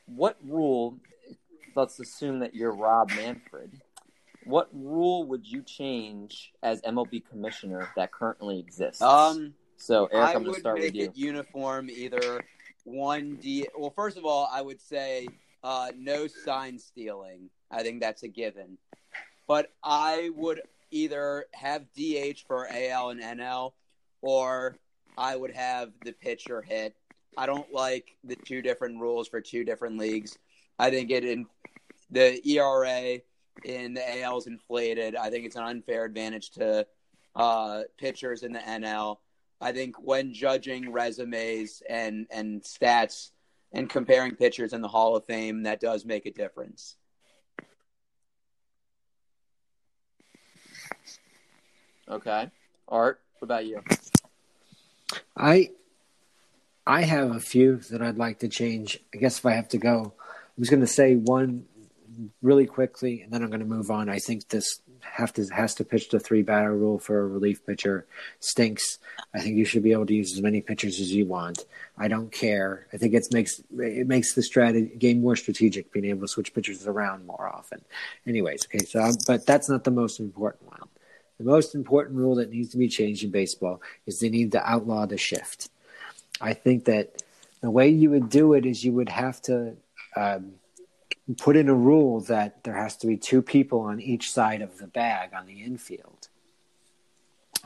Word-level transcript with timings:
What 0.06 0.38
rule? 0.48 0.98
Let's 1.76 2.00
assume 2.00 2.40
that 2.40 2.54
you're 2.54 2.74
Rob 2.74 3.10
Manfred. 3.10 3.82
What 4.46 4.70
rule 4.74 5.26
would 5.26 5.46
you 5.46 5.62
change 5.62 6.52
as 6.64 6.82
MLB 6.82 7.24
commissioner 7.30 7.90
that 7.96 8.12
currently 8.12 8.60
exists? 8.60 9.02
Um, 9.02 9.54
so 9.78 10.08
Eric, 10.12 10.30
I 10.30 10.34
I'm 10.34 10.44
going 10.44 10.56
to 10.56 10.60
start 10.60 10.80
with 10.80 10.96
you. 10.96 11.06
it 11.06 11.16
uniform. 11.16 11.90
Either 11.90 12.44
one 12.84 13.36
D. 13.36 13.68
Well, 13.78 13.94
first 13.96 14.18
of 14.18 14.26
all, 14.26 14.50
I 14.52 14.62
would 14.62 14.82
say 14.82 15.28
uh, 15.64 15.92
no 15.98 16.28
sign 16.28 16.80
stealing. 16.80 17.50
I 17.70 17.84
think 17.84 18.02
that's 18.02 18.24
a 18.24 18.28
given. 18.28 18.78
But 19.48 19.72
I 19.84 20.32
would 20.36 20.62
either 20.92 21.46
have 21.54 21.86
DH 21.96 22.44
for 22.48 22.68
AL 22.70 23.10
and 23.10 23.22
NL, 23.22 23.74
or 24.22 24.78
I 25.18 25.36
would 25.36 25.52
have 25.52 25.92
the 26.04 26.14
pitcher 26.14 26.62
hit. 26.62 26.96
I 27.38 27.46
don't 27.46 27.72
like 27.74 28.18
the 28.24 28.36
two 28.36 28.62
different 28.62 29.00
rules 29.00 29.28
for 29.28 29.40
two 29.42 29.64
different 29.64 29.98
leagues. 29.98 30.38
I 30.78 30.90
think 30.90 31.12
it 31.12 31.24
in 31.24 31.46
the 32.10 32.46
ERA 32.48 33.20
in 33.66 33.94
the 33.94 34.22
AL 34.22 34.38
is 34.40 34.48
inflated. 34.48 35.16
I 35.16 35.30
think 35.30 35.46
it's 35.46 35.56
an 35.56 35.64
unfair 35.64 36.06
advantage 36.06 36.52
to 36.52 36.86
uh, 37.36 37.82
pitchers 37.98 38.44
in 38.44 38.54
the 38.54 38.60
NL. 38.60 39.18
I 39.60 39.72
think 39.72 39.96
when 40.02 40.34
judging 40.34 40.92
resumes 40.92 41.84
and 41.88 42.28
and 42.32 42.62
stats 42.64 43.32
and 43.72 43.90
comparing 43.90 44.36
pitchers 44.36 44.74
in 44.74 44.82
the 44.82 44.88
Hall 44.88 45.16
of 45.16 45.26
Fame, 45.26 45.64
that 45.64 45.80
does 45.80 46.04
make 46.04 46.26
a 46.26 46.32
difference. 46.32 46.96
Okay, 52.10 52.50
Art, 52.90 53.22
what 53.40 53.46
about 53.46 53.66
you? 53.66 53.82
I 55.38 55.70
I 56.86 57.04
have 57.04 57.32
a 57.32 57.40
few 57.40 57.78
that 57.92 58.02
I'd 58.02 58.18
like 58.18 58.40
to 58.40 58.50
change. 58.50 59.00
I 59.14 59.18
guess 59.18 59.38
if 59.38 59.46
I 59.46 59.54
have 59.54 59.70
to 59.70 59.78
go, 59.78 60.14
I 60.20 60.52
was 60.58 60.70
going 60.70 60.82
to 60.82 60.88
say 60.88 61.16
one 61.16 61.66
really 62.42 62.66
quickly, 62.66 63.22
and 63.22 63.32
then 63.32 63.44
I'm 63.44 63.50
going 63.50 63.62
to 63.62 63.66
move 63.66 63.92
on. 63.92 64.10
I 64.10 64.20
think 64.20 64.48
this 64.50 64.82
have 65.02 65.34
to 65.34 65.46
has 65.48 65.76
to 65.76 65.84
pitch 65.84 66.10
the 66.10 66.20
three 66.20 66.42
batter 66.42 66.74
rule 66.76 67.00
for 67.00 67.20
a 67.20 67.28
relief 67.28 67.66
pitcher 67.66 68.06
stinks. 68.40 69.00
I 69.34 69.40
think 69.40 69.58
you 69.58 69.66
should 69.66 69.84
be 69.84 69.92
able 69.92 70.06
to 70.06 70.14
use 70.14 70.34
as 70.34 70.42
many 70.42 70.62
pitchers 70.62 71.00
as 71.00 71.14
you 71.14 71.26
want. 71.26 71.66
I 71.98 72.08
don't 72.08 72.32
care. 72.32 72.88
I 72.94 72.98
think 72.98 73.14
it 73.14 73.26
makes 73.32 73.62
it 73.78 74.08
makes 74.08 74.34
the 74.34 74.44
strategy 74.44 74.96
game 74.98 75.22
more 75.22 75.36
strategic, 75.36 75.92
being 75.92 76.06
able 76.06 76.22
to 76.22 76.28
switch 76.28 76.54
pitchers 76.54 76.88
around 76.88 77.26
more 77.26 77.50
often. 77.54 77.82
Anyways, 78.28 78.66
okay, 78.66 78.86
so 78.86 79.00
I'm, 79.00 79.14
but 79.28 79.46
that's 79.46 79.70
not 79.70 79.84
the 79.84 79.92
most 79.92 80.20
important 80.20 80.68
one. 80.70 80.88
The 81.38 81.46
most 81.46 81.74
important 81.74 82.18
rule 82.18 82.36
that 82.36 82.52
needs 82.52 82.70
to 82.70 82.78
be 82.78 82.88
changed 82.88 83.24
in 83.24 83.32
baseball 83.32 83.82
is 84.06 84.20
they 84.20 84.30
need 84.30 84.52
to 84.52 84.70
outlaw 84.70 85.06
the 85.08 85.18
shift. 85.18 85.70
I 86.40 86.54
think 86.54 86.86
that 86.86 87.24
the 87.62 87.72
way 87.72 87.90
you 87.90 88.10
would 88.12 88.30
do 88.30 88.54
it 88.54 88.66
is 88.66 88.84
you 88.84 88.94
would 88.94 89.10
have 89.10 89.42
to 89.44 89.76
um, 90.16 90.54
put 91.38 91.56
in 91.56 91.70
a 91.70 91.74
rule 91.74 92.22
that 92.22 92.64
there 92.64 92.76
has 92.76 92.96
to 92.98 93.08
be 93.08 93.18
two 93.18 93.42
people 93.42 93.82
on 93.82 94.00
each 94.00 94.32
side 94.32 94.62
of 94.62 94.78
the 94.78 94.88
bag 94.88 95.32
on 95.36 95.46
the 95.46 95.62
infield. 95.62 96.28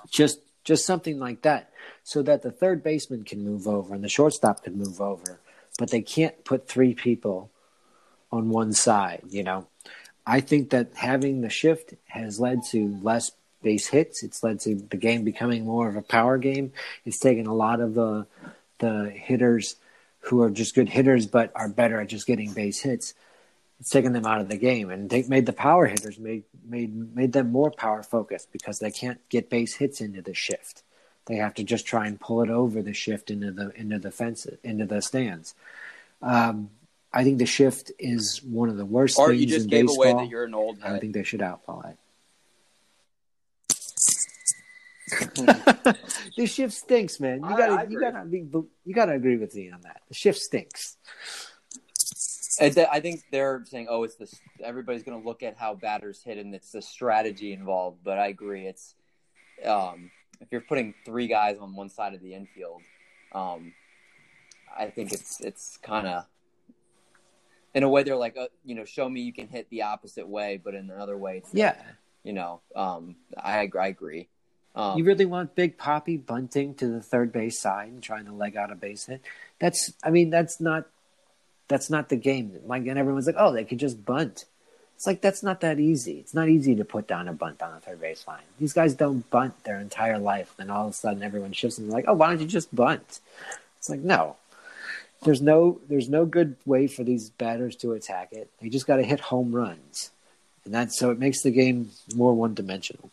Just 0.09 0.39
just 0.63 0.86
something 0.86 1.20
like 1.20 1.43
that, 1.43 1.70
so 2.03 2.24
that 2.24 2.41
the 2.41 2.51
third 2.51 2.84
baseman 2.84 3.24
can 3.24 3.45
move 3.45 3.68
over 3.68 3.93
and 3.93 4.03
the 4.03 4.09
shortstop 4.09 4.63
can 4.63 4.76
move 4.76 4.99
over, 4.99 5.39
but 5.78 5.91
they 5.91 6.01
can't 6.01 6.43
put 6.43 6.68
three 6.68 6.95
people 6.95 7.51
on 8.32 8.49
one 8.49 8.74
side. 8.74 9.22
You 9.30 9.43
know, 9.43 9.68
I 10.26 10.41
think 10.41 10.72
that 10.72 10.91
having 10.95 11.41
the 11.41 11.49
shift 11.49 11.93
has 12.07 12.39
led 12.39 12.61
to 12.72 12.97
less 13.03 13.32
base 13.61 13.88
hits. 13.88 14.24
It's 14.24 14.43
led 14.43 14.59
to 14.61 14.76
the 14.76 14.97
game 14.97 15.24
becoming 15.24 15.66
more 15.66 15.88
of 15.88 15.95
a 15.95 16.01
power 16.01 16.38
game. 16.38 16.74
It's 17.05 17.20
taken 17.20 17.47
a 17.47 17.53
lot 17.53 17.80
of 17.80 17.93
the 17.93 18.26
the 18.80 19.09
hitters 19.09 19.76
who 20.20 20.41
are 20.41 20.49
just 20.49 20.76
good 20.76 20.89
hitters 20.89 21.28
but 21.28 21.51
are 21.55 21.70
better 21.70 22.01
at 22.01 22.09
just 22.09 22.28
getting 22.28 22.51
base 22.51 22.82
hits. 22.82 23.13
It's 23.80 23.90
taken 23.90 24.14
them 24.14 24.26
out 24.26 24.42
of 24.42 24.48
the 24.48 24.58
game 24.58 24.90
and 24.90 25.10
they 25.10 25.24
made 25.24 25.46
the 25.46 25.54
power 25.54 25.86
hitters 25.86 26.18
made 26.18 26.44
made 26.68 27.16
made 27.16 27.34
them 27.34 27.52
more 27.52 27.72
power 27.72 28.04
focused 28.04 28.52
because 28.52 28.80
they 28.80 28.92
can't 28.92 29.20
get 29.30 29.50
base 29.50 29.76
hits 29.76 30.00
into 30.02 30.22
the 30.22 30.34
shift. 30.34 30.84
They 31.26 31.36
have 31.36 31.54
to 31.56 31.64
just 31.64 31.86
try 31.86 32.08
and 32.08 32.20
pull 32.20 32.42
it 32.42 32.50
over 32.50 32.82
the 32.82 32.94
shift 32.94 33.32
into 33.32 33.52
the 33.52 33.72
into 33.76 34.00
the 34.00 34.12
fence 34.12 34.48
into 34.64 34.86
the 34.86 35.02
stands. 35.02 35.56
Um, 36.22 36.70
I 37.12 37.24
think 37.24 37.38
the 37.38 37.46
shift 37.46 37.92
is 37.98 38.42
one 38.44 38.70
of 38.70 38.78
the 38.78 38.86
worst 38.86 39.18
Or 39.18 39.30
things 39.30 39.42
you 39.42 39.48
just 39.48 39.66
in 39.66 39.70
gave 39.70 39.88
baseball. 39.88 40.04
away 40.04 40.24
that 40.24 40.30
you're 40.30 40.44
an 40.44 40.54
old 40.54 40.84
I 40.84 41.00
think 41.00 41.14
they 41.14 41.24
should 41.24 41.42
outlaw 41.42 41.82
it. 41.90 41.98
the 46.36 46.46
shift 46.46 46.74
stinks, 46.74 47.20
man. 47.20 47.44
You 47.44 47.58
gotta, 47.58 47.90
you 47.90 48.00
gotta 48.00 48.26
be, 48.26 48.46
you 48.86 48.94
gotta 48.94 49.14
agree 49.14 49.38
with 49.38 49.56
me 49.56 49.72
on 49.72 49.82
that. 49.82 50.02
The 50.08 50.14
shift 50.14 50.40
stinks. 50.40 50.98
I 52.62 52.88
I 52.91 52.99
think 52.99 53.22
they're 53.32 53.64
saying, 53.66 53.88
"Oh, 53.89 54.03
it's 54.03 54.16
this." 54.16 54.39
Everybody's 54.64 55.03
going 55.03 55.22
to 55.22 55.28
look 55.28 55.43
at 55.43 55.58
how 55.58 55.76
batters 55.76 56.22
hit, 56.24 56.38
and 56.38 56.53
it's 56.53 56.72
the 56.72 56.82
strategy 56.82 57.53
involved. 57.53 57.99
But 58.03 58.18
I 58.18 58.28
agree, 58.28 58.68
it's 58.68 58.95
um, 59.66 60.12
if 60.41 60.47
you're 60.51 60.62
putting 60.62 60.93
three 61.06 61.28
guys 61.28 61.58
on 61.58 61.76
one 61.76 61.89
side 61.89 62.14
of 62.14 62.22
the 62.22 62.34
infield, 62.34 62.82
um, 63.34 63.74
I 64.78 64.88
think 64.88 65.14
it's 65.14 65.41
it's 65.41 65.78
kind 65.82 66.08
of 66.08 66.26
in 67.74 67.84
a 67.84 67.89
way 67.89 68.03
they're 68.03 68.16
like, 68.16 68.38
uh, 68.38 68.47
you 68.64 68.76
know, 68.76 68.86
show 68.86 69.08
me 69.08 69.22
you 69.22 69.34
can 69.34 69.47
hit 69.47 69.70
the 69.70 69.84
opposite 69.84 70.28
way, 70.28 70.60
but 70.64 70.76
in 70.76 70.89
another 70.89 71.18
way, 71.18 71.38
it's 71.38 71.53
Yeah, 71.53 71.76
you 72.24 72.34
know, 72.34 72.62
um, 72.76 73.16
I 73.38 73.70
I 73.80 73.88
agree. 73.88 74.30
Um, 74.76 74.97
you 74.97 75.06
really 75.06 75.26
want 75.26 75.56
Big 75.56 75.78
Poppy 75.78 76.18
bunting 76.18 76.76
to 76.76 76.88
the 76.88 77.01
third 77.01 77.32
base 77.32 77.62
side 77.62 77.88
and 77.88 78.03
trying 78.03 78.26
to 78.26 78.34
leg 78.34 78.58
out 78.58 78.72
a 78.72 78.76
base 78.76 79.06
hit? 79.06 79.22
That's, 79.58 79.93
I 80.03 80.10
mean, 80.10 80.30
that's 80.30 80.60
not, 80.60 80.88
that's 81.68 81.89
not 81.89 82.09
the 82.09 82.16
game. 82.16 82.59
Like, 82.66 82.86
and 82.88 82.97
everyone's 82.97 83.28
like, 83.28 83.36
oh, 83.38 83.51
they 83.51 83.63
could 83.63 83.80
just 83.80 84.05
bunt. 84.05 84.45
It's 84.95 85.05
like 85.05 85.22
that's 85.22 85.43
not 85.43 85.59
that 85.61 85.80
easy. 85.80 86.20
It's 86.20 86.34
not 86.34 86.47
easy 86.47 86.74
to 86.76 86.86
put 86.86 87.05
down 87.07 87.28
a 87.28 87.34
bunt 87.34 87.61
on 87.61 87.74
the 87.74 87.82
third 87.82 87.99
base 87.99 88.26
line. 88.28 88.43
These 88.59 88.72
guys 88.72 88.93
don't 88.93 89.30
bunt 89.30 89.63
their 89.66 89.80
entire 89.80 90.18
life. 90.18 90.53
Then 90.55 90.70
all 90.70 90.86
of 90.88 90.91
a 90.91 90.93
sudden, 90.93 91.22
everyone 91.22 91.51
shifts 91.51 91.78
and 91.78 91.89
like, 91.89 92.05
"Oh, 92.07 92.13
why 92.13 92.30
don't 92.30 92.39
you 92.39 92.47
just 92.47 92.74
bunt?" 92.74 93.20
It's 93.78 93.89
like 93.89 93.99
no. 93.99 94.38
There's 95.24 95.41
no 95.41 95.82
there's 95.89 96.07
no 96.07 96.26
good 96.26 96.55
way 96.66 96.88
for 96.88 97.03
these 97.03 97.30
batters 97.30 97.76
to 97.78 97.91
attack 97.91 98.32
it. 98.32 98.49
They 98.61 98.70
just 98.70 98.88
got 98.88 98.97
to 98.97 99.03
hit 99.03 99.20
home 99.20 99.53
runs, 99.53 100.11
and 100.63 100.74
that's 100.74 100.97
so 100.97 101.11
it 101.11 101.20
makes 101.20 101.41
the 101.41 101.51
game 101.51 101.91
more 102.16 102.34
one 102.34 102.53
dimensional. 102.53 103.11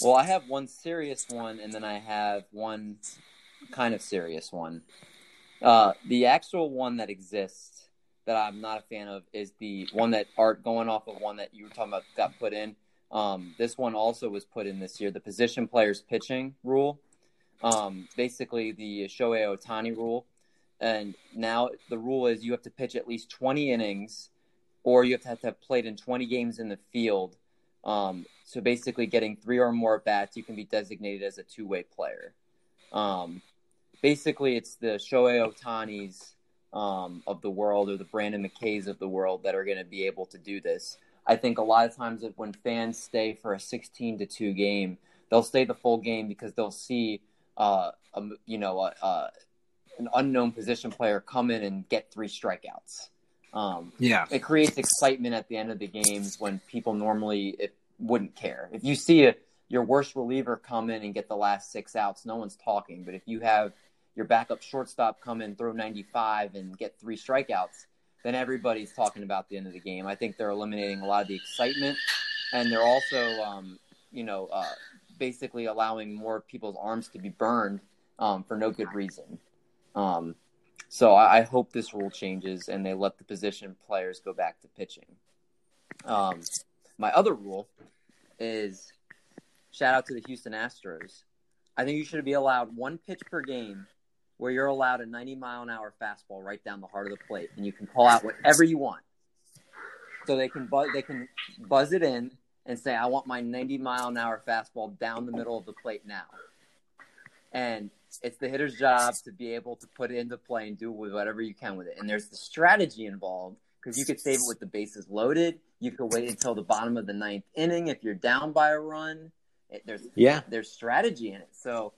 Well, 0.00 0.14
I 0.14 0.24
have 0.24 0.48
one 0.48 0.68
serious 0.68 1.26
one, 1.28 1.58
and 1.58 1.72
then 1.72 1.82
I 1.82 1.98
have 1.98 2.44
one 2.52 2.98
kind 3.72 3.94
of 3.94 4.02
serious 4.02 4.52
one. 4.52 4.82
Uh, 5.60 5.92
the 6.06 6.26
actual 6.26 6.70
one 6.70 6.98
that 6.98 7.10
exists 7.10 7.88
that 8.26 8.36
I'm 8.36 8.60
not 8.60 8.78
a 8.78 8.82
fan 8.82 9.08
of 9.08 9.22
is 9.32 9.52
the 9.58 9.88
one 9.92 10.10
that 10.10 10.26
Art 10.36 10.62
going 10.62 10.88
off 10.88 11.08
of 11.08 11.20
one 11.20 11.36
that 11.38 11.54
you 11.54 11.64
were 11.64 11.70
talking 11.70 11.92
about 11.92 12.04
got 12.16 12.38
put 12.38 12.52
in. 12.52 12.76
Um, 13.10 13.54
this 13.56 13.78
one 13.78 13.94
also 13.94 14.28
was 14.28 14.44
put 14.44 14.66
in 14.66 14.80
this 14.80 15.00
year. 15.00 15.10
The 15.10 15.20
position 15.20 15.66
players 15.66 16.02
pitching 16.02 16.54
rule, 16.62 17.00
um, 17.62 18.06
basically 18.16 18.72
the 18.72 19.06
Shohei 19.06 19.46
Ohtani 19.46 19.96
rule, 19.96 20.26
and 20.78 21.14
now 21.34 21.70
the 21.88 21.98
rule 21.98 22.26
is 22.26 22.44
you 22.44 22.52
have 22.52 22.62
to 22.62 22.70
pitch 22.70 22.94
at 22.96 23.08
least 23.08 23.30
20 23.30 23.72
innings, 23.72 24.28
or 24.84 25.04
you 25.04 25.12
have 25.12 25.22
to 25.22 25.28
have, 25.28 25.40
to 25.40 25.46
have 25.46 25.60
played 25.62 25.86
in 25.86 25.96
20 25.96 26.26
games 26.26 26.58
in 26.58 26.68
the 26.68 26.78
field. 26.92 27.36
Um, 27.82 28.26
so 28.44 28.60
basically, 28.60 29.06
getting 29.06 29.36
three 29.36 29.58
or 29.58 29.72
more 29.72 29.98
bats, 29.98 30.36
you 30.36 30.42
can 30.42 30.54
be 30.54 30.64
designated 30.64 31.22
as 31.22 31.38
a 31.38 31.42
two-way 31.42 31.84
player. 31.84 32.34
Um, 32.92 33.40
basically, 34.02 34.56
it's 34.56 34.76
the 34.76 34.98
Shohei 34.98 35.46
Ohtanis 35.46 36.32
um, 36.72 37.22
of 37.26 37.40
the 37.42 37.50
world 37.50 37.88
or 37.90 37.96
the 37.96 38.04
Brendan 38.04 38.48
McKays 38.48 38.86
of 38.86 38.98
the 38.98 39.08
world 39.08 39.42
that 39.44 39.54
are 39.54 39.64
going 39.64 39.78
to 39.78 39.84
be 39.84 40.06
able 40.06 40.26
to 40.26 40.38
do 40.38 40.60
this. 40.60 40.98
I 41.26 41.36
think 41.36 41.58
a 41.58 41.62
lot 41.62 41.86
of 41.86 41.94
times 41.96 42.24
when 42.36 42.52
fans 42.52 42.98
stay 42.98 43.34
for 43.34 43.52
a 43.54 43.60
16 43.60 44.18
to 44.18 44.26
2 44.26 44.52
game, 44.54 44.98
they'll 45.30 45.42
stay 45.42 45.64
the 45.64 45.74
full 45.74 45.98
game 45.98 46.26
because 46.28 46.54
they'll 46.54 46.70
see, 46.70 47.20
uh, 47.56 47.90
a, 48.14 48.22
you 48.46 48.58
know, 48.58 48.80
a, 48.80 48.94
a, 49.02 49.30
an 49.98 50.08
unknown 50.14 50.52
position 50.52 50.90
player 50.90 51.20
come 51.20 51.50
in 51.50 51.62
and 51.62 51.88
get 51.88 52.10
three 52.10 52.28
strikeouts. 52.28 53.08
Um, 53.52 53.92
Yeah. 53.98 54.26
it 54.30 54.40
creates 54.40 54.76
excitement 54.76 55.34
at 55.34 55.48
the 55.48 55.56
end 55.56 55.70
of 55.70 55.78
the 55.78 55.86
games 55.86 56.38
when 56.38 56.60
people 56.66 56.94
normally 56.94 57.56
it 57.58 57.74
wouldn't 57.98 58.34
care. 58.36 58.70
If 58.72 58.84
you 58.84 58.94
see 58.94 59.24
a, 59.24 59.34
your 59.68 59.82
worst 59.82 60.14
reliever 60.16 60.56
come 60.56 60.88
in 60.88 61.02
and 61.02 61.12
get 61.12 61.28
the 61.28 61.36
last 61.36 61.72
six 61.72 61.96
outs, 61.96 62.24
no 62.24 62.36
one's 62.36 62.56
talking. 62.56 63.04
But 63.04 63.14
if 63.14 63.22
you 63.26 63.40
have 63.40 63.72
your 64.18 64.26
backup 64.26 64.60
shortstop 64.60 65.20
come 65.20 65.40
in, 65.40 65.54
throw 65.54 65.72
95, 65.72 66.56
and 66.56 66.76
get 66.76 66.98
three 67.00 67.16
strikeouts, 67.16 67.86
then 68.24 68.34
everybody's 68.34 68.92
talking 68.92 69.22
about 69.22 69.48
the 69.48 69.56
end 69.56 69.66
of 69.66 69.72
the 69.72 69.80
game. 69.80 70.06
I 70.06 70.16
think 70.16 70.36
they're 70.36 70.50
eliminating 70.50 71.00
a 71.00 71.06
lot 71.06 71.22
of 71.22 71.28
the 71.28 71.36
excitement, 71.36 71.96
and 72.52 72.70
they're 72.70 72.82
also, 72.82 73.40
um, 73.40 73.78
you 74.10 74.24
know, 74.24 74.48
uh, 74.52 74.66
basically 75.18 75.66
allowing 75.66 76.14
more 76.14 76.40
people's 76.40 76.76
arms 76.80 77.08
to 77.10 77.18
be 77.18 77.28
burned 77.28 77.80
um, 78.18 78.42
for 78.42 78.56
no 78.56 78.72
good 78.72 78.92
reason. 78.92 79.38
Um, 79.94 80.34
so 80.88 81.14
I, 81.14 81.38
I 81.38 81.42
hope 81.42 81.72
this 81.72 81.94
rule 81.94 82.10
changes 82.10 82.68
and 82.68 82.84
they 82.84 82.94
let 82.94 83.18
the 83.18 83.24
position 83.24 83.76
players 83.86 84.20
go 84.20 84.32
back 84.32 84.60
to 84.60 84.68
pitching. 84.68 85.06
Um, 86.04 86.40
my 86.98 87.10
other 87.12 87.34
rule 87.34 87.68
is 88.38 88.92
shout 89.70 89.94
out 89.94 90.06
to 90.06 90.14
the 90.14 90.22
Houston 90.26 90.52
Astros. 90.52 91.22
I 91.76 91.84
think 91.84 91.98
you 91.98 92.04
should 92.04 92.24
be 92.24 92.32
allowed 92.32 92.76
one 92.76 92.98
pitch 92.98 93.20
per 93.30 93.40
game 93.40 93.86
where 94.38 94.50
you're 94.50 94.66
allowed 94.66 95.00
a 95.00 95.06
90 95.06 95.34
mile 95.36 95.62
an 95.62 95.70
hour 95.70 95.92
fastball 96.00 96.42
right 96.42 96.62
down 96.64 96.80
the 96.80 96.86
heart 96.86 97.06
of 97.10 97.18
the 97.18 97.24
plate, 97.26 97.50
and 97.56 97.66
you 97.66 97.72
can 97.72 97.86
call 97.86 98.08
out 98.08 98.24
whatever 98.24 98.64
you 98.64 98.78
want. 98.78 99.02
So 100.26 100.36
they 100.36 100.48
can 100.48 100.66
buzz, 100.66 100.88
they 100.92 101.02
can 101.02 101.28
buzz 101.58 101.92
it 101.92 102.02
in 102.02 102.30
and 102.66 102.78
say, 102.78 102.94
"I 102.94 103.06
want 103.06 103.26
my 103.26 103.40
90 103.40 103.78
mile 103.78 104.08
an 104.08 104.16
hour 104.16 104.42
fastball 104.46 104.98
down 104.98 105.26
the 105.26 105.32
middle 105.32 105.56
of 105.58 105.66
the 105.66 105.72
plate 105.72 106.06
now." 106.06 106.26
And 107.52 107.90
it's 108.22 108.38
the 108.38 108.48
hitter's 108.48 108.74
job 108.76 109.14
to 109.24 109.32
be 109.32 109.54
able 109.54 109.76
to 109.76 109.86
put 109.88 110.10
it 110.10 110.16
into 110.16 110.36
play 110.36 110.68
and 110.68 110.78
do 110.78 110.90
with 110.92 111.12
whatever 111.12 111.40
you 111.42 111.54
can 111.54 111.76
with 111.76 111.86
it. 111.86 111.96
And 111.98 112.08
there's 112.08 112.28
the 112.28 112.36
strategy 112.36 113.06
involved 113.06 113.56
because 113.80 113.98
you 113.98 114.04
could 114.04 114.20
save 114.20 114.36
it 114.36 114.46
with 114.46 114.60
the 114.60 114.66
bases 114.66 115.06
loaded. 115.08 115.58
You 115.80 115.92
could 115.92 116.12
wait 116.12 116.28
until 116.28 116.54
the 116.54 116.62
bottom 116.62 116.96
of 116.96 117.06
the 117.06 117.12
ninth 117.12 117.44
inning 117.54 117.88
if 117.88 118.02
you're 118.02 118.14
down 118.14 118.52
by 118.52 118.70
a 118.70 118.78
run. 118.78 119.32
It, 119.70 119.82
there's 119.86 120.06
Yeah. 120.14 120.42
there's 120.48 120.70
strategy 120.70 121.28
in 121.32 121.40
it. 121.40 121.48
So, 121.52 121.92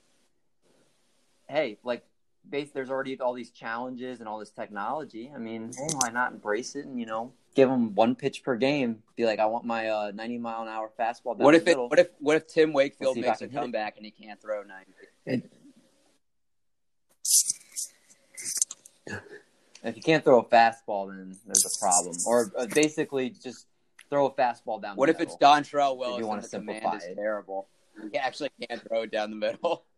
hey, 1.49 1.77
like, 1.83 2.05
base, 2.49 2.71
there's 2.73 2.89
already 2.89 3.19
all 3.19 3.33
these 3.33 3.51
challenges 3.51 4.19
and 4.19 4.27
all 4.27 4.39
this 4.39 4.51
technology. 4.51 5.31
I 5.33 5.37
mean, 5.39 5.71
hey, 5.75 5.87
why 5.99 6.09
not 6.09 6.31
embrace 6.31 6.75
it 6.75 6.85
and 6.85 6.99
you 6.99 7.05
know 7.05 7.33
give 7.55 7.69
them 7.69 7.93
one 7.95 8.15
pitch 8.15 8.43
per 8.43 8.55
game? 8.55 9.03
Be 9.15 9.25
like, 9.25 9.39
I 9.39 9.45
want 9.45 9.65
my 9.65 9.87
uh, 9.89 10.11
90 10.13 10.37
mile 10.39 10.63
an 10.63 10.67
hour 10.67 10.89
fastball 10.99 11.37
down 11.37 11.45
What 11.45 11.51
the 11.51 11.57
if 11.57 11.61
it? 11.63 11.65
middle. 11.65 11.89
What 11.89 11.99
if? 11.99 12.07
What 12.19 12.35
if 12.37 12.47
Tim 12.47 12.73
Wakefield 12.73 13.15
see 13.15 13.21
if 13.21 13.25
I 13.25 13.29
makes 13.29 13.41
a 13.41 13.47
can 13.47 13.57
it. 13.57 13.59
comeback 13.61 13.97
and 13.97 14.05
he 14.05 14.11
can't 14.11 14.41
throw 14.41 14.63
ninety? 14.63 15.47
If 19.83 19.95
you 19.97 20.03
can't 20.03 20.23
throw 20.23 20.39
a 20.39 20.45
fastball, 20.45 21.07
then 21.09 21.35
there's 21.45 21.65
a 21.65 21.79
problem. 21.83 22.15
Or 22.27 22.51
uh, 22.55 22.67
basically, 22.67 23.31
just 23.31 23.65
throw 24.11 24.27
a 24.27 24.31
fastball 24.33 24.81
down. 24.81 24.95
What 24.95 25.07
the 25.07 25.15
if 25.15 25.21
it's 25.21 25.33
middle. 25.39 25.55
Dontrelle 25.55 25.97
Willis 25.97 26.19
you 26.19 26.27
wanna 26.27 26.39
and 26.41 26.45
the 26.45 26.49
simplify 26.49 26.97
it. 26.97 27.15
terrible? 27.15 27.67
He 28.11 28.17
actually 28.17 28.49
can't 28.69 28.81
throw 28.87 29.01
it 29.03 29.11
down 29.11 29.31
the 29.31 29.35
middle. 29.37 29.85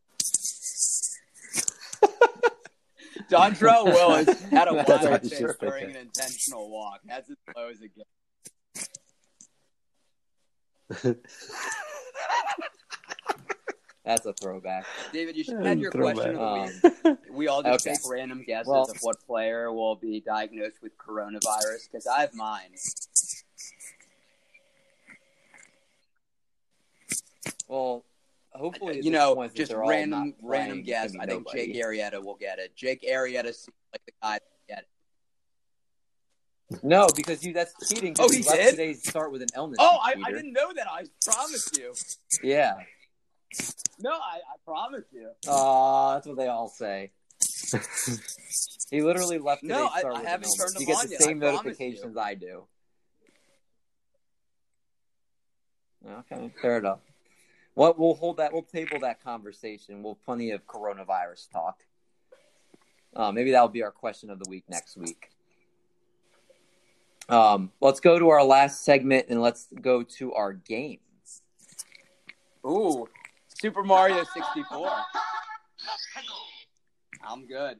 Dontrelle 3.29 3.85
Willis 3.93 4.41
had 4.45 4.67
a 4.67 4.73
That's 4.73 4.89
wild 4.89 5.03
what 5.11 5.21
pitch 5.23 5.39
during 5.59 5.89
an 5.91 5.95
intentional 5.95 6.69
walk. 6.69 6.99
That's 7.05 7.29
as 7.29 7.37
low 7.55 7.69
as 7.69 7.81
it 7.81 7.91
gets. 7.95 8.09
That's 14.05 14.25
a 14.25 14.33
throwback. 14.33 14.85
David, 15.13 15.37
you 15.37 15.45
should 15.45 15.65
have 15.65 15.79
your 15.79 15.89
Throwback. 15.91 16.35
question 16.35 16.91
Um. 17.05 17.17
We 17.31 17.47
all 17.47 17.63
just 17.63 17.87
okay. 17.87 17.95
take 17.95 18.09
random 18.11 18.43
guesses 18.45 18.67
Well- 18.67 18.83
of 18.83 18.97
what 19.01 19.25
player 19.25 19.71
will 19.71 19.95
be 19.95 20.19
diagnosed 20.19 20.81
with 20.81 20.91
coronavirus 20.97 21.89
because 21.89 22.05
I 22.05 22.21
have 22.21 22.33
mine. 22.33 22.75
well, 27.69 28.03
hopefully, 28.63 29.01
you 29.03 29.11
know, 29.11 29.47
just 29.53 29.73
random 29.75 30.33
random 30.41 30.83
guess. 30.83 31.13
I 31.19 31.25
think. 31.25 31.51
Jake 31.51 31.75
Arrieta 31.75 32.23
will 32.23 32.37
get 32.37 32.59
it. 32.59 32.75
Jake 32.75 33.01
Arrieta 33.03 33.53
seems 33.53 33.75
like 33.91 34.05
the 34.05 34.13
guy 34.21 34.37
to 34.37 34.43
get 34.69 34.79
it. 36.71 36.79
No, 36.81 37.07
because 37.15 37.43
you 37.43 37.53
that's 37.53 37.73
cheating. 37.89 38.15
Oh, 38.19 38.29
he 38.31 38.41
did? 38.41 38.71
today's 38.71 39.07
start 39.07 39.31
with 39.31 39.41
an 39.41 39.49
illness. 39.55 39.77
Oh, 39.79 39.97
I, 40.01 40.13
I 40.25 40.31
didn't 40.31 40.53
know 40.53 40.71
that. 40.73 40.87
I 40.89 41.03
promise 41.25 41.69
you. 41.77 41.93
Yeah. 42.41 42.73
No, 43.99 44.11
I, 44.11 44.37
I 44.37 44.55
promise 44.65 45.03
you. 45.11 45.29
Uh, 45.47 46.13
that's 46.15 46.25
what 46.25 46.37
they 46.37 46.47
all 46.47 46.69
say. 46.69 47.11
he 48.89 49.01
literally 49.01 49.37
left 49.39 49.61
today's 49.61 49.77
No, 49.77 49.87
I- 49.87 49.99
start 49.99 50.13
I 50.15 50.17
with 50.19 50.25
an 50.25 50.27
haven't 50.31 50.45
illness. 50.47 50.73
turned 50.73 50.79
You 50.79 50.87
get 50.87 51.03
the 51.03 51.09
yet, 51.11 51.21
same 51.21 51.41
you. 51.43 51.51
notifications 51.51 52.17
I 52.17 52.33
do. 52.35 52.63
Okay, 56.09 56.51
fair 56.61 56.79
enough. 56.79 56.99
What 57.75 57.97
we'll 57.97 58.13
hold 58.13 58.37
that. 58.37 58.53
We'll 58.53 58.63
table 58.63 58.99
that 59.01 59.23
conversation. 59.23 60.03
We'll 60.03 60.13
have 60.13 60.23
plenty 60.23 60.51
of 60.51 60.65
coronavirus 60.67 61.49
talk. 61.51 61.83
Uh, 63.15 63.31
maybe 63.31 63.51
that'll 63.51 63.67
be 63.67 63.83
our 63.83 63.91
question 63.91 64.29
of 64.29 64.39
the 64.39 64.49
week 64.49 64.63
next 64.69 64.97
week. 64.97 65.29
Um, 67.29 67.71
let's 67.79 67.99
go 67.99 68.19
to 68.19 68.29
our 68.29 68.43
last 68.43 68.83
segment 68.83 69.27
and 69.29 69.41
let's 69.41 69.67
go 69.81 70.03
to 70.03 70.33
our 70.33 70.53
game. 70.53 70.99
Ooh, 72.65 73.07
Super 73.47 73.83
Mario 73.83 74.23
64. 74.23 74.91
I'm 77.25 77.45
good. 77.45 77.79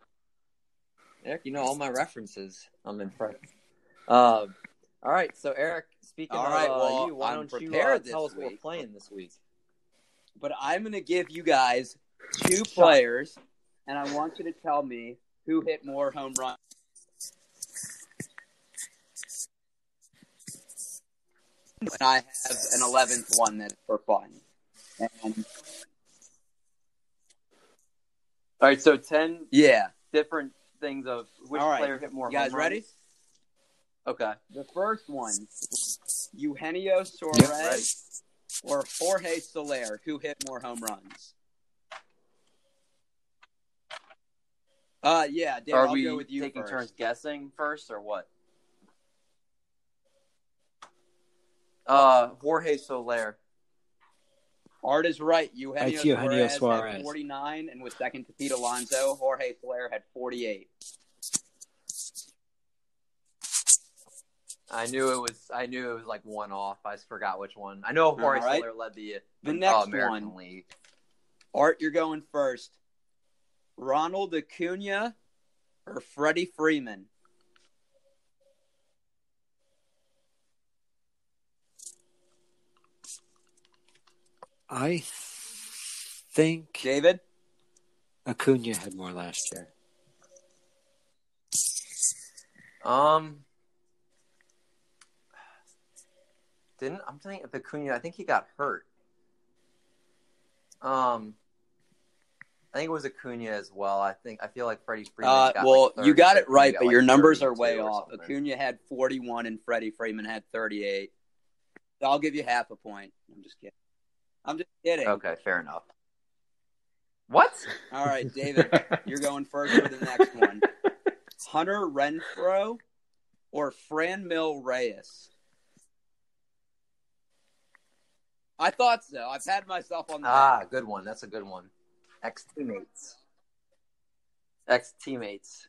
Eric, 1.26 1.42
you 1.46 1.52
know 1.52 1.62
all 1.62 1.76
my 1.76 1.90
references. 1.90 2.68
I'm 2.86 3.00
impressed. 3.00 3.38
Um, 4.08 4.56
all 5.02 5.12
right, 5.12 5.36
so 5.38 5.54
Eric, 5.56 5.86
speaking 6.02 6.38
All 6.38 6.46
of 6.46 6.52
right, 6.52 6.70
uh, 6.70 6.78
well, 6.78 7.08
you, 7.08 7.16
why 7.16 7.32
I'm 7.32 7.48
don't 7.48 7.62
you 7.62 7.70
uh, 7.80 8.00
tell 8.00 8.26
us 8.26 8.32
this 8.32 8.38
what 8.38 8.52
we're 8.52 8.58
playing 8.58 8.94
this 8.94 9.10
week? 9.12 9.32
But 10.40 10.52
I'm 10.60 10.82
going 10.82 10.94
to 10.94 11.02
give 11.02 11.30
you 11.30 11.44
guys 11.44 11.98
two 12.44 12.64
players, 12.64 13.38
and 13.88 13.98
I 13.98 14.12
want 14.14 14.40
you 14.40 14.46
to 14.46 14.52
tell 14.52 14.84
me 14.84 15.18
who 15.46 15.62
hit 15.62 15.86
more 15.86 16.12
home 16.12 16.34
runs. 16.40 16.58
And 21.82 21.90
I 22.02 22.16
have 22.16 22.58
an 22.74 22.82
11th 22.82 23.38
one 23.38 23.58
that's 23.58 23.76
for 23.86 23.98
fun. 24.00 24.30
And 25.00 25.46
All 28.62 28.70
right, 28.70 28.82
so 28.82 28.96
ten 28.96 29.48
yeah, 29.52 29.88
different 30.14 30.54
things 30.80 31.06
of 31.06 31.28
which 31.50 31.62
right. 31.62 31.80
player 31.80 31.98
hit 31.98 32.14
more. 32.14 32.28
you 32.28 32.38
guys 32.38 32.54
ready? 32.54 32.76
runs. 32.76 32.94
Okay. 34.08 34.34
The 34.54 34.66
first 34.74 35.10
one, 35.10 35.34
Eugenio. 36.34 37.04
Suarez 37.04 38.23
or 38.64 38.84
Jorge 39.00 39.40
Soler, 39.40 40.02
who 40.06 40.18
hit 40.18 40.38
more 40.48 40.60
home 40.60 40.80
runs? 40.82 41.34
Uh, 45.04 45.28
yeah, 45.30 45.60
Dave, 45.60 45.76
Are 45.76 45.88
I'll 45.88 45.94
we 45.94 46.04
go 46.04 46.16
with 46.16 46.32
you 46.32 46.42
taking 46.42 46.62
first. 46.62 46.72
turns 46.72 46.92
guessing 46.98 47.52
first, 47.58 47.92
or 47.92 48.00
what? 48.02 48.28
Uh, 51.86 52.30
Jorge 52.42 52.78
Soler. 52.78 53.38
Art 54.82 55.06
is 55.06 55.20
right. 55.22 55.50
Eugenio, 55.54 55.88
It's 55.88 56.06
Eugenio 56.06 56.48
Suarez, 56.48 56.54
Suarez. 56.56 56.94
had 56.96 57.02
49 57.04 57.70
and 57.70 57.82
was 57.82 57.94
second 57.96 58.26
to 58.26 58.34
Pete 58.34 58.52
Alonso. 58.52 59.16
Jorge 59.16 59.54
Soler 59.62 59.90
had 59.92 60.04
48. 60.14 60.70
I 64.74 64.88
knew 64.88 65.12
it 65.12 65.22
was. 65.22 65.50
I 65.54 65.68
knew 65.68 65.92
it 65.92 65.94
was 65.94 66.06
like 66.06 66.22
one 66.24 66.52
off. 66.52 66.80
I 66.86 66.96
just 66.96 67.08
forgot 67.08 67.40
which 67.40 67.56
one. 67.56 67.84
I 67.86 67.94
know 67.94 68.16
Horace 68.16 68.44
right. 68.44 68.62
Miller 68.62 68.74
led 68.74 68.96
the 68.96 69.16
The 69.44 69.52
uh, 69.52 69.54
next 69.54 69.88
American 69.88 70.34
one. 70.34 70.36
League. 70.36 70.66
Art, 71.54 71.78
you're 71.80 71.92
going 71.92 72.24
first. 72.32 72.72
Ronald 73.78 74.34
Acuna 74.34 75.16
or 75.86 76.00
Freddie 76.00 76.46
Freeman? 76.46 77.06
I 84.70 85.04
think 86.34 86.80
David? 86.82 87.20
Acuna 88.26 88.76
had 88.76 88.96
more 88.96 89.12
last 89.12 89.54
year. 89.54 89.68
Um, 92.84 93.46
didn't 96.84 97.02
I'm 97.08 97.20
thinking 97.20 97.46
of 97.46 97.54
Acuna. 97.54 97.94
I 97.94 98.00
think 98.00 98.16
he 98.16 98.24
got 98.24 98.48
hurt. 98.58 98.86
Um, 100.82 101.36
I 102.74 102.80
think 102.80 102.90
it 102.90 102.92
was 102.92 103.06
Acuna 103.06 103.52
as 103.52 103.72
well. 103.74 104.02
I 104.02 104.14
think 104.14 104.42
I 104.44 104.48
feel 104.48 104.66
like 104.66 104.84
Freddie 104.84 105.08
Freeman. 105.16 105.34
Uh, 105.34 105.52
well, 105.64 105.94
like 105.96 106.06
you 106.06 106.14
got 106.14 106.38
it 106.38 106.50
right, 106.50 106.74
got, 106.74 106.80
but 106.80 106.86
like, 106.88 106.92
your 106.92 107.02
numbers 107.02 107.42
are 107.42 107.54
way 107.54 107.80
off. 107.80 108.10
something. 108.10 108.26
Acuna 108.26 108.58
had 108.58 108.80
41 108.90 109.46
and 109.46 109.60
Freddie 109.64 109.92
Freeman 109.92 110.26
had 110.26 110.44
38. 110.52 111.12
So 112.02 112.08
I'll 112.08 112.20
give 112.20 112.36
you 112.36 112.44
half 112.44 112.70
a 112.72 112.76
point. 112.76 113.14
I'm 113.34 113.44
just 113.44 113.60
kidding. 113.60 113.74
I'm 114.44 114.58
just 114.58 114.70
kidding. 114.84 115.08
Okay, 115.08 115.36
fair 115.44 115.62
enough. 115.62 115.84
What? 117.30 117.54
All 117.92 118.06
right, 118.06 118.32
David, 118.34 118.70
you're 119.06 119.20
going 119.20 119.46
first 119.46 119.74
for 119.74 119.88
the 119.88 120.06
next 120.06 120.36
one. 120.36 120.62
Hunter 121.48 121.82
Renfroe 121.82 122.78
or 123.52 123.74
Franmil 123.90 124.64
Reyes? 124.64 125.30
I 128.60 128.70
thought 128.70 129.04
so. 129.04 129.28
I've 129.30 129.44
had 129.44 129.68
myself 129.68 130.10
on 130.10 130.22
the 130.22 130.28
Ah, 130.28 130.64
good 130.70 130.86
one. 130.86 131.04
That's 131.06 131.24
a 131.24 131.28
good 131.28 131.44
one. 131.44 131.70
Ex 132.24 132.46
teammates. 132.56 133.16
Ex 134.68 134.94
teammates. 135.02 135.68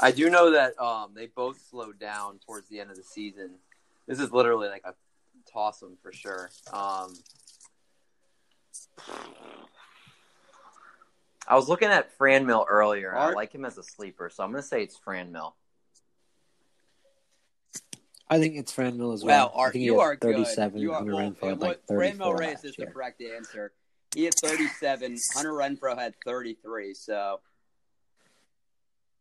I 0.00 0.10
do 0.10 0.30
know 0.30 0.50
that 0.52 0.78
um, 0.80 1.12
they 1.14 1.26
both 1.26 1.60
slowed 1.70 1.98
down 1.98 2.38
towards 2.46 2.68
the 2.68 2.80
end 2.80 2.90
of 2.90 2.96
the 2.96 3.02
season. 3.02 3.56
This 4.06 4.18
is 4.20 4.32
literally 4.32 4.68
like 4.68 4.82
a 4.84 4.94
toss 5.50 5.82
'em 5.82 5.96
for 6.02 6.12
sure. 6.12 6.50
Um, 6.72 7.14
I 11.46 11.56
was 11.56 11.68
looking 11.68 11.88
at 11.88 12.16
Franmil 12.18 12.64
earlier. 12.68 13.10
and 13.10 13.18
I 13.18 13.30
like 13.34 13.52
him 13.52 13.64
as 13.64 13.76
a 13.76 13.82
sleeper, 13.82 14.30
so 14.30 14.42
I'm 14.42 14.50
going 14.50 14.62
to 14.62 14.66
say 14.68 14.82
it's 14.82 14.98
Franmil. 14.98 15.52
I 18.28 18.38
think 18.38 18.56
it's 18.56 18.72
Franmil 18.74 19.12
as 19.14 19.22
Wow, 19.22 19.28
well. 19.28 19.52
I 19.54 19.58
Art, 19.60 19.74
you 19.76 20.00
are 20.00 20.16
37. 20.16 20.72
good. 20.74 20.80
You 20.82 20.92
are, 20.92 20.96
Hunter 20.96 21.46
had 21.46 21.58
what- 21.58 21.60
like 21.60 21.86
Franmil 21.86 22.18
34 22.18 22.36
Reyes 22.36 22.64
is 22.64 22.76
the 22.76 22.86
correct 22.86 23.20
answer. 23.22 23.72
He 24.14 24.24
had 24.24 24.34
37. 24.34 25.18
Hunter 25.34 25.52
Renfroe 25.52 25.98
had 25.98 26.14
33. 26.24 26.94
So 26.94 27.40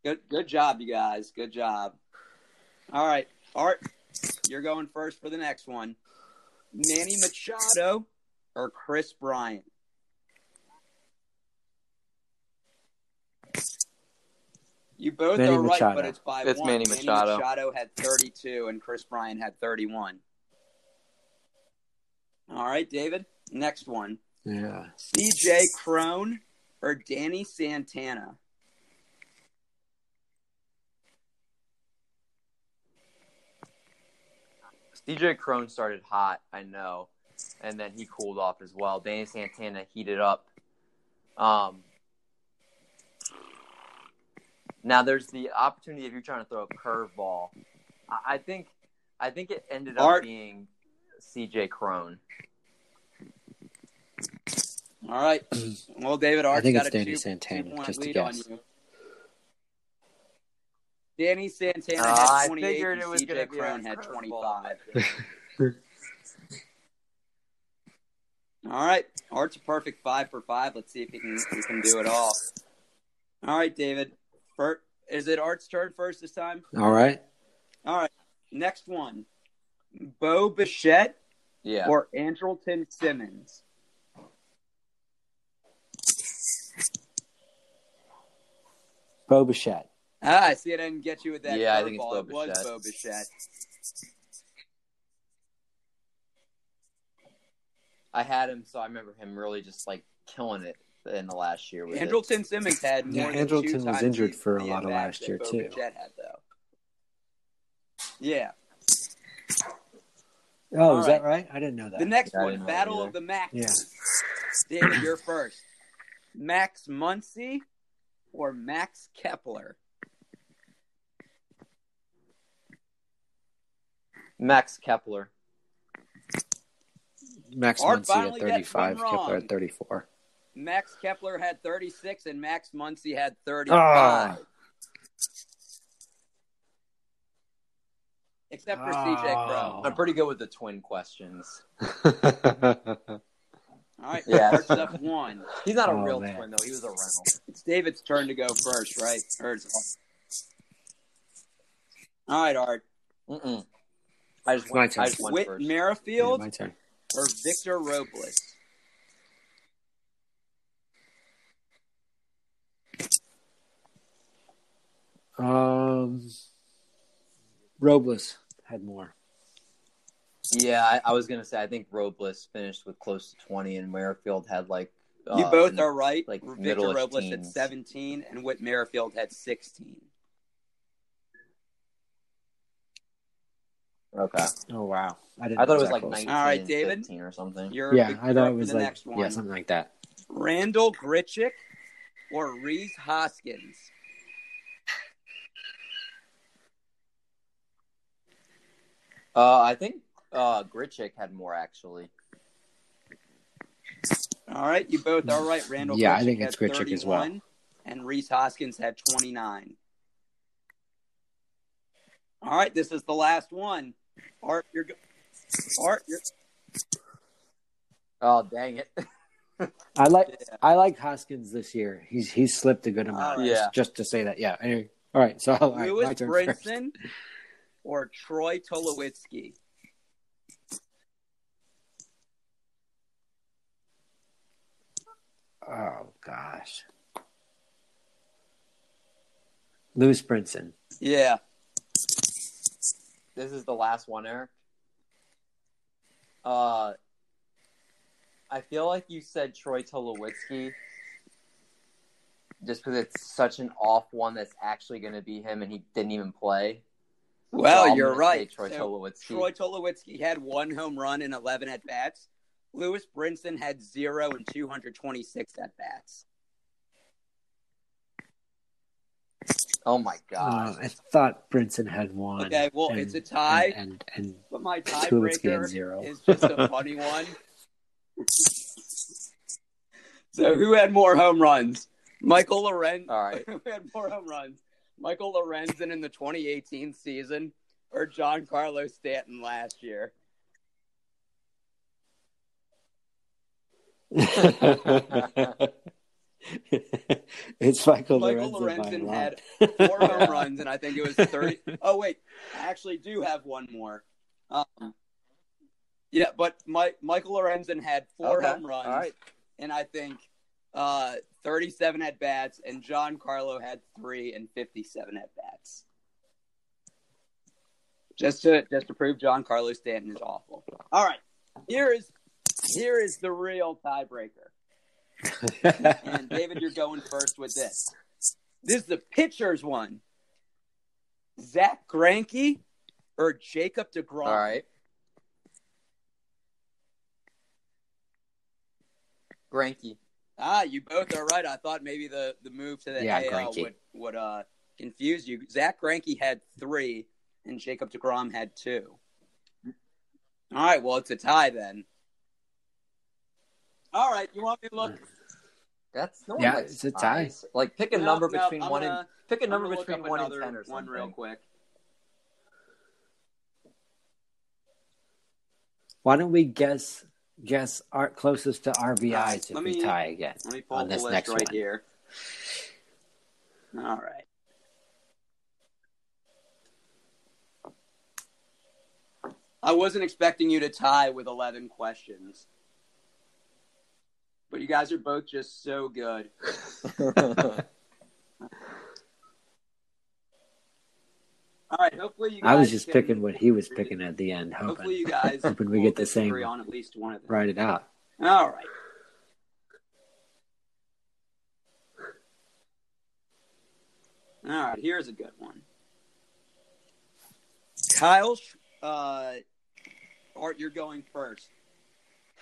good, 0.03 0.19
good 0.29 0.47
job, 0.47 0.79
you 0.79 0.91
guys. 0.91 1.31
Good 1.31 1.51
job. 1.51 1.95
All 2.91 3.05
right, 3.07 3.27
Art, 3.55 3.81
you're 4.47 4.61
going 4.61 4.87
first 4.93 5.19
for 5.19 5.29
the 5.29 5.37
next 5.37 5.67
one. 5.67 5.95
Manny 6.73 7.15
Machado 7.21 8.05
or 8.55 8.69
Kris 8.69 9.13
Bryant? 9.13 9.63
You 15.03 15.11
both 15.11 15.37
Manny 15.37 15.53
are 15.53 15.61
right, 15.61 15.81
Machado. 15.81 15.95
but 15.95 16.05
it's 16.05 16.19
by 16.19 16.43
It's 16.43 16.61
one. 16.61 16.69
Manny 16.71 16.85
Machado. 16.87 17.35
Machado 17.35 17.73
had 17.73 17.93
32 17.97 18.67
and 18.69 18.81
Kris 18.81 19.03
Bryant 19.03 19.41
had 19.41 19.59
31. 19.59 20.19
All 22.49 22.65
right, 22.65 22.89
David. 22.89 23.25
Next 23.51 23.85
one. 23.85 24.19
Yeah. 24.45 24.85
CJ 24.97 25.63
Cron 25.75 26.39
or 26.81 26.95
Danny 26.95 27.43
Santana? 27.43 28.37
DJ 35.05 35.37
Cron 35.37 35.67
started 35.67 35.99
hot, 36.09 36.39
I 36.53 36.63
know, 36.63 37.09
and 37.59 37.77
then 37.77 37.91
he 37.97 38.07
cooled 38.09 38.37
off 38.37 38.61
as 38.61 38.73
well. 38.73 39.01
Danny 39.01 39.25
Santana 39.25 39.83
heated 39.93 40.21
up. 40.21 40.45
Um, 41.37 41.83
now 44.83 45.01
there's 45.03 45.27
the 45.27 45.51
opportunity 45.51 46.05
if 46.05 46.11
you're 46.11 46.21
trying 46.21 46.43
to 46.43 46.49
throw 46.49 46.63
a 46.63 46.67
curveball. 46.67 47.49
I, 48.09 48.33
I 48.33 48.37
think, 48.37 48.67
I 49.19 49.29
think 49.29 49.49
it 49.51 49.65
ended 49.71 49.97
up 49.97 50.03
Art. 50.05 50.23
being 50.23 50.67
CJ 51.21 51.69
Cron. 51.69 52.19
All 55.09 55.21
right. 55.21 55.43
Well, 55.95 56.17
David 56.17 56.43
Art's 56.45 56.63
think 56.63 56.75
got 56.75 56.87
it's 56.87 56.95
a 56.95 56.97
Danny 56.97 57.11
two, 57.11 57.17
Santana, 57.17 57.63
two-point 57.63 57.85
just 57.85 58.03
a 58.03 58.11
guess. 58.11 58.49
Danny 61.17 61.47
Santana 61.47 62.01
Uh, 62.01 62.05
had 62.07 62.27
I 62.29 62.47
28 62.47 62.67
figured 62.67 62.93
and 62.93 63.01
it 63.01 63.07
was 63.07 63.21
CJ 63.21 63.27
gonna 63.27 63.47
be 63.47 63.57
a 63.57 63.61
Cron 63.61 63.85
had 63.85 64.03
25. 64.03 64.77
All 68.69 68.85
right. 68.85 69.05
Art's 69.31 69.55
a 69.55 69.59
perfect 69.59 70.03
five 70.03 70.29
for 70.29 70.41
five. 70.41 70.75
Let's 70.75 70.91
see 70.91 71.03
if 71.03 71.09
he 71.09 71.19
can 71.19 71.37
he 71.51 71.61
can 71.61 71.81
do 71.81 71.99
it 71.99 72.07
all. 72.07 72.33
All 73.47 73.57
right, 73.57 73.73
David. 73.75 74.13
First, 74.55 74.81
is 75.09 75.27
it 75.27 75.39
Art's 75.39 75.67
turn 75.67 75.93
first 75.95 76.21
this 76.21 76.31
time? 76.31 76.63
All 76.77 76.91
right. 76.91 77.21
All 77.85 77.97
right. 77.97 78.11
Next 78.51 78.87
one. 78.87 79.25
Bo 80.19 80.49
Bichette 80.49 81.17
Yeah. 81.63 81.87
or 81.87 82.07
Andrelton 82.15 82.91
Simmons? 82.91 83.63
Bo 89.27 89.45
Bichette. 89.45 89.89
Ah, 90.21 90.45
I 90.47 90.53
see. 90.53 90.73
I 90.73 90.77
didn't 90.77 91.01
get 91.03 91.25
you 91.25 91.31
with 91.31 91.43
that. 91.43 91.57
Yeah, 91.59 91.77
I 91.77 91.83
think 91.83 91.95
it's 91.95 92.03
curveball. 92.05 92.29
Bo 92.31 92.41
It 92.43 92.49
was 92.49 92.63
Bo 92.63 92.79
Bichette. 92.79 93.25
I 98.13 98.23
had 98.23 98.49
him, 98.49 98.63
so 98.65 98.79
I 98.79 98.85
remember 98.85 99.13
him 99.19 99.37
really 99.37 99.61
just 99.61 99.87
like 99.87 100.03
killing 100.27 100.63
it 100.63 100.77
in 101.05 101.27
the 101.27 101.35
last 101.35 101.71
year. 101.73 101.85
With 101.85 102.01
it. 102.01 102.09
Andrelton 102.09 102.45
Simmons 102.45 102.81
had 102.81 103.05
more 103.05 103.15
Yeah, 103.15 103.31
than 103.31 103.47
two 103.47 103.55
Andrelton 103.55 103.73
was 103.75 103.83
times 103.85 104.03
injured 104.03 104.35
for 104.35 104.57
a 104.57 104.63
lot 104.63 104.83
of 104.85 104.91
last 104.91 105.27
year, 105.27 105.37
too. 105.37 105.63
Bichette 105.63 105.95
had 105.95 106.11
though. 106.17 106.39
Yeah. 108.19 108.51
Oh, 110.75 110.79
All 110.79 110.99
is 110.99 111.07
right. 111.07 111.21
that 111.21 111.23
right? 111.23 111.47
I 111.51 111.59
didn't 111.59 111.75
know 111.75 111.89
that. 111.89 111.99
The 111.99 112.05
next 112.05 112.33
Yeah, 112.33 112.43
one, 112.43 112.65
Battle 112.65 113.01
of 113.03 113.13
the 113.13 113.21
Max. 113.21 113.53
Yeah. 113.53 114.79
David, 114.81 115.01
you're 115.03 115.17
first. 115.17 115.59
Max 116.33 116.87
Muncy 116.87 117.59
or 118.31 118.53
Max 118.53 119.09
Kepler? 119.21 119.75
Max 124.39 124.77
Kepler. 124.77 125.29
Max 127.55 127.81
Art 127.83 128.01
Muncy 128.03 128.33
at 128.33 128.39
35, 128.39 128.97
Kepler 128.97 129.37
at 129.37 129.49
34. 129.49 130.07
Max 130.55 130.95
Kepler 131.01 131.37
had 131.37 131.61
36 131.63 132.25
and 132.27 132.39
Max 132.39 132.69
Muncy 132.75 133.17
had 133.17 133.35
35. 133.45 133.77
Ah. 133.79 134.37
Except 138.51 138.81
for 138.81 138.91
CJ 138.91 139.33
Oh. 139.35 139.45
Crow. 139.47 139.81
I'm 139.83 139.95
pretty 139.95 140.13
good 140.13 140.27
with 140.27 140.39
the 140.39 140.47
twin 140.47 140.79
questions. 140.81 141.63
All 141.81 142.11
right, 144.11 144.23
Yeah. 144.27 144.51
Art's 144.51 144.69
up 144.69 144.99
one. 145.01 145.43
He's 145.65 145.75
not 145.75 145.89
a 145.89 145.93
Oh, 145.93 146.03
real 146.03 146.19
man. 146.19 146.35
twin 146.35 146.49
though. 146.51 146.63
He 146.63 146.69
was 146.71 146.83
a 146.83 146.89
rental. 146.89 147.23
It's 147.47 147.63
David's 147.63 148.01
turn 148.01 148.27
to 148.27 148.35
go 148.35 148.47
first, 148.49 149.01
right? 149.01 149.21
Or. 149.39 149.57
All 152.27 152.43
right, 152.43 152.55
Art. 152.55 152.85
Mm-mm. 153.29 153.65
I 154.45 154.57
just 154.57 154.71
My 154.73 154.81
went, 154.81 154.91
turn. 154.93 155.03
I 155.03 155.07
just 155.07 155.19
went 155.21 155.33
Whit 155.33 155.47
first. 155.47 155.61
Yeah, 155.63 155.67
Merrifield 155.67 156.39
my 156.41 156.49
turn. 156.49 156.73
or 157.15 157.25
Victor 157.43 157.79
Robles? 157.79 158.35
Um, 165.37 166.21
Robles 167.79 168.37
had 168.63 168.83
more. 168.83 169.15
Yeah, 170.51 170.83
I, 170.83 171.01
I 171.05 171.13
was 171.13 171.27
gonna 171.27 171.45
say 171.45 171.61
I 171.61 171.67
think 171.67 171.87
Robles 171.91 172.47
finished 172.53 172.85
with 172.85 172.99
close 172.99 173.31
to 173.31 173.45
20, 173.47 173.77
and 173.77 173.91
Merrifield 173.91 174.47
had 174.47 174.69
like. 174.69 174.91
You 175.25 175.45
uh, 175.45 175.51
both 175.51 175.79
are 175.79 175.93
right. 175.93 176.27
like 176.27 176.41
Victor 176.41 176.61
middle-ish 176.61 176.95
Robles 176.95 177.23
had 177.23 177.45
17 177.45 178.25
and 178.29 178.43
Whit 178.43 178.61
Merrifield 178.61 179.13
had 179.15 179.31
16. 179.31 179.95
Okay. 184.19 184.45
Oh 184.71 184.83
wow, 184.83 185.17
I 185.41 185.47
didn't. 185.47 185.61
I 185.61 185.65
thought 185.65 185.77
it 185.77 185.81
was 185.81 185.91
like 185.91 186.01
close. 186.01 186.11
19 186.11 186.29
All 186.29 186.43
right, 186.43 186.65
David. 186.65 186.99
15 186.99 187.21
or 187.21 187.31
something. 187.31 187.71
You're 187.71 187.95
Yeah, 187.95 188.17
I 188.21 188.33
thought 188.33 188.51
it 188.51 188.55
was 188.55 188.73
like 188.73 188.97
yeah, 189.17 189.29
something 189.29 189.51
like 189.51 189.67
that. 189.67 189.93
Randal 190.29 190.93
Grichuk 190.93 191.51
or 192.31 192.59
Rhys 192.61 192.95
Hoskins? 192.95 193.77
Uh, 199.35 199.61
I 199.61 199.75
think 199.75 199.95
uh, 200.31 200.63
Grichuk 200.63 201.11
had 201.17 201.33
more 201.33 201.53
actually. 201.53 202.09
All 204.53 204.67
right, 204.67 204.87
you 204.89 204.99
both 204.99 205.29
are 205.29 205.43
right. 205.43 205.67
Randall. 205.69 205.97
Yeah, 205.97 206.13
I 206.13 206.23
think 206.23 206.39
had 206.39 206.49
it's 206.49 206.57
Grichuk 206.57 206.91
as 206.91 207.05
well. 207.05 207.39
And 207.85 208.05
Rhys 208.05 208.29
Hoskins 208.29 208.77
had 208.77 208.97
29. 209.11 209.75
All 212.41 212.57
right, 212.57 212.73
this 212.73 212.91
is 212.91 213.03
the 213.03 213.13
last 213.13 213.51
one. 213.51 213.93
Art, 214.41 214.65
you're 214.73 214.83
go- 214.83 214.93
Art, 215.81 216.03
you're 216.07 216.19
Oh 218.21 218.43
dang 218.43 218.77
it! 218.77 218.89
I 219.97 220.07
like 220.07 220.29
Yeah. 220.29 220.55
I 220.61 220.75
like 220.75 220.97
Hoskins 220.97 221.51
this 221.51 221.75
year. 221.75 222.05
He's 222.09 222.31
he's 222.31 222.55
slipped 222.55 222.87
a 222.87 222.91
good 222.91 223.07
amount. 223.07 223.23
All 223.23 223.37
right. 223.37 223.47
Yeah. 223.47 223.53
Just, 223.53 223.73
just 223.73 223.95
to 223.95 224.05
say 224.05 224.23
that. 224.23 224.39
Yeah. 224.39 224.55
Anyway, 224.61 224.89
all 225.13 225.21
right. 225.21 225.41
So 225.41 225.53
all 225.55 225.71
right, 225.71 225.79
my 225.79 225.85
Lewis 225.87 226.15
turn 226.15 226.29
first. 226.29 226.65
Brinson 226.65 226.91
or 227.83 228.09
Troy 228.13 228.59
Tulowitzki. 228.59 229.53
Oh 235.67 236.07
gosh. 236.25 236.83
Lewis 239.95 240.21
Brinson. 240.21 240.71
Yeah, 240.99 241.37
This 243.35 243.51
is 243.51 243.63
the 243.63 243.73
last 243.73 244.07
one, 244.07 244.25
Eric. 244.25 244.49
Uh, 246.43 246.93
I 248.49 248.61
feel 248.61 248.87
like 248.87 249.05
you 249.07 249.21
said 249.21 249.55
Troy 249.55 249.81
Tulowitzki, 249.81 250.71
just 252.65 252.83
because 252.83 252.99
it's 252.99 253.33
such 253.33 253.59
an 253.59 253.71
off 253.79 254.05
one 254.11 254.33
that's 254.33 254.53
actually 254.61 254.99
going 254.99 255.13
to 255.13 255.21
be 255.21 255.41
him, 255.41 255.61
and 255.61 255.71
he 255.71 255.83
didn't 255.95 256.11
even 256.11 256.31
play. 256.31 256.81
Well, 257.61 257.95
you're 257.95 258.15
right. 258.15 258.51
Troy 258.51 258.69
So, 258.69 258.77
Tulowitzki. 258.89 259.27
Troy 259.27 259.51
Tulowitzki 259.51 260.19
had 260.19 260.37
one 260.39 260.71
home 260.71 260.97
run 260.97 261.21
in 261.21 261.33
11 261.33 261.69
at 261.69 261.85
bats. 261.85 262.27
Lewis 262.73 263.03
Brinson 263.15 263.59
had 263.59 263.81
zero 263.81 264.31
and 264.31 264.45
226 264.47 265.53
at 265.59 265.77
bats. 265.77 266.25
Oh 269.85 269.97
my 269.97 270.13
Uh, 270.15 270.17
god! 270.31 270.77
I 270.81 270.87
thought 270.87 271.49
Brinson 271.51 271.87
had 271.89 272.15
one. 272.15 272.45
Okay, 272.45 272.69
well, 272.73 272.89
and- 272.89 272.99
it's 272.99 273.13
a 273.15 273.21
tie. 273.21 273.73
And 273.75 274.03
and, 274.15 274.25
and 274.27 274.35
But 274.49 274.61
my 274.61 274.79
Tulowitzki 274.81 275.51
had 275.51 275.59
tiebreaker 275.61 275.67
zero. 275.67 276.01
is 276.03 276.19
just 276.21 276.43
a 276.43 276.67
funny 276.69 276.95
one. 276.95 277.25
so, 280.31 280.55
who 280.55 280.73
had 280.73 280.93
more 280.93 281.15
home 281.17 281.41
runs? 281.41 281.89
Michael 282.21 282.63
Lorenz. 282.63 283.07
All 283.09 283.21
right. 283.23 283.43
who 283.47 283.59
had 283.69 283.83
more 283.93 284.09
home 284.09 284.25
runs? 284.27 284.59
Michael 285.03 285.33
Lorenzen 285.33 285.91
in 285.91 285.99
the 285.99 286.07
2018 286.07 286.93
season 286.93 287.51
or 287.91 288.07
Giancarlo 288.07 288.89
Stanton 288.89 289.41
last 289.41 289.83
year? 289.83 290.13
it's 297.59 297.85
Michael, 297.85 298.19
Michael 298.19 298.53
Lorenzen 298.53 298.77
by 298.77 298.87
a 298.87 298.99
Lorenzen 299.01 299.13
had 299.13 299.41
four 299.77 299.99
home 299.99 300.31
runs, 300.31 300.61
and 300.61 300.69
I 300.69 300.77
think 300.77 300.95
it 300.95 301.03
was 301.03 301.15
30. 301.15 301.59
Oh, 301.81 301.97
wait. 301.97 302.19
I 302.57 302.69
actually 302.69 302.95
do 302.95 303.23
have 303.23 303.43
one 303.43 303.67
more. 303.69 304.05
Um, 304.49 304.93
yeah, 306.11 306.29
but 306.37 306.55
my, 306.65 306.93
Michael 307.01 307.33
Lorenzen 307.33 307.83
had 307.83 308.05
four 308.17 308.37
Okay, 308.37 308.47
home 308.47 308.65
runs. 308.65 308.87
Right. 308.87 309.13
and 309.59 309.69
I 309.69 309.83
think 309.83 310.17
uh, 310.73 311.13
37 311.43 312.01
at 312.01 312.19
bats, 312.19 312.61
and 312.65 312.83
Giancarlo 312.83 313.61
had 313.61 313.79
three 313.99 314.33
and 314.33 314.47
57 314.55 315.17
at 315.17 315.29
bats. 315.35 315.85
Just 318.17 318.43
to 318.43 318.63
just 318.71 318.87
to 318.87 318.93
prove 318.93 319.17
Giancarlo 319.17 319.75
Stanton 319.75 320.11
is 320.11 320.21
awful. 320.21 320.63
All 320.91 321.03
right, 321.03 321.19
here 321.67 321.91
is 321.91 322.11
here 322.75 322.99
is 322.99 323.17
the 323.17 323.31
real 323.31 323.79
tiebreaker. 323.83 324.49
And 326.03 326.29
David, 326.29 326.59
you're 326.59 326.71
going 326.71 327.01
first 327.01 327.39
with 327.39 327.55
this. 327.55 327.87
This 328.63 328.77
is 328.77 328.85
the 328.85 328.97
pitchers 328.97 329.63
one. 329.63 330.01
Zach 331.39 331.87
Greinke 331.87 332.59
or 333.17 333.33
Jacob 333.33 333.87
Degrom. 333.91 334.27
All 334.27 334.37
right. 334.37 334.65
Greinke. 339.51 339.97
Ah, 340.45 340.63
you 340.63 340.81
both 340.81 341.15
are 341.15 341.25
right. 341.27 341.45
I 341.45 341.55
thought 341.55 341.83
maybe 341.85 342.09
the, 342.09 342.35
the 342.43 342.49
move 342.49 342.83
to 342.83 342.91
the 342.91 343.01
Yeah, 343.05 343.19
AL 343.19 343.31
Greinke. 343.31 343.61
would 343.61 343.73
would 343.93 344.15
uh, 344.17 344.43
confuse 344.77 345.25
you. 345.25 345.39
Zach 345.49 345.79
Greinke 345.79 346.19
had 346.19 346.41
three, 346.59 347.05
and 347.45 347.57
Jacob 347.59 347.89
Degrom 347.91 348.29
had 348.33 348.53
two. 348.53 348.95
All 350.53 350.65
right, 350.65 350.83
well 350.83 350.97
it's 350.97 351.11
a 351.11 351.15
tie 351.15 351.49
then. 351.49 351.85
All 353.93 354.11
right, 354.11 354.29
you 354.33 354.43
want 354.43 354.61
me 354.61 354.67
to 354.69 354.75
look? 354.75 354.93
That's 355.93 356.27
no 356.27 356.35
Yeah, 356.39 356.55
likes 356.55 356.71
it's 356.73 356.83
a 356.83 356.91
tie. 356.91 357.23
ties. 357.23 357.45
Like 357.53 357.77
pick 357.77 357.93
a 357.93 357.97
No, 357.97 358.03
number 358.05 358.29
no, 358.33 358.41
between 358.41 358.63
I'm 358.63 358.69
one 358.69 358.81
gonna- 358.81 358.99
and 358.99 359.07
pick 359.29 359.41
a 359.41 359.43
I'm 359.45 359.49
number 359.49 359.69
between 359.69 360.03
one 360.03 360.19
and 360.19 360.33
ten 360.33 360.55
or 360.57 360.63
one 360.67 360.87
real 360.87 361.07
quick. 361.09 361.39
Why 366.01 366.17
don't 366.17 366.31
we 366.33 366.43
guess 366.43 367.05
guess 367.43 367.81
our 367.91 368.09
closest 368.09 368.65
to 368.65 368.71
RBIs 368.71 369.51
if 369.51 369.63
we 369.63 369.81
tie 369.81 370.05
again 370.05 370.35
Let 370.45 370.53
me 370.53 370.61
pull 370.61 370.77
on 370.77 370.87
this 370.87 371.03
next 371.03 371.29
right 371.29 371.47
one? 371.47 371.53
here. 371.53 371.83
All 373.77 373.97
right. 373.97 374.23
I 379.61 379.71
wasn't 379.71 380.03
expecting 380.03 380.49
you 380.49 380.59
to 380.59 380.69
tie 380.69 381.09
with 381.09 381.27
11 381.27 381.69
questions. 381.69 382.47
But 384.51 384.59
you 384.61 384.67
guys 384.67 384.91
are 384.91 384.97
both 384.97 385.25
just 385.25 385.63
so 385.63 385.89
good. 385.89 386.29
All 391.73 391.77
right, 391.79 391.99
hopefully 391.99 392.35
you 392.35 392.41
guys 392.41 392.51
I 392.51 392.55
was 392.55 392.69
just 392.69 392.85
can- 392.85 392.93
picking 392.93 393.21
what 393.21 393.35
he 393.35 393.49
was 393.51 393.67
picking 393.67 394.01
at 394.01 394.15
the 394.15 394.31
end, 394.31 394.53
hoping 394.53 394.67
Hopefully 394.75 394.95
you 394.97 395.07
guys 395.07 395.39
hoping 395.43 395.69
we 395.71 395.81
get 395.81 395.95
the 395.95 396.05
same. 396.05 396.31
on 396.43 396.61
at 396.61 396.69
least 396.69 396.95
one 396.95 397.15
of 397.15 397.21
them. 397.21 397.31
write 397.31 397.49
it 397.49 397.57
out. 397.57 397.87
All 398.21 398.49
right. 398.51 398.65
All 404.45 404.51
right, 404.51 404.79
here's 404.79 405.07
a 405.07 405.13
good 405.13 405.31
one. 405.39 405.61
Kyle, 407.97 408.37
uh, 408.81 409.33
Art, 410.35 410.59
you're 410.59 410.69
going 410.69 411.03
first. 411.13 411.49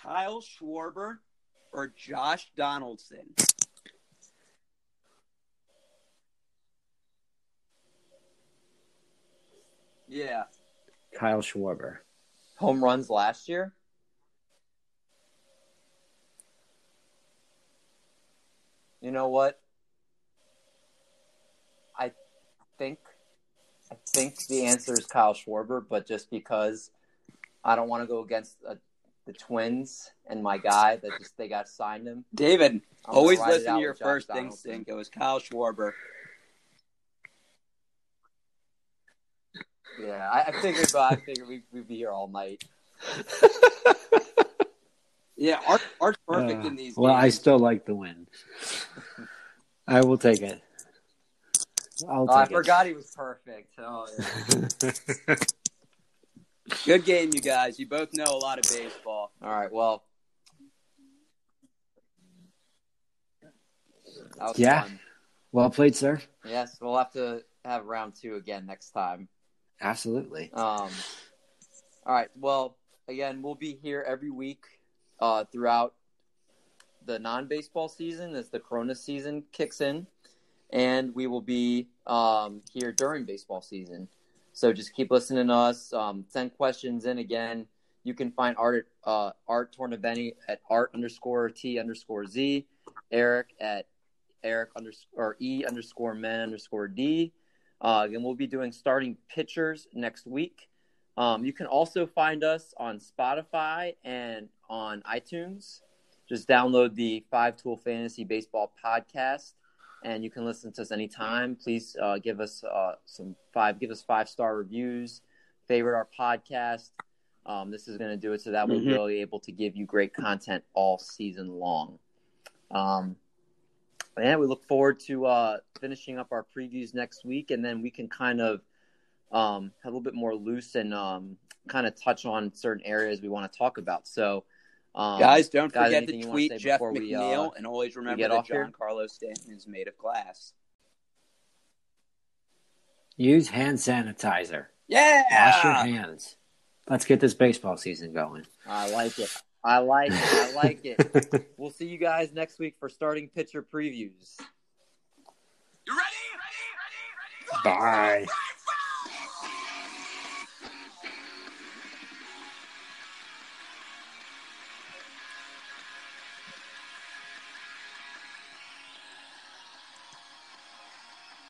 Kyle 0.02 0.42
Schwarber 0.42 1.18
or 1.72 1.92
Josh 1.96 2.50
Donaldson? 2.56 3.34
Yeah. 10.12 10.44
Kyle 11.18 11.40
Schwarber. 11.40 11.96
Home 12.56 12.84
runs 12.84 13.08
last 13.08 13.48
year. 13.48 13.72
You 19.00 19.10
know 19.10 19.28
what? 19.28 19.58
I 21.98 22.12
think 22.78 22.98
I 23.90 23.96
think 24.12 24.46
the 24.48 24.66
answer 24.66 24.92
is 24.92 25.06
Kyle 25.06 25.34
Schwarber, 25.34 25.82
but 25.88 26.06
just 26.06 26.30
because 26.30 26.90
I 27.64 27.74
don't 27.74 27.88
want 27.88 28.02
to 28.02 28.06
go 28.06 28.22
against 28.22 28.58
uh, 28.68 28.74
the 29.26 29.32
Twins 29.32 30.10
and 30.28 30.42
my 30.42 30.58
guy 30.58 30.96
that 30.96 31.18
just 31.18 31.38
they 31.38 31.48
got 31.48 31.68
signed 31.68 32.06
him. 32.06 32.26
David, 32.34 32.82
I'm 33.06 33.14
always 33.14 33.40
listen 33.40 33.76
to 33.76 33.80
your 33.80 33.94
first 33.94 34.28
Donaldson. 34.28 34.72
instinct. 34.72 34.90
It 34.90 34.94
was 34.94 35.08
Kyle 35.08 35.40
Schwarber. 35.40 35.92
Yeah, 40.00 40.28
I, 40.30 40.44
I 40.48 40.52
figured, 40.60 40.88
but 40.92 41.12
I 41.12 41.16
figured 41.16 41.48
we, 41.48 41.62
we'd 41.72 41.88
be 41.88 41.96
here 41.96 42.10
all 42.10 42.28
night. 42.28 42.64
Yeah, 45.42 45.58
Art, 45.66 45.82
Art's 46.00 46.20
perfect 46.28 46.64
Uh, 46.64 46.68
in 46.68 46.76
these 46.76 46.96
well, 46.96 47.12
I 47.12 47.30
still 47.30 47.58
like 47.58 47.84
the 47.84 47.96
win. 47.96 48.28
I 49.88 50.00
will 50.02 50.16
take 50.16 50.40
it. 50.40 50.62
I'll 52.08 52.30
Oh, 52.30 52.32
I 52.32 52.44
take 52.44 52.54
forgot 52.54 52.86
he 52.86 52.92
was 52.92 53.10
perfect. 53.10 53.72
Oh, 53.76 54.06
yeah. 55.26 55.34
Good 56.84 57.04
game, 57.04 57.30
you 57.34 57.40
guys. 57.40 57.76
You 57.76 57.88
both 57.88 58.14
know 58.14 58.22
a 58.24 58.38
lot 58.38 58.60
of 58.60 58.72
baseball. 58.72 59.32
All 59.42 59.50
right, 59.50 59.72
well. 59.72 60.04
Yeah. 64.54 64.82
fun. 64.82 65.00
well 65.50 65.70
played, 65.70 65.96
sir. 65.96 66.20
Yes, 66.44 66.76
we'll 66.80 66.96
have 66.96 67.12
to 67.14 67.42
have 67.64 67.84
round 67.84 68.14
two 68.14 68.36
again 68.36 68.64
next 68.66 68.90
time. 68.90 69.26
Absolutely. 69.82 70.50
Um, 70.54 70.88
all 72.06 72.14
right. 72.14 72.28
Well, 72.36 72.76
again, 73.08 73.42
we'll 73.42 73.56
be 73.56 73.78
here 73.82 74.04
every 74.06 74.30
week 74.30 74.64
uh, 75.20 75.44
throughout 75.50 75.94
the 77.04 77.18
non-baseball 77.18 77.88
season 77.88 78.34
as 78.36 78.48
the 78.48 78.60
Corona 78.60 78.94
season 78.94 79.42
kicks 79.52 79.80
in, 79.80 80.06
and 80.70 81.12
we 81.14 81.26
will 81.26 81.40
be 81.40 81.88
um, 82.06 82.62
here 82.72 82.92
during 82.92 83.24
baseball 83.24 83.60
season. 83.60 84.08
So 84.52 84.72
just 84.72 84.94
keep 84.94 85.10
listening 85.10 85.48
to 85.48 85.54
us. 85.54 85.92
Um, 85.92 86.24
send 86.28 86.56
questions 86.56 87.04
in 87.04 87.18
again. 87.18 87.66
You 88.04 88.14
can 88.14 88.30
find 88.30 88.56
Art 88.56 88.88
uh, 89.04 89.32
Art 89.48 89.74
Tornaveni 89.76 90.34
at 90.48 90.60
Art 90.70 90.90
underscore 90.94 91.50
T 91.50 91.78
underscore 91.78 92.26
Z. 92.26 92.66
Eric 93.10 93.54
at 93.60 93.86
Eric 94.44 94.70
underscore 94.76 95.36
E 95.40 95.64
underscore 95.64 96.14
Men 96.14 96.40
underscore 96.40 96.88
D. 96.88 97.32
Uh, 97.82 98.06
and 98.12 98.22
we'll 98.24 98.34
be 98.34 98.46
doing 98.46 98.70
starting 98.72 99.16
pitchers 99.28 99.88
next 99.92 100.26
week. 100.26 100.68
Um, 101.16 101.44
you 101.44 101.52
can 101.52 101.66
also 101.66 102.06
find 102.06 102.42
us 102.44 102.72
on 102.78 102.98
Spotify 103.00 103.96
and 104.04 104.48
on 104.70 105.02
iTunes. 105.02 105.80
Just 106.28 106.48
download 106.48 106.94
the 106.94 107.24
Five 107.30 107.56
Tool 107.56 107.76
Fantasy 107.76 108.24
Baseball 108.24 108.72
podcast, 108.82 109.54
and 110.04 110.22
you 110.24 110.30
can 110.30 110.44
listen 110.46 110.72
to 110.74 110.82
us 110.82 110.92
anytime. 110.92 111.56
Please 111.56 111.96
uh, 112.00 112.18
give 112.18 112.40
us 112.40 112.62
uh, 112.64 112.92
some 113.04 113.34
five, 113.52 113.78
give 113.80 113.90
us 113.90 114.00
five 114.00 114.28
star 114.28 114.56
reviews, 114.56 115.20
favorite 115.66 115.96
our 115.96 116.08
podcast. 116.18 116.90
Um, 117.44 117.72
this 117.72 117.88
is 117.88 117.98
going 117.98 118.12
to 118.12 118.16
do 118.16 118.32
it 118.32 118.40
so 118.40 118.52
that 118.52 118.68
we're 118.68 118.76
Mhm. 118.76 118.92
really 118.92 119.20
able 119.20 119.40
to 119.40 119.50
give 119.50 119.74
you 119.76 119.84
great 119.84 120.14
content 120.14 120.62
all 120.74 120.96
season 120.98 121.58
long. 121.58 121.98
Um, 122.70 123.16
and 124.16 124.40
we 124.40 124.46
look 124.46 124.64
forward 124.64 125.00
to 125.00 125.26
uh, 125.26 125.56
finishing 125.80 126.18
up 126.18 126.28
our 126.32 126.44
previews 126.56 126.94
next 126.94 127.24
week, 127.24 127.50
and 127.50 127.64
then 127.64 127.82
we 127.82 127.90
can 127.90 128.08
kind 128.08 128.40
of 128.40 128.60
um, 129.30 129.72
have 129.82 129.92
a 129.92 129.96
little 129.96 130.00
bit 130.00 130.14
more 130.14 130.34
loose 130.34 130.74
and 130.74 130.92
um, 130.92 131.36
kind 131.68 131.86
of 131.86 132.00
touch 132.00 132.24
on 132.24 132.54
certain 132.54 132.84
areas 132.84 133.20
we 133.20 133.28
want 133.28 133.50
to 133.50 133.58
talk 133.58 133.78
about. 133.78 134.06
So, 134.06 134.44
um, 134.94 135.20
guys, 135.20 135.48
don't 135.48 135.72
guys, 135.72 135.92
forget 135.92 136.08
to 136.08 136.16
wanna 136.16 136.30
tweet 136.30 136.58
Jeff 136.58 136.78
before 136.78 136.92
we, 136.92 137.14
uh, 137.14 137.20
McNeil, 137.20 137.56
and 137.56 137.66
always 137.66 137.96
remember 137.96 138.18
get 138.18 138.30
that? 138.30 138.44
John 138.46 138.72
Carlos 138.76 139.12
Stanton 139.12 139.52
is 139.54 139.66
made 139.66 139.88
of 139.88 139.96
glass. 139.96 140.52
Use 143.16 143.48
hand 143.48 143.78
sanitizer. 143.78 144.66
Yeah. 144.88 145.22
Wash 145.30 145.64
your 145.64 145.72
hands. 145.72 146.36
Let's 146.88 147.04
get 147.04 147.20
this 147.20 147.34
baseball 147.34 147.76
season 147.76 148.12
going. 148.12 148.46
I 148.66 148.90
like 148.90 149.18
it. 149.18 149.30
I 149.64 149.78
like 149.78 150.10
it. 150.12 150.18
I 150.18 150.52
like 150.54 150.84
it. 150.84 151.48
We'll 151.56 151.70
see 151.70 151.86
you 151.86 151.98
guys 151.98 152.32
next 152.32 152.58
week 152.58 152.74
for 152.80 152.88
starting 152.88 153.28
pitcher 153.28 153.62
previews. 153.62 154.36
You 155.86 155.96
ready? 155.96 156.22
Ready? 156.34 156.64
Ready? 156.80 157.54
Ready? 157.54 157.62
Bye. 157.64 157.78
Right. 157.78 158.28